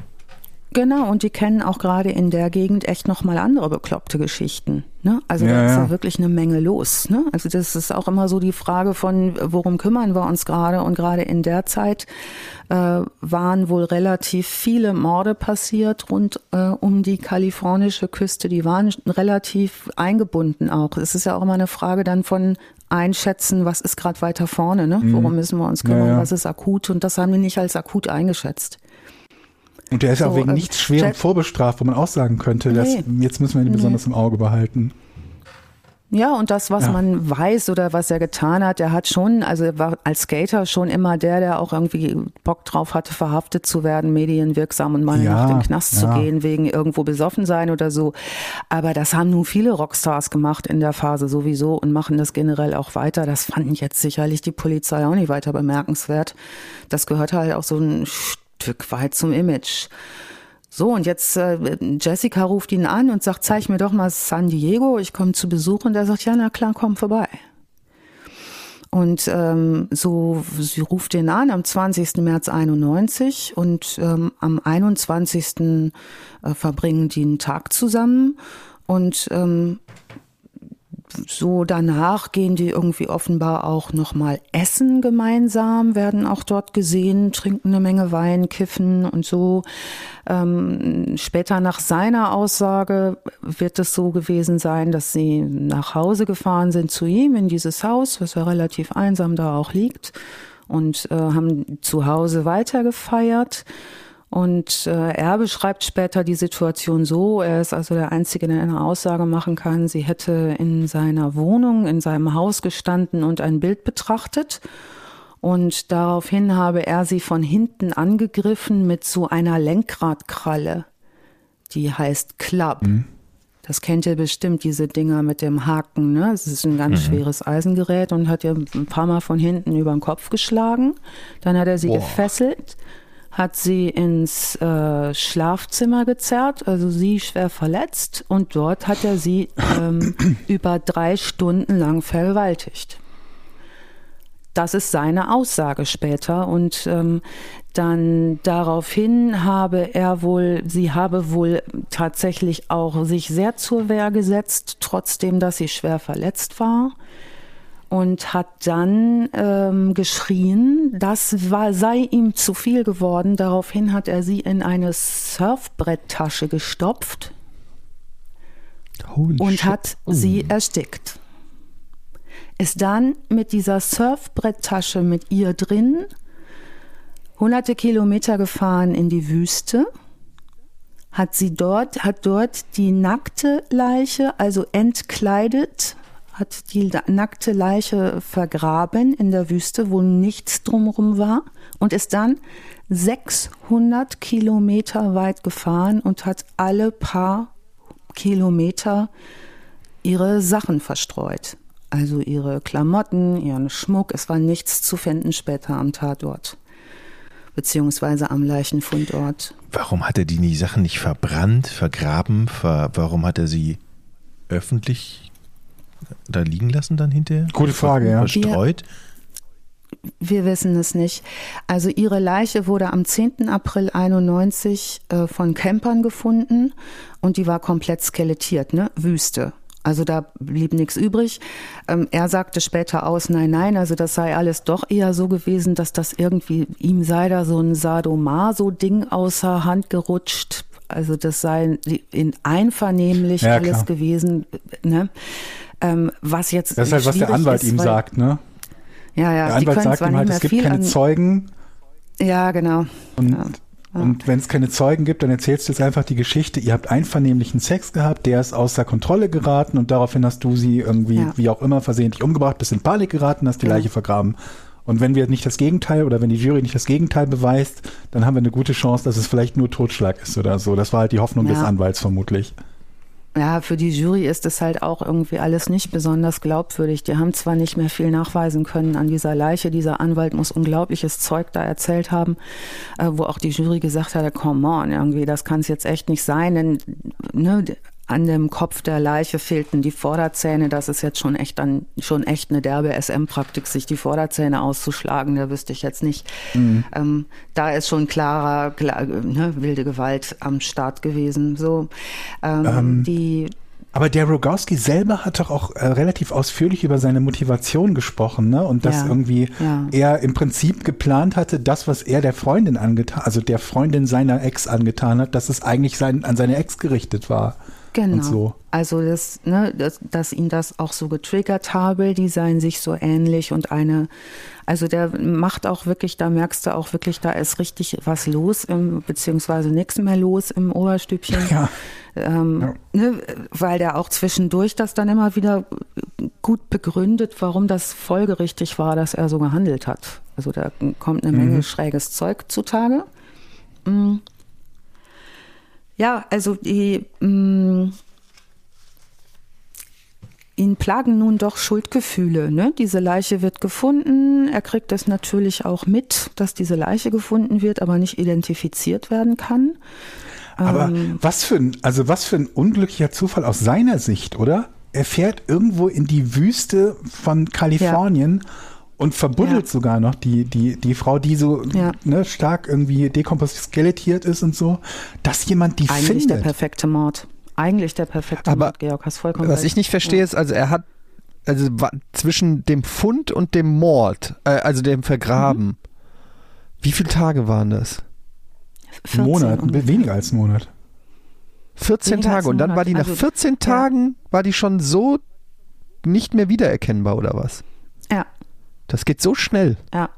[0.73, 4.85] genau, und die kennen auch gerade in der Gegend echt nochmal andere bekloppte Geschichten.
[5.03, 5.21] Ne?
[5.29, 5.85] Also ja, da ist ja.
[5.85, 7.09] ja wirklich eine Menge los.
[7.09, 7.25] Ne?
[7.33, 10.83] Also das ist auch immer so die Frage von, worum kümmern wir uns gerade?
[10.83, 12.07] Und gerade in der Zeit
[12.69, 18.49] äh, waren wohl relativ viele Morde passiert rund äh, um die kalifornische Küste.
[18.49, 20.97] Die waren relativ eingebunden auch.
[20.97, 22.57] Es ist ja auch immer eine Frage dann von
[22.89, 24.99] einschätzen, was ist gerade weiter vorne, ne?
[24.99, 25.13] Mhm.
[25.13, 26.19] worum müssen wir uns kümmern, ja, ja.
[26.19, 28.79] was ist akut und das haben wir nicht als akut eingeschätzt.
[29.91, 32.69] Und der ist so, auch wegen äh, nichts schwerem vorbestraft, wo man auch sagen könnte,
[32.71, 32.75] nee.
[32.75, 34.13] dass, jetzt müssen wir ihn besonders nee.
[34.13, 34.93] im Auge behalten.
[36.11, 36.93] Ja, und das, was ja.
[36.93, 40.65] man weiß oder was er getan hat, er hat schon, also er war als Skater
[40.65, 45.23] schon immer der, der auch irgendwie Bock drauf hatte, verhaftet zu werden, medienwirksam und mal
[45.23, 45.99] ja, nach dem Knast ja.
[46.01, 48.15] zu gehen, wegen irgendwo besoffen sein oder so.
[48.71, 52.73] Aber das haben nun viele Rockstars gemacht in der Phase sowieso und machen das generell
[52.73, 53.27] auch weiter.
[53.27, 56.35] Das fanden jetzt sicherlich die Polizei auch nicht weiter bemerkenswert.
[56.89, 59.89] Das gehört halt auch so ein Stück weit zum Image.
[60.79, 64.47] So, und jetzt äh, Jessica ruft ihn an und sagt, zeig mir doch mal San
[64.47, 65.85] Diego, ich komme zu Besuch.
[65.85, 67.27] Und er sagt, ja, na klar, komm vorbei.
[68.89, 72.19] Und ähm, so, sie ruft ihn an am 20.
[72.19, 75.91] März 91 und ähm, am 21.
[76.45, 78.39] Äh, verbringen die einen Tag zusammen.
[78.87, 79.81] Und ähm,
[81.27, 87.69] so danach gehen die irgendwie offenbar auch nochmal essen gemeinsam, werden auch dort gesehen, trinken
[87.69, 89.63] eine Menge Wein, kiffen und so.
[90.29, 96.73] Ähm, später nach seiner Aussage wird es so gewesen sein, dass sie nach Hause gefahren
[96.73, 100.13] sind zu ihm in dieses Haus, was ja relativ einsam da auch liegt,
[100.69, 103.65] und äh, haben zu Hause weitergefeiert.
[104.31, 108.81] Und äh, er beschreibt später die Situation so, er ist also der Einzige, der eine
[108.81, 113.85] Aussage machen kann, sie hätte in seiner Wohnung, in seinem Haus gestanden und ein Bild
[113.85, 114.61] betrachtet.
[115.41, 120.85] Und daraufhin habe er sie von hinten angegriffen mit so einer Lenkradkralle,
[121.73, 122.83] die heißt Club.
[122.83, 123.05] Mhm.
[123.63, 126.15] Das kennt ihr bestimmt, diese Dinger mit dem Haken.
[126.15, 126.29] Ne?
[126.33, 127.05] Das ist ein ganz mhm.
[127.05, 130.95] schweres Eisengerät und hat ihr ein paar Mal von hinten über den Kopf geschlagen.
[131.43, 131.99] Dann hat er sie Boah.
[131.99, 132.77] gefesselt
[133.31, 139.49] hat sie ins äh, Schlafzimmer gezerrt, also sie schwer verletzt und dort hat er sie
[139.79, 140.15] ähm,
[140.49, 142.99] über drei Stunden lang vergewaltigt.
[144.55, 147.23] Das ist seine Aussage später und ähm,
[147.75, 154.79] dann daraufhin habe er wohl, sie habe wohl tatsächlich auch sich sehr zur Wehr gesetzt,
[154.81, 156.93] trotzdem, dass sie schwer verletzt war
[157.89, 163.37] und hat dann ähm, geschrien, das war, sei ihm zu viel geworden.
[163.37, 167.33] Daraufhin hat er sie in eine Surfbretttasche gestopft
[169.15, 169.65] Holy und shit.
[169.65, 171.19] hat sie erstickt.
[172.59, 176.07] Ist dann mit dieser Surfbretttasche mit ihr drin
[177.39, 179.87] hunderte Kilometer gefahren in die Wüste,
[181.13, 185.97] hat sie dort, hat dort die nackte Leiche, also entkleidet,
[186.39, 191.43] hat die nackte Leiche vergraben in der Wüste, wo nichts drumherum war
[191.79, 192.37] und ist dann
[192.91, 197.55] 600 Kilometer weit gefahren und hat alle paar
[198.15, 199.11] Kilometer
[200.03, 201.57] ihre Sachen verstreut.
[201.91, 204.13] Also ihre Klamotten, ihren Schmuck.
[204.15, 206.57] Es war nichts zu finden später am Tatort.
[207.55, 209.55] Beziehungsweise am Leichenfundort.
[209.73, 212.47] Warum hat er die Sachen nicht verbrannt, vergraben?
[212.47, 213.79] Ver warum hat er sie
[214.49, 215.28] öffentlich
[216.29, 217.47] da liegen lassen dann hinterher?
[217.53, 218.19] Gute Frage, ja.
[218.19, 218.85] Verstreut?
[220.21, 221.25] Wir, wir wissen es nicht.
[221.67, 223.49] Also ihre Leiche wurde am 10.
[223.49, 226.73] April 91 äh, von Campern gefunden
[227.21, 228.91] und die war komplett skelettiert, ne?
[228.97, 229.53] Wüste.
[229.85, 231.41] Also da blieb nichts übrig.
[231.87, 235.75] Ähm, er sagte später aus, nein, nein, also das sei alles doch eher so gewesen,
[235.75, 240.67] dass das irgendwie, ihm sei da so ein Sadomaso-Ding außer Hand gerutscht.
[240.89, 241.79] Also das sei
[242.11, 244.47] in einvernehmlich ja, alles gewesen.
[244.83, 245.11] Ne?
[245.81, 248.39] Ähm, was jetzt Das ist halt, was der Anwalt ist, ihm sagt, ne?
[249.15, 249.47] Ja, ja.
[249.47, 251.51] Der Anwalt sagt ihm halt, es gibt keine Zeugen.
[252.21, 252.87] Ja, genau.
[253.17, 253.47] Und ja.
[253.95, 256.91] Und wenn es keine Zeugen gibt, dann erzählst du jetzt einfach die Geschichte, ihr habt
[256.91, 261.33] einvernehmlichen Sex gehabt, der ist außer Kontrolle geraten und daraufhin hast du sie irgendwie, ja.
[261.37, 263.75] wie auch immer, versehentlich umgebracht, bist in Panik geraten, hast die ja.
[263.75, 264.37] Leiche vergraben.
[264.85, 268.25] Und wenn wir nicht das Gegenteil oder wenn die Jury nicht das Gegenteil beweist, dann
[268.25, 270.77] haben wir eine gute Chance, dass es vielleicht nur Totschlag ist oder so.
[270.77, 272.55] Das war halt die Hoffnung des Anwalts vermutlich
[273.37, 277.05] ja, für die Jury ist es halt auch irgendwie alles nicht besonders glaubwürdig.
[277.05, 279.71] Die haben zwar nicht mehr viel nachweisen können an dieser Leiche.
[279.71, 282.37] Dieser Anwalt muss unglaubliches Zeug da erzählt haben,
[282.99, 286.09] äh, wo auch die Jury gesagt hat, come on, irgendwie, das kann es jetzt echt
[286.09, 286.79] nicht sein, denn
[287.33, 287.65] ne,
[288.09, 290.69] an dem Kopf der Leiche fehlten die Vorderzähne.
[290.69, 295.37] Das ist jetzt schon echt dann schon echt eine derbe SM-Praktik, sich die Vorderzähne auszuschlagen.
[295.37, 296.27] Da wüsste ich jetzt nicht.
[296.55, 296.85] Mhm.
[296.95, 301.57] Ähm, da ist schon klarer, klar, ne, wilde Gewalt am Start gewesen.
[301.57, 301.89] So
[302.43, 303.51] ähm, ähm, die
[303.93, 308.63] aber der Rogowski selber hat doch auch äh, relativ ausführlich über seine Motivation gesprochen, ne?
[308.63, 309.89] Und dass ja, irgendwie ja.
[309.91, 314.45] er im Prinzip geplant hatte, das, was er der Freundin angetan, also der Freundin seiner
[314.45, 317.57] Ex angetan hat, dass es eigentlich sein, an seine Ex gerichtet war.
[317.99, 318.23] Genau.
[318.23, 318.55] So.
[318.71, 322.95] Also das, ne, dass, dass ihn das auch so getriggert habe, die seien sich so
[322.95, 324.09] ähnlich und eine,
[324.67, 328.63] also der macht auch wirklich, da merkst du auch wirklich, da ist richtig was los,
[328.63, 331.49] im, beziehungsweise nichts mehr los im Oberstübchen.
[331.51, 331.69] Ja.
[332.15, 332.75] Ähm, ja.
[332.93, 335.65] Ne, weil der auch zwischendurch das dann immer wieder
[336.43, 340.21] gut begründet, warum das folgerichtig war, dass er so gehandelt hat.
[340.37, 340.71] Also da
[341.01, 341.63] kommt eine Menge mhm.
[341.63, 343.05] schräges Zeug zutage.
[343.85, 344.21] Mhm.
[345.99, 347.93] Ja, also die mh, mm,
[350.57, 352.51] ihn plagen nun doch Schuldgefühle.
[352.51, 352.73] Ne?
[352.77, 354.49] Diese Leiche wird gefunden.
[354.49, 359.37] Er kriegt das natürlich auch mit, dass diese Leiche gefunden wird, aber nicht identifiziert werden
[359.37, 359.77] kann.
[360.57, 364.71] Aber ähm, was für ein, also was für ein unglücklicher Zufall aus seiner Sicht, oder?
[364.93, 368.51] Er fährt irgendwo in die Wüste von Kalifornien ja
[368.99, 369.71] und verbuddelt ja.
[369.71, 371.93] sogar noch die, die, die Frau, die so ja.
[372.05, 374.81] ne, stark irgendwie dekompositiert ist und so,
[375.23, 376.11] dass jemand die Eigentlich findet.
[376.11, 377.29] Eigentlich der perfekte Mord.
[377.55, 379.67] Eigentlich der perfekte Aber Mord, Georg, hast vollkommen Was recht.
[379.67, 380.25] ich nicht verstehe, ja.
[380.25, 380.85] ist, also er hat
[381.47, 381.69] also
[382.13, 385.77] zwischen dem Fund und dem Mord, äh, also dem Vergraben, mhm.
[386.83, 388.03] wie viele Tage waren das?
[389.17, 390.69] Ein Monat, weniger als ein Monat.
[391.77, 395.19] 14 weniger Tage und dann war die nach also, 14 Tagen, war die schon so
[396.05, 397.63] nicht mehr wiedererkennbar oder was?
[398.89, 399.77] Ja, das geht so schnell.
[399.93, 400.11] Ja.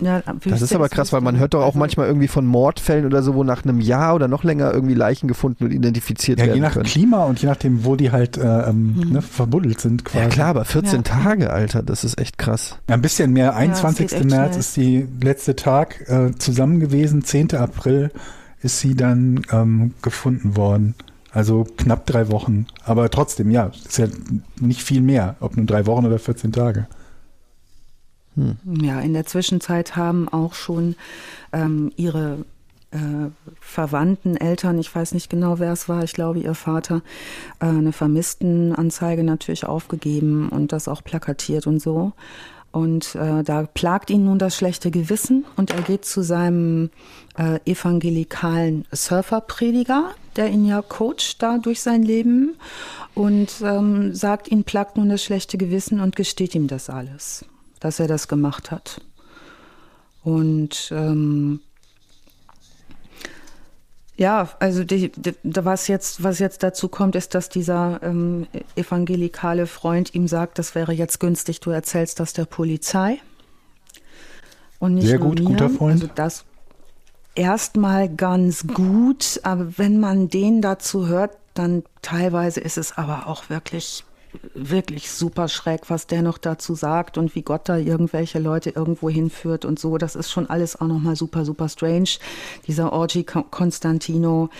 [0.00, 3.06] Ja, das ist aber krass, weil man hört doch auch also, manchmal irgendwie von Mordfällen
[3.06, 6.46] oder so, wo nach einem Jahr oder noch länger irgendwie Leichen gefunden und identifiziert ja,
[6.46, 6.84] werden je nach können.
[6.84, 9.12] Klima und je nachdem, wo die halt äh, ähm, mhm.
[9.12, 10.24] ne, verbuddelt sind quasi.
[10.24, 11.02] Ja klar, aber 14 ja.
[11.02, 12.76] Tage, Alter, das ist echt krass.
[12.88, 13.54] Ja, ein bisschen mehr.
[13.54, 14.10] 21.
[14.10, 14.58] Ja, März schnell.
[14.58, 17.22] ist die letzte Tag äh, zusammen gewesen.
[17.22, 17.54] 10.
[17.54, 18.10] April
[18.62, 20.96] ist sie dann ähm, gefunden worden.
[21.30, 22.66] Also knapp drei Wochen.
[22.84, 24.06] Aber trotzdem, ja, ist ja
[24.60, 26.88] nicht viel mehr, ob nun drei Wochen oder 14 Tage.
[28.36, 28.56] Hm.
[28.82, 30.96] Ja, in der Zwischenzeit haben auch schon
[31.52, 32.44] ähm, ihre
[32.90, 33.30] äh,
[33.60, 37.02] Verwandten, Eltern, ich weiß nicht genau, wer es war, ich glaube ihr Vater,
[37.60, 42.12] äh, eine Vermisstenanzeige natürlich aufgegeben und das auch plakatiert und so.
[42.72, 46.90] Und äh, da plagt ihn nun das schlechte Gewissen und er geht zu seinem
[47.36, 52.56] äh, evangelikalen Surferprediger, der ihn ja coacht da durch sein Leben
[53.14, 57.44] und ähm, sagt, ihn plagt nun das schlechte Gewissen und gesteht ihm das alles
[57.84, 59.02] dass er das gemacht hat.
[60.22, 61.60] Und ähm,
[64.16, 69.66] ja, also die, die, was jetzt was jetzt dazu kommt, ist, dass dieser ähm, evangelikale
[69.66, 71.60] Freund ihm sagt, das wäre jetzt günstig.
[71.60, 73.20] Du erzählst das der Polizei
[74.78, 75.44] und nicht Sehr gut, mir.
[75.44, 76.00] guter Freund.
[76.00, 76.46] Also das
[77.34, 83.50] erstmal ganz gut, aber wenn man den dazu hört, dann teilweise ist es aber auch
[83.50, 84.04] wirklich
[84.54, 89.08] wirklich super schräg, was der noch dazu sagt und wie Gott da irgendwelche Leute irgendwo
[89.08, 89.98] hinführt und so.
[89.98, 92.10] Das ist schon alles auch nochmal super, super strange.
[92.66, 94.50] Dieser Orgi Konstantino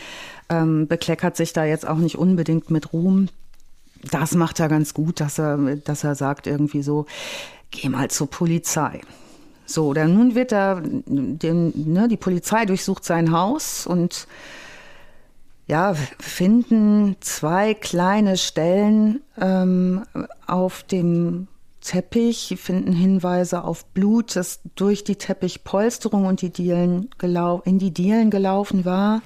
[0.48, 3.28] ähm, bekleckert sich da jetzt auch nicht unbedingt mit Ruhm.
[4.10, 7.06] Das macht er ganz gut, dass er, dass er sagt irgendwie so,
[7.70, 9.00] geh mal zur Polizei.
[9.66, 14.26] So, dann nun wird er, den, ne, die Polizei durchsucht sein Haus und
[15.66, 20.04] ja, finden zwei kleine Stellen ähm,
[20.46, 21.48] auf dem
[21.80, 27.10] Teppich, finden Hinweise auf Blut, das durch die Teppichpolsterung und die Dielen
[27.64, 29.22] in die Dielen gelaufen war,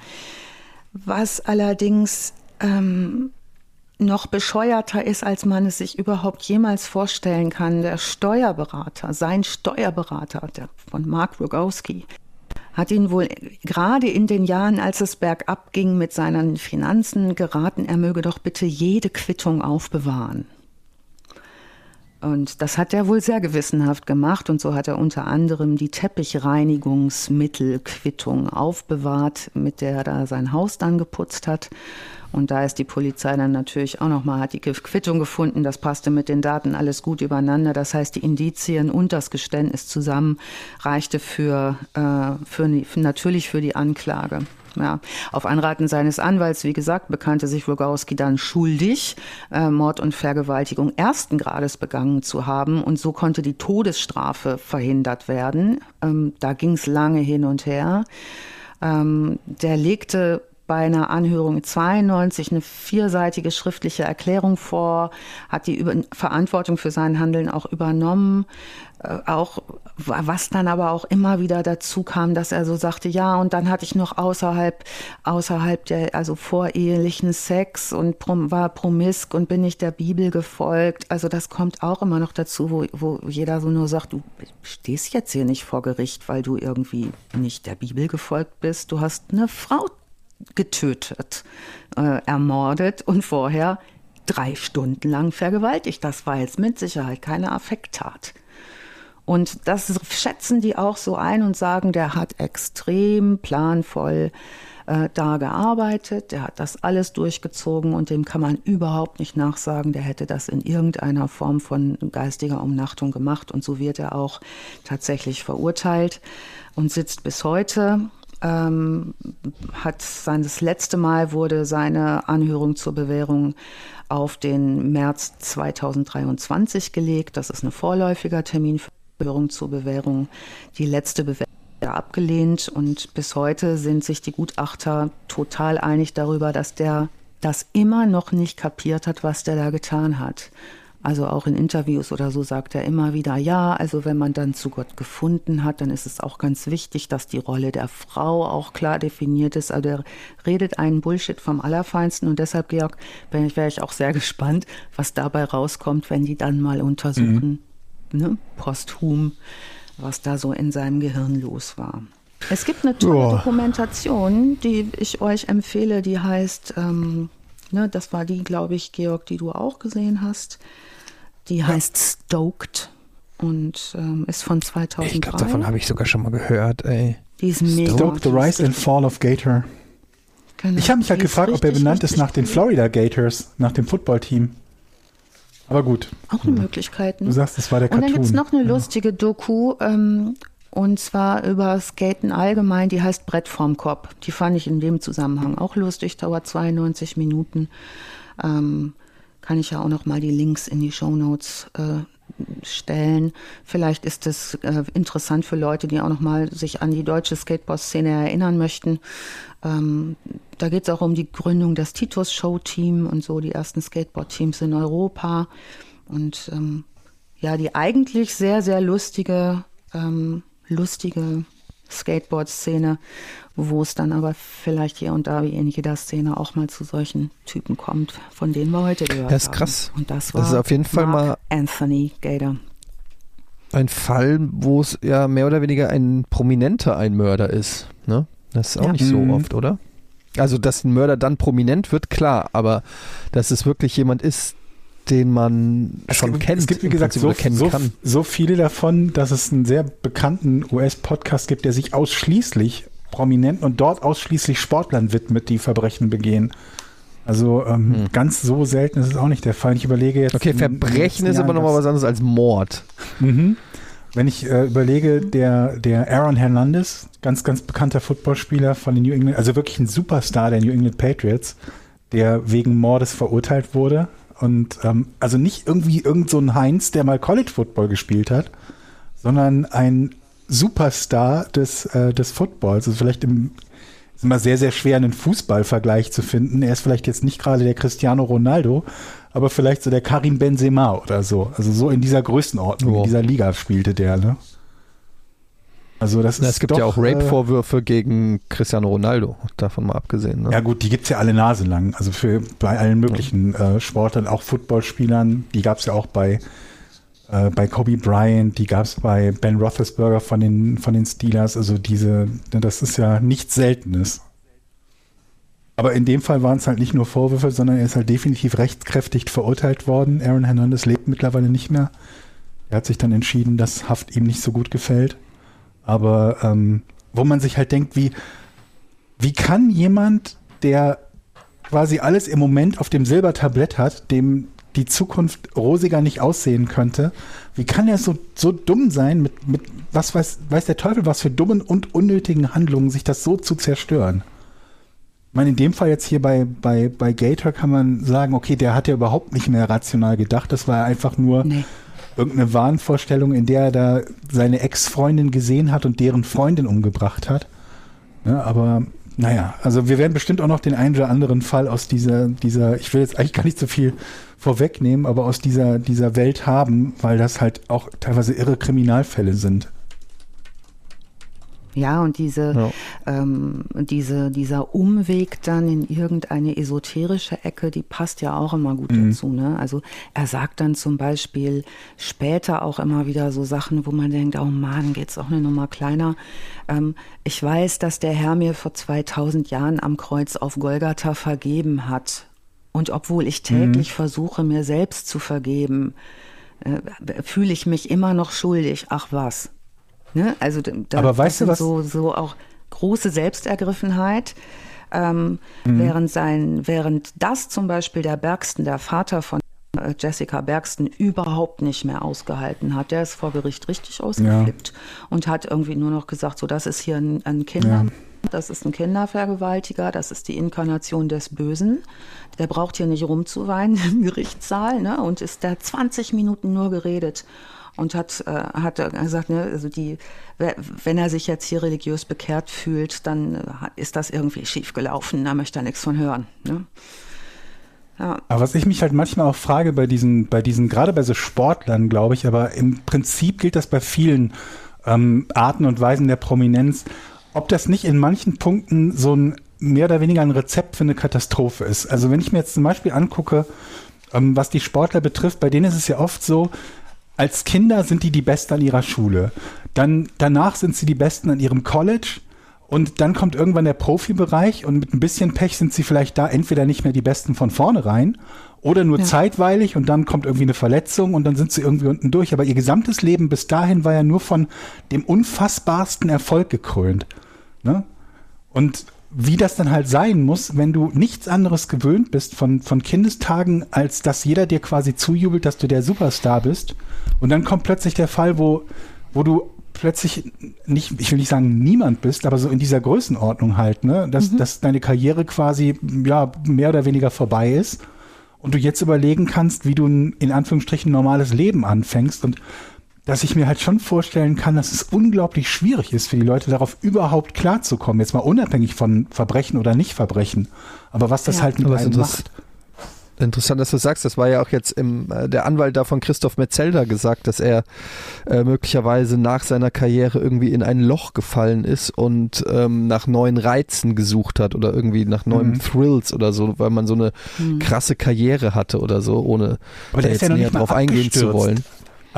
[0.92, 3.32] was allerdings ähm,
[3.98, 7.82] noch bescheuerter ist, als man es sich überhaupt jemals vorstellen kann.
[7.82, 12.06] Der Steuerberater, sein Steuerberater, der von Mark Rogowski,
[12.78, 13.28] hat ihn wohl
[13.64, 18.38] gerade in den Jahren, als es bergab ging mit seinen Finanzen, geraten, er möge doch
[18.38, 20.46] bitte jede Quittung aufbewahren.
[22.20, 25.90] Und das hat er wohl sehr gewissenhaft gemacht und so hat er unter anderem die
[25.90, 31.70] Teppichreinigungsmittelquittung aufbewahrt, mit der er da sein Haus dann geputzt hat.
[32.32, 36.10] Und da ist die Polizei dann natürlich auch nochmal, hat die Quittung gefunden, das passte
[36.10, 37.72] mit den Daten alles gut übereinander.
[37.72, 40.38] Das heißt, die Indizien und das Geständnis zusammen
[40.80, 44.40] reichte für, äh, für, für natürlich für die Anklage.
[44.76, 45.00] Ja.
[45.32, 49.16] Auf Anraten seines Anwalts, wie gesagt, bekannte sich Rogowski dann schuldig,
[49.50, 52.82] äh, Mord und Vergewaltigung ersten Grades begangen zu haben.
[52.82, 55.80] Und so konnte die Todesstrafe verhindert werden.
[56.02, 58.04] Ähm, da ging es lange hin und her.
[58.80, 65.10] Ähm, der legte bei einer Anhörung 92 eine vierseitige schriftliche Erklärung vor,
[65.48, 65.82] hat die
[66.12, 68.44] Verantwortung für sein Handeln auch übernommen.
[69.00, 69.62] Äh, auch
[69.96, 73.68] was dann aber auch immer wieder dazu kam, dass er so sagte, ja, und dann
[73.68, 74.84] hatte ich noch außerhalb,
[75.24, 81.10] außerhalb der, also vorehelichen Sex und prom, war promisk und bin nicht der Bibel gefolgt.
[81.10, 84.22] Also das kommt auch immer noch dazu, wo, wo jeder so nur sagt, du
[84.62, 88.90] stehst jetzt hier nicht vor Gericht, weil du irgendwie nicht der Bibel gefolgt bist.
[88.92, 89.86] Du hast eine Frau
[90.54, 91.44] getötet,
[91.96, 93.78] äh, ermordet und vorher
[94.26, 96.04] drei Stunden lang vergewaltigt.
[96.04, 98.34] Das war jetzt mit Sicherheit keine Affekttat.
[99.28, 104.32] Und das schätzen die auch so ein und sagen, der hat extrem planvoll
[104.86, 109.92] äh, da gearbeitet, der hat das alles durchgezogen und dem kann man überhaupt nicht nachsagen,
[109.92, 114.40] der hätte das in irgendeiner Form von geistiger Umnachtung gemacht und so wird er auch
[114.84, 116.22] tatsächlich verurteilt
[116.74, 118.00] und sitzt bis heute.
[118.40, 119.12] Ähm,
[119.74, 123.56] hat sein das letzte Mal wurde seine Anhörung zur Bewährung
[124.08, 127.36] auf den März 2023 gelegt.
[127.36, 128.90] Das ist ein vorläufiger Termin für
[129.20, 130.28] Hörung zur Bewährung
[130.78, 136.74] die letzte Bewährung abgelehnt und bis heute sind sich die Gutachter total einig darüber, dass
[136.74, 137.08] der
[137.40, 140.50] das immer noch nicht kapiert hat, was der da getan hat.
[141.02, 144.54] Also auch in Interviews oder so sagt er immer wieder, ja, also wenn man dann
[144.54, 148.44] zu Gott gefunden hat, dann ist es auch ganz wichtig, dass die Rolle der Frau
[148.44, 149.72] auch klar definiert ist.
[149.72, 150.04] Also er
[150.46, 152.96] redet einen Bullshit vom Allerfeinsten und deshalb, Georg,
[153.30, 157.67] wäre ich auch sehr gespannt, was dabei rauskommt, wenn die dann mal untersuchen, mhm
[158.12, 159.32] ne, posthum,
[159.96, 162.02] was da so in seinem Gehirn los war.
[162.50, 163.30] Es gibt eine tolle oh.
[163.32, 167.30] Dokumentation, die ich euch empfehle, die heißt, ähm,
[167.70, 170.58] ne, das war die, glaube ich, Georg, die du auch gesehen hast.
[171.48, 172.90] Die heißt Stoked
[173.38, 175.16] und ähm, ist von 2003.
[175.16, 177.16] Ich glaube, davon habe ich sogar schon mal gehört, ey.
[177.40, 177.92] Die ist mega.
[177.92, 179.64] Stoked, The Rise and Fall of Gator.
[180.58, 180.78] Genau.
[180.78, 183.86] Ich habe mich halt gefragt, ob er benannt ist nach den Florida Gators, nach dem
[183.86, 184.50] Footballteam.
[185.68, 186.08] Aber gut.
[186.28, 187.20] Auch eine Möglichkeit.
[187.20, 187.26] Ne?
[187.26, 188.04] Du sagst, das war der Cartoon.
[188.04, 190.36] Und dann gibt es noch eine lustige Doku, ähm,
[190.70, 194.14] und zwar über Skaten allgemein, die heißt Brett vorm Kopf.
[194.22, 197.68] Die fand ich in dem Zusammenhang auch lustig, dauert 92 Minuten.
[198.42, 198.94] Ähm,
[199.40, 202.04] kann ich ja auch noch mal die Links in die Show Notes äh,
[202.62, 203.32] stellen.
[203.64, 207.36] Vielleicht ist es äh, interessant für Leute, die auch noch mal sich an die deutsche
[207.36, 209.00] Skateboard-Szene erinnern möchten.
[209.62, 210.16] Ähm,
[210.58, 213.80] da geht es auch um die Gründung des Titus Show Team und so die ersten
[213.80, 215.48] Skateboard-Teams in Europa.
[216.06, 216.84] Und ähm,
[217.40, 219.64] ja, die eigentlich sehr, sehr lustige,
[219.94, 221.44] ähm, lustige
[221.90, 222.98] Skateboard-Szene,
[223.56, 226.84] wo es dann aber vielleicht hier und da wie in jeder Szene auch mal zu
[226.84, 229.32] solchen Typen kommt, von denen wir heute gehört haben.
[229.32, 229.92] Das ist krass.
[229.96, 232.56] Und das war das ist auf jeden Fall Mark mal Anthony Gator.
[233.72, 237.88] Ein Fall, wo es ja mehr oder weniger ein prominenter ein Mörder ist.
[238.06, 238.26] Ne?
[238.52, 238.92] Das ist auch ja.
[238.92, 239.30] nicht so mhm.
[239.30, 239.78] oft, oder?
[240.36, 242.82] Also, dass ein Mörder dann prominent wird, klar, aber
[243.32, 244.54] dass es wirklich jemand ist,
[245.10, 246.60] den man es schon gibt, kennt.
[246.60, 247.70] Es gibt, wie gesagt, so, so,
[248.02, 253.80] so, viele davon, dass es einen sehr bekannten US-Podcast gibt, der sich ausschließlich Prominenten und
[253.80, 256.52] dort ausschließlich Sportlern widmet, die Verbrechen begehen.
[257.24, 258.08] Also ähm, hm.
[258.12, 259.76] ganz so selten ist es auch nicht der Fall.
[259.76, 260.34] Ich überlege jetzt.
[260.34, 262.84] Okay, Verbrechen ist aber nochmal was anderes als Mord.
[263.20, 263.56] Mhm.
[264.14, 269.12] Wenn ich äh, überlege, der, der Aaron Hernandez, ganz, ganz bekannter Footballspieler von den New
[269.12, 271.56] England, also wirklich ein Superstar der New England Patriots,
[272.12, 274.08] der wegen Mordes verurteilt wurde.
[274.40, 278.50] Und ähm, also nicht irgendwie irgend so ein Heinz, der mal College Football gespielt hat,
[279.16, 280.14] sondern ein
[280.46, 282.86] Superstar des, äh, des Footballs.
[282.86, 283.50] Also vielleicht im,
[284.14, 286.62] ist immer sehr, sehr schwer, einen Fußballvergleich zu finden.
[286.62, 288.84] Er ist vielleicht jetzt nicht gerade der Cristiano Ronaldo,
[289.32, 291.52] aber vielleicht so der Karim Benzema oder so.
[291.56, 292.98] Also so in dieser Größenordnung, oh.
[292.98, 294.36] in dieser Liga spielte der, ne?
[296.00, 299.86] Also das Na, ist es gibt doch, ja auch Rape-Vorwürfe äh, gegen Cristiano Ronaldo, davon
[299.86, 300.42] mal abgesehen.
[300.42, 300.50] Ne?
[300.52, 301.94] Ja gut, die gibt es ja alle naselang.
[301.94, 306.38] Also für bei allen möglichen äh, Sportlern, auch Footballspielern, die gab es ja auch bei,
[307.30, 311.56] äh, bei Kobe Bryant, die gab es bei Ben Roethlisberger von den, von den Steelers.
[311.56, 314.20] Also diese, das ist ja nichts Seltenes.
[315.78, 318.58] Aber in dem Fall waren es halt nicht nur Vorwürfe, sondern er ist halt definitiv
[318.58, 320.20] rechtskräftig verurteilt worden.
[320.20, 321.92] Aaron Hernandez lebt mittlerweile nicht mehr.
[322.68, 325.16] Er hat sich dann entschieden, dass Haft ihm nicht so gut gefällt.
[325.84, 326.82] Aber ähm,
[327.12, 328.10] wo man sich halt denkt, wie,
[329.20, 330.98] wie kann jemand, der
[331.62, 337.12] quasi alles im Moment auf dem Silbertablett hat, dem die Zukunft rosiger nicht aussehen könnte,
[337.54, 339.60] wie kann er so, so dumm sein, mit, mit
[339.92, 343.54] was weiß, weiß der Teufel, was für dummen und unnötigen Handlungen, sich das so zu
[343.54, 344.24] zerstören?
[345.30, 348.56] Ich meine, in dem Fall jetzt hier bei, bei, bei Gator kann man sagen, okay,
[348.56, 351.64] der hat ja überhaupt nicht mehr rational gedacht, das war einfach nur nee
[352.18, 354.00] irgendeine Wahnvorstellung, in der er da
[354.30, 357.46] seine Ex-Freundin gesehen hat und deren Freundin umgebracht hat.
[358.24, 358.82] Ja, aber
[359.16, 362.76] naja, also wir werden bestimmt auch noch den einen oder anderen Fall aus dieser, dieser,
[362.76, 363.94] ich will jetzt eigentlich gar nicht so viel
[364.36, 369.70] vorwegnehmen, aber aus dieser, dieser Welt haben, weil das halt auch teilweise irre Kriminalfälle sind.
[371.74, 372.70] Ja, und diese, ja.
[373.06, 378.92] ähm, diese, dieser Umweg dann in irgendeine esoterische Ecke, die passt ja auch immer gut
[378.92, 379.10] mhm.
[379.10, 379.28] dazu.
[379.28, 379.58] Ne?
[379.58, 379.82] Also
[380.14, 381.64] er sagt dann zum Beispiel
[381.96, 385.68] später auch immer wieder so Sachen, wo man denkt, oh Mann, geht's auch eine Nummer
[385.68, 386.16] kleiner.
[386.68, 391.88] Ähm, ich weiß, dass der Herr mir vor 2000 Jahren am Kreuz auf Golgatha vergeben
[391.88, 392.26] hat.
[392.72, 393.94] Und obwohl ich täglich mhm.
[393.94, 395.94] versuche, mir selbst zu vergeben,
[396.60, 398.86] äh, fühle ich mich immer noch schuldig.
[398.88, 399.50] Ach was.
[400.14, 400.36] Ne?
[400.40, 401.58] Also da, Aber weißt du was?
[401.58, 402.36] So, so auch
[402.70, 404.34] große Selbstergriffenheit.
[404.90, 405.80] Ähm, mhm.
[405.80, 409.38] während sein, während das zum Beispiel der Bergsten, der Vater von
[409.78, 412.90] äh, Jessica Bergsten überhaupt nicht mehr ausgehalten hat.
[412.90, 415.06] Der ist vor Gericht richtig ausgeflippt ja.
[415.10, 418.30] und hat irgendwie nur noch gesagt, so das ist hier ein, ein Kinder, ja.
[418.30, 421.82] das ist ein Kindervergewaltiger, das ist die Inkarnation des Bösen.
[422.38, 425.02] Der braucht hier nicht rumzuweinen im Gerichtssaal ne?
[425.02, 427.24] und ist da 20 Minuten nur geredet
[427.78, 429.98] und hat, äh, hat gesagt, ne, also die,
[430.84, 433.40] wenn er sich jetzt hier religiös bekehrt fühlt, dann äh,
[433.76, 436.26] ist das irgendwie schief gelaufen, da möchte er nichts von hören.
[436.44, 436.64] Ne?
[437.98, 438.18] Ja.
[438.28, 441.14] Aber was ich mich halt manchmal auch frage bei diesen, bei diesen, gerade bei so
[441.14, 444.32] Sportlern, glaube ich, aber im Prinzip gilt das bei vielen
[444.86, 446.84] ähm, Arten und Weisen der Prominenz,
[447.34, 450.94] ob das nicht in manchen Punkten so ein mehr oder weniger ein Rezept für eine
[450.94, 451.86] Katastrophe ist.
[451.86, 453.44] Also wenn ich mir jetzt zum Beispiel angucke,
[454.12, 456.50] ähm, was die Sportler betrifft, bei denen ist es ja oft so,
[457.18, 459.32] als Kinder sind die die Besten an ihrer Schule.
[459.74, 462.20] Dann, danach sind sie die Besten an ihrem College.
[462.68, 466.28] Und dann kommt irgendwann der Profibereich und mit ein bisschen Pech sind sie vielleicht da
[466.28, 468.18] entweder nicht mehr die Besten von vornherein
[468.60, 469.04] oder nur ja.
[469.04, 472.34] zeitweilig und dann kommt irgendwie eine Verletzung und dann sind sie irgendwie unten durch.
[472.34, 474.48] Aber ihr gesamtes Leben bis dahin war ja nur von
[474.92, 477.06] dem unfassbarsten Erfolg gekrönt.
[477.62, 477.84] Ne?
[478.52, 482.82] Und wie das dann halt sein muss, wenn du nichts anderes gewöhnt bist von, von
[482.82, 486.76] Kindestagen, als dass jeder dir quasi zujubelt, dass du der Superstar bist.
[487.20, 488.64] Und dann kommt plötzlich der Fall, wo,
[489.14, 490.30] wo du plötzlich
[490.66, 494.32] nicht, ich will nicht sagen niemand bist, aber so in dieser Größenordnung halt, ne, dass,
[494.32, 494.36] mhm.
[494.36, 497.80] dass deine Karriere quasi, ja, mehr oder weniger vorbei ist
[498.40, 502.36] und du jetzt überlegen kannst, wie du ein, in Anführungsstrichen normales Leben anfängst und
[503.08, 506.50] dass ich mir halt schon vorstellen kann, dass es unglaublich schwierig ist für die Leute
[506.50, 508.00] darauf überhaupt klarzukommen.
[508.00, 510.48] Jetzt mal unabhängig von Verbrechen oder Nicht-Verbrechen.
[510.90, 512.30] Aber was das ja, halt mit einem macht.
[513.18, 516.00] Interessant, dass du sagst, das war ja auch jetzt im, äh, der Anwalt da von
[516.00, 517.64] Christoph Metzelder gesagt, dass er
[518.26, 523.38] äh, möglicherweise nach seiner Karriere irgendwie in ein Loch gefallen ist und ähm, nach neuen
[523.38, 525.60] Reizen gesucht hat oder irgendwie nach neuen mhm.
[525.60, 527.58] Thrills oder so, weil man so eine mhm.
[527.58, 529.58] krasse Karriere hatte oder so, ohne
[529.92, 531.64] Aber da jetzt ja näher drauf eingehen zu wollen.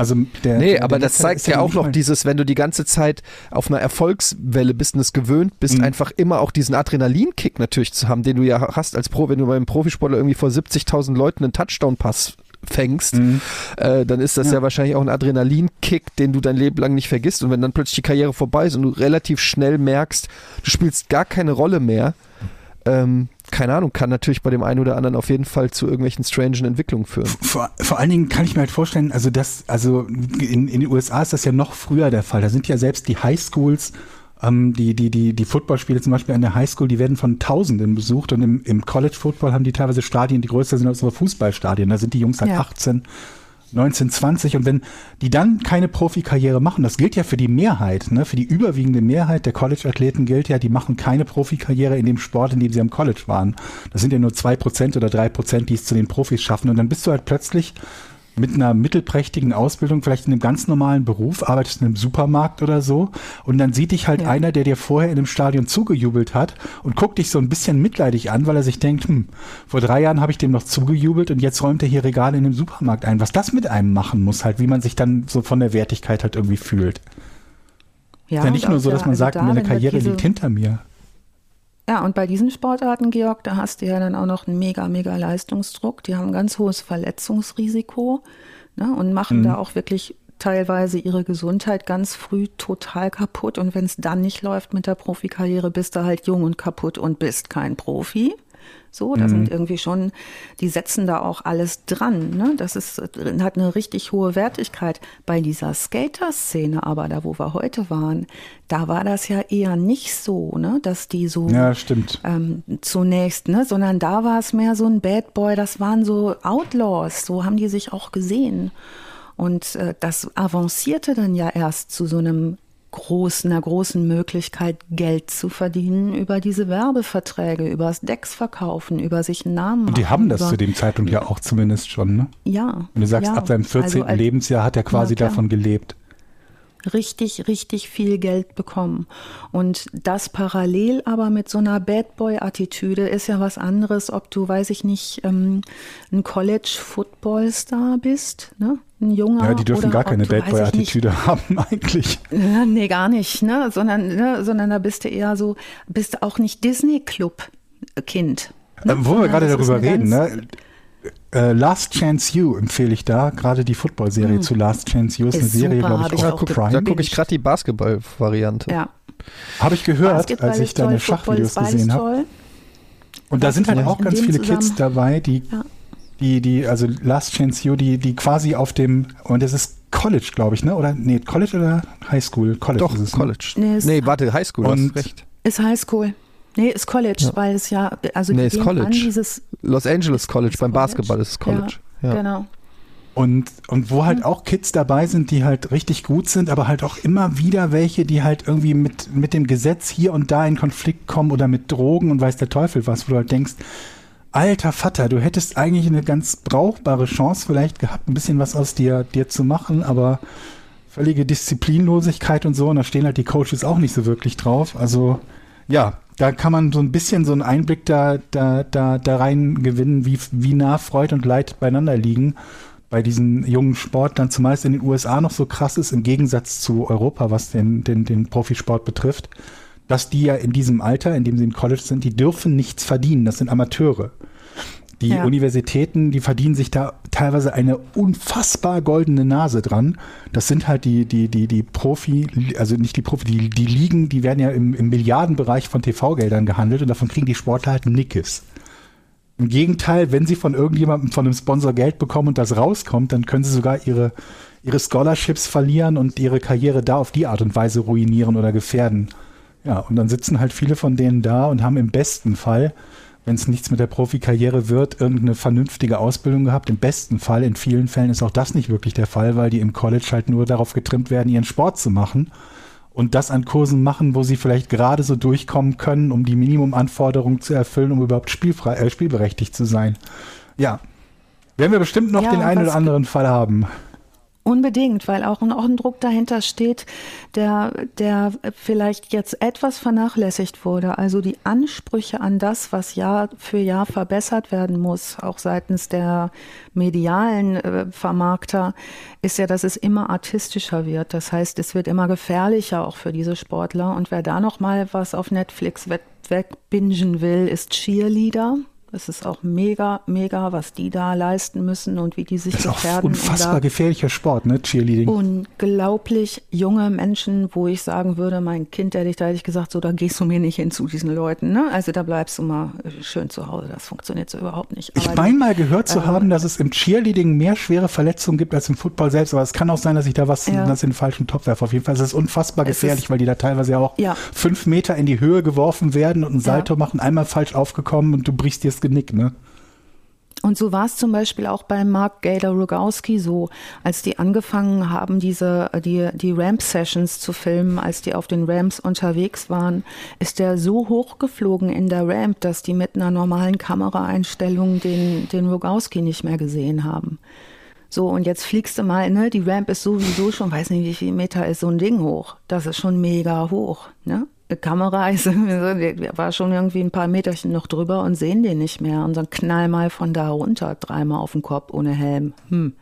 [0.01, 2.85] Also der, nee, der, aber das zeigt ja auch noch dieses, wenn du die ganze
[2.85, 3.21] Zeit
[3.51, 5.83] auf einer Erfolgswelle bist und es gewöhnt bist, mhm.
[5.83, 9.39] einfach immer auch diesen Adrenalinkick natürlich zu haben, den du ja hast als Pro, wenn
[9.39, 12.33] du beim Profisportler irgendwie vor 70.000 Leuten einen Touchdown-Pass
[12.63, 13.41] fängst, mhm.
[13.77, 14.53] äh, dann ist das ja.
[14.53, 14.61] ja.
[14.61, 17.43] wahrscheinlich auch ein Adrenalinkick, den du dein Leben lang nicht vergisst.
[17.43, 20.27] Und wenn dann plötzlich die Karriere vorbei ist und du relativ schnell merkst,
[20.63, 22.13] du spielst gar keine Rolle mehr,
[22.85, 26.23] ähm, keine Ahnung, kann natürlich bei dem einen oder anderen auf jeden Fall zu irgendwelchen
[26.23, 27.29] strangen Entwicklungen führen.
[27.41, 30.07] Vor, vor allen Dingen kann ich mir halt vorstellen, also das, also
[30.39, 32.41] in, in den USA ist das ja noch früher der Fall.
[32.41, 33.93] Da sind ja selbst die Highschools,
[34.41, 37.95] ähm, die, die, die, die Footballspiele zum Beispiel an der Highschool, die werden von Tausenden
[37.95, 41.17] besucht und im, im College Football haben die teilweise Stadien, die größer sind als unsere
[41.17, 41.89] Fußballstadien.
[41.89, 42.59] Da sind die Jungs halt ja.
[42.59, 43.03] 18
[43.71, 44.81] 1920 und wenn
[45.21, 49.01] die dann keine Profikarriere machen, das gilt ja für die Mehrheit, ne, für die überwiegende
[49.01, 52.81] Mehrheit der College-Athleten gilt ja, die machen keine Profikarriere in dem Sport, in dem sie
[52.81, 53.55] am College waren.
[53.91, 56.69] Das sind ja nur zwei Prozent oder drei Prozent, die es zu den Profis schaffen
[56.69, 57.73] und dann bist du halt plötzlich
[58.35, 62.81] mit einer mittelprächtigen Ausbildung, vielleicht in einem ganz normalen Beruf, arbeitest in einem Supermarkt oder
[62.81, 63.09] so
[63.43, 64.29] und dann sieht dich halt ja.
[64.29, 67.81] einer, der dir vorher in einem Stadion zugejubelt hat und guckt dich so ein bisschen
[67.81, 69.27] mitleidig an, weil er sich denkt, hm,
[69.67, 72.43] vor drei Jahren habe ich dem noch zugejubelt und jetzt räumt er hier Regale in
[72.43, 73.19] dem Supermarkt ein.
[73.19, 76.23] Was das mit einem machen muss, halt, wie man sich dann so von der Wertigkeit
[76.23, 77.01] halt irgendwie fühlt.
[78.27, 80.79] Ja, ist ja nicht nur so, dass man sagt, da, meine Karriere liegt hinter mir.
[81.89, 84.87] Ja, und bei diesen Sportarten, Georg, da hast du ja dann auch noch einen mega,
[84.87, 86.03] mega Leistungsdruck.
[86.03, 88.23] Die haben ein ganz hohes Verletzungsrisiko
[88.75, 89.43] ne, und machen mhm.
[89.43, 93.57] da auch wirklich teilweise ihre Gesundheit ganz früh total kaputt.
[93.57, 96.97] Und wenn es dann nicht läuft mit der Profikarriere, bist du halt jung und kaputt
[96.97, 98.35] und bist kein Profi.
[98.93, 99.29] So, da mhm.
[99.29, 100.11] sind irgendwie schon,
[100.59, 102.31] die setzen da auch alles dran.
[102.31, 102.53] Ne?
[102.57, 103.01] Das ist,
[103.39, 104.99] hat eine richtig hohe Wertigkeit.
[105.25, 108.27] Bei dieser Skater-Szene, aber da, wo wir heute waren,
[108.67, 110.79] da war das ja eher nicht so, ne?
[110.83, 112.19] dass die so ja, stimmt.
[112.25, 113.63] Ähm, zunächst, ne?
[113.63, 117.55] sondern da war es mehr so ein Bad Boy, das waren so Outlaws, so haben
[117.55, 118.71] die sich auch gesehen.
[119.37, 122.57] Und äh, das avancierte dann ja erst zu so einem
[122.91, 129.23] großen, einer großen Möglichkeit, Geld zu verdienen über diese Werbeverträge, über das Decks verkaufen, über
[129.23, 132.27] sich einen Namen Und die haben das zu dem Zeitpunkt ja auch zumindest schon, ne?
[132.43, 132.89] Ja.
[132.93, 133.37] Und du sagst, ja.
[133.37, 134.03] ab seinem 14.
[134.03, 135.95] Also, Lebensjahr hat er quasi davon gelebt
[136.93, 139.07] richtig, richtig viel Geld bekommen.
[139.51, 144.47] Und das parallel aber mit so einer Bad Boy-Attitüde ist ja was anderes, ob du,
[144.47, 145.61] weiß ich nicht, ähm,
[146.11, 148.79] ein College-Football-Star bist, ne?
[149.01, 149.45] Ein junger.
[149.45, 152.19] Ja, die dürfen gar keine Bad Boy-Attitüde haben, eigentlich.
[152.29, 153.71] Nee, gar nicht, ne?
[153.71, 154.43] Sondern, ne?
[154.45, 155.55] Sondern da bist du eher so,
[155.87, 158.53] bist auch nicht Disney-Club-Kind.
[158.83, 158.93] Ne?
[158.93, 160.43] Ähm, wo wir gerade darüber reden, ne?
[161.33, 164.41] Äh, Last Chance You empfehle ich da, gerade die Football-Serie hm.
[164.43, 167.09] zu Last Chance You ist, ist eine Serie, glaube ich, auch guck, Da gucke ich
[167.09, 168.69] gerade die Basketball-Variante.
[168.69, 168.89] Ja.
[169.59, 172.25] Habe ich gehört, Basketball als ich deine Schachvideos gesehen habe.
[173.29, 175.63] Und da sind halt auch ganz viele Kids dabei, die, ja.
[176.21, 180.31] Die, die, also Last Chance You, die, die quasi auf dem, und das ist College,
[180.33, 180.75] glaube ich, ne?
[180.75, 182.55] Oder nee, College oder High School?
[182.55, 183.19] College Doch, ist es, ne?
[183.19, 183.53] College.
[183.57, 183.79] Ne?
[183.83, 185.25] Nee, nee, warte, High School, und, hast recht.
[185.43, 186.13] Ist High School.
[186.55, 187.35] Nee, ist College, ja.
[187.35, 188.89] weil es ja, also nee, ist College.
[188.89, 190.87] dieses Los Angeles College, beim College?
[190.87, 191.75] Basketball ist es College.
[192.01, 192.15] Ja, ja.
[192.15, 192.45] Genau.
[193.13, 194.23] Und, und wo halt mhm.
[194.23, 198.05] auch Kids dabei sind, die halt richtig gut sind, aber halt auch immer wieder welche,
[198.05, 201.69] die halt irgendwie mit, mit dem Gesetz hier und da in Konflikt kommen oder mit
[201.69, 203.55] Drogen und weiß der Teufel was, wo du halt denkst,
[204.31, 208.75] alter Vater, du hättest eigentlich eine ganz brauchbare Chance vielleicht gehabt, ein bisschen was aus
[208.75, 210.19] dir, dir zu machen, aber
[210.89, 214.75] völlige Disziplinlosigkeit und so, und da stehen halt die Coaches auch nicht so wirklich drauf.
[214.77, 215.19] Also
[215.67, 219.63] ja, da kann man so ein bisschen so einen Einblick da, da, da, da rein
[219.63, 222.35] gewinnen, wie, wie nah Freud und Leid beieinander liegen
[222.89, 226.89] bei diesen jungen Sportlern, es in den USA noch so krass ist, im Gegensatz zu
[226.89, 229.29] Europa, was den, den, den Profisport betrifft,
[229.87, 232.83] dass die ja in diesem Alter, in dem sie im College sind, die dürfen nichts
[232.83, 233.25] verdienen.
[233.25, 234.11] Das sind Amateure.
[235.01, 235.23] Die ja.
[235.23, 239.97] Universitäten, die verdienen sich da teilweise eine unfassbar goldene Nase dran.
[240.31, 242.27] Das sind halt die, die, die, die Profi,
[242.57, 246.45] also nicht die Profi, die, die Ligen, die werden ja im, im Milliardenbereich von TV-Geldern
[246.45, 248.43] gehandelt und davon kriegen die Sportler halt Nickes.
[249.39, 253.25] Im Gegenteil, wenn sie von irgendjemandem, von einem Sponsor Geld bekommen und das rauskommt, dann
[253.25, 254.11] können sie sogar ihre,
[254.61, 259.09] ihre Scholarships verlieren und ihre Karriere da auf die Art und Weise ruinieren oder gefährden.
[259.63, 262.73] Ja, und dann sitzen halt viele von denen da und haben im besten Fall
[263.25, 266.69] wenn es nichts mit der Profikarriere wird, irgendeine vernünftige Ausbildung gehabt.
[266.69, 269.59] Im besten Fall, in vielen Fällen ist auch das nicht wirklich der Fall, weil die
[269.59, 272.31] im College halt nur darauf getrimmt werden, ihren Sport zu machen
[272.93, 277.41] und das an Kursen machen, wo sie vielleicht gerade so durchkommen können, um die Minimumanforderungen
[277.41, 279.97] zu erfüllen, um überhaupt spielfrei, äh, spielberechtigt zu sein.
[280.57, 280.79] Ja.
[281.57, 283.67] Werden wir bestimmt noch ja, den einen oder anderen Fall haben.
[284.43, 286.87] Unbedingt, weil auch, auch ein Druck dahinter steht,
[287.35, 290.97] der, der vielleicht jetzt etwas vernachlässigt wurde.
[290.97, 296.31] Also die Ansprüche an das, was Jahr für Jahr verbessert werden muss, auch seitens der
[296.73, 298.73] medialen äh, Vermarkter,
[299.21, 301.13] ist ja, dass es immer artistischer wird.
[301.13, 303.95] Das heißt, es wird immer gefährlicher auch für diese Sportler.
[303.95, 305.87] Und wer da noch mal was auf Netflix
[306.29, 308.57] wegbingen will, ist Cheerleader.
[308.93, 312.63] Es ist auch mega, mega, was die da leisten müssen und wie die sich das
[312.63, 313.13] gefährden.
[313.13, 315.07] Ist auch unfassbar gefährlicher Sport, ne, Cheerleading.
[315.07, 319.79] Unglaublich junge Menschen, wo ich sagen würde, mein Kind hätte ich da ehrlich gesagt, so,
[319.79, 321.69] da gehst du mir nicht hin zu diesen Leuten, ne?
[321.71, 323.69] Also da bleibst du mal schön zu Hause.
[323.73, 324.91] Das funktioniert so überhaupt nicht.
[324.97, 328.37] Aber ich meine mal gehört zu äh, haben, dass es im Cheerleading mehr schwere Verletzungen
[328.37, 330.65] gibt als im Football selbst, aber es kann auch sein, dass ich da was ja.
[330.65, 331.63] das in den falschen Topf werfe.
[331.63, 334.15] Auf jeden Fall ist es unfassbar gefährlich, ist, weil die da teilweise auch ja.
[334.33, 336.77] fünf Meter in die Höhe geworfen werden und ein Salto ja.
[336.77, 339.33] machen, einmal falsch aufgekommen und du brichst dir das Genick, ne?
[340.41, 343.49] Und so war es zum Beispiel auch bei Mark Gator Rogowski so,
[343.83, 348.79] als die angefangen haben, diese, die, die Ramp-Sessions zu filmen, als die auf den Ramps
[348.79, 349.83] unterwegs waren,
[350.19, 355.47] ist der so hochgeflogen in der Ramp, dass die mit einer normalen Kameraeinstellung den, den
[355.47, 357.19] Rogowski nicht mehr gesehen haben.
[357.89, 359.29] So, und jetzt fliegst du mal, ne?
[359.29, 362.37] Die Ramp ist sowieso schon, weiß nicht, wie viel Meter ist so ein Ding hoch.
[362.47, 364.27] Das ist schon mega hoch, ne?
[364.57, 369.03] Kamera ist, war schon irgendwie ein paar Meterchen noch drüber und sehen den nicht mehr.
[369.03, 372.33] Und dann knall mal von da runter, dreimal auf den Kopf ohne Helm.
[372.49, 372.73] Hm.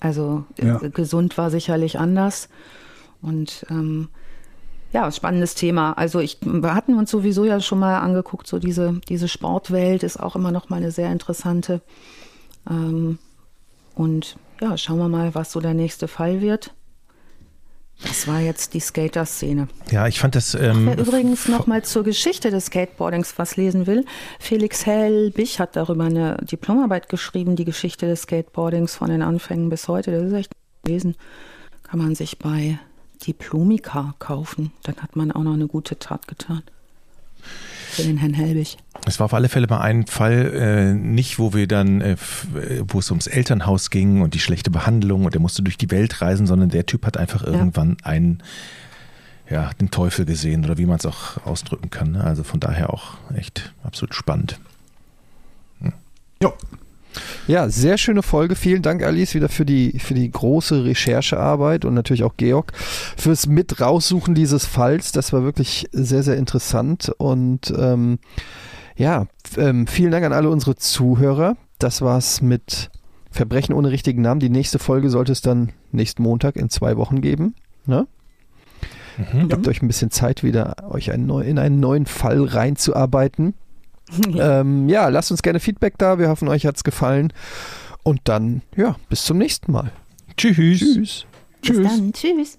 [0.00, 0.78] Also ja.
[0.78, 2.48] gesund war sicherlich anders.
[3.20, 4.08] Und ähm,
[4.92, 5.92] ja, spannendes Thema.
[5.92, 10.20] Also ich, wir hatten uns sowieso ja schon mal angeguckt, so diese, diese Sportwelt ist
[10.20, 11.80] auch immer noch mal eine sehr interessante.
[12.68, 13.18] Ähm,
[13.94, 16.74] und ja, schauen wir mal, was so der nächste Fall wird.
[18.04, 19.68] Das war jetzt die Skater-Szene.
[19.90, 20.54] Ja, ich fand das.
[20.54, 24.04] Ähm, Wer übrigens noch mal zur Geschichte des Skateboardings was lesen will,
[24.40, 29.88] Felix Helbig hat darüber eine Diplomarbeit geschrieben, die Geschichte des Skateboardings von den Anfängen bis
[29.88, 30.10] heute.
[30.10, 30.52] Das ist echt
[30.84, 31.16] gelesen.
[31.84, 32.78] Kann man sich bei
[33.26, 34.72] Diplomika kaufen.
[34.82, 36.62] Dann hat man auch noch eine gute Tat getan.
[37.92, 38.78] Für den Herrn Helbig.
[39.04, 42.16] Es war auf alle Fälle mal ein Fall, äh, nicht wo wir dann, äh,
[42.88, 46.22] wo es ums Elternhaus ging und die schlechte Behandlung und er musste durch die Welt
[46.22, 48.06] reisen, sondern der Typ hat einfach irgendwann ja.
[48.06, 48.42] einen,
[49.50, 52.12] ja, den Teufel gesehen oder wie man es auch ausdrücken kann.
[52.12, 52.24] Ne?
[52.24, 54.58] Also von daher auch echt absolut spannend.
[55.82, 55.92] Hm.
[56.42, 56.54] Ja.
[57.46, 58.54] Ja, sehr schöne Folge.
[58.54, 62.72] Vielen Dank, Alice, wieder für die, für die große Recherchearbeit und natürlich auch Georg
[63.16, 65.12] fürs Mit raussuchen dieses Falls.
[65.12, 67.12] Das war wirklich sehr, sehr interessant.
[67.18, 68.18] Und ähm,
[68.96, 69.26] ja,
[69.56, 71.56] ähm, vielen Dank an alle unsere Zuhörer.
[71.78, 72.90] Das war's mit
[73.30, 74.40] Verbrechen ohne richtigen Namen.
[74.40, 77.54] Die nächste Folge sollte es dann nächsten Montag in zwei Wochen geben.
[77.86, 78.06] Ne?
[79.18, 79.48] Mhm.
[79.48, 83.54] Gebt euch ein bisschen Zeit, wieder euch ein neu, in einen neuen Fall reinzuarbeiten.
[84.38, 86.18] ähm, ja, lasst uns gerne Feedback da.
[86.18, 87.32] Wir hoffen, euch hat es gefallen.
[88.02, 89.92] Und dann, ja, bis zum nächsten Mal.
[90.36, 90.56] Tschüss.
[90.56, 90.96] Tschüss.
[90.96, 91.26] Bis
[91.62, 91.88] Tschüss.
[91.88, 92.12] dann.
[92.12, 92.58] Tschüss.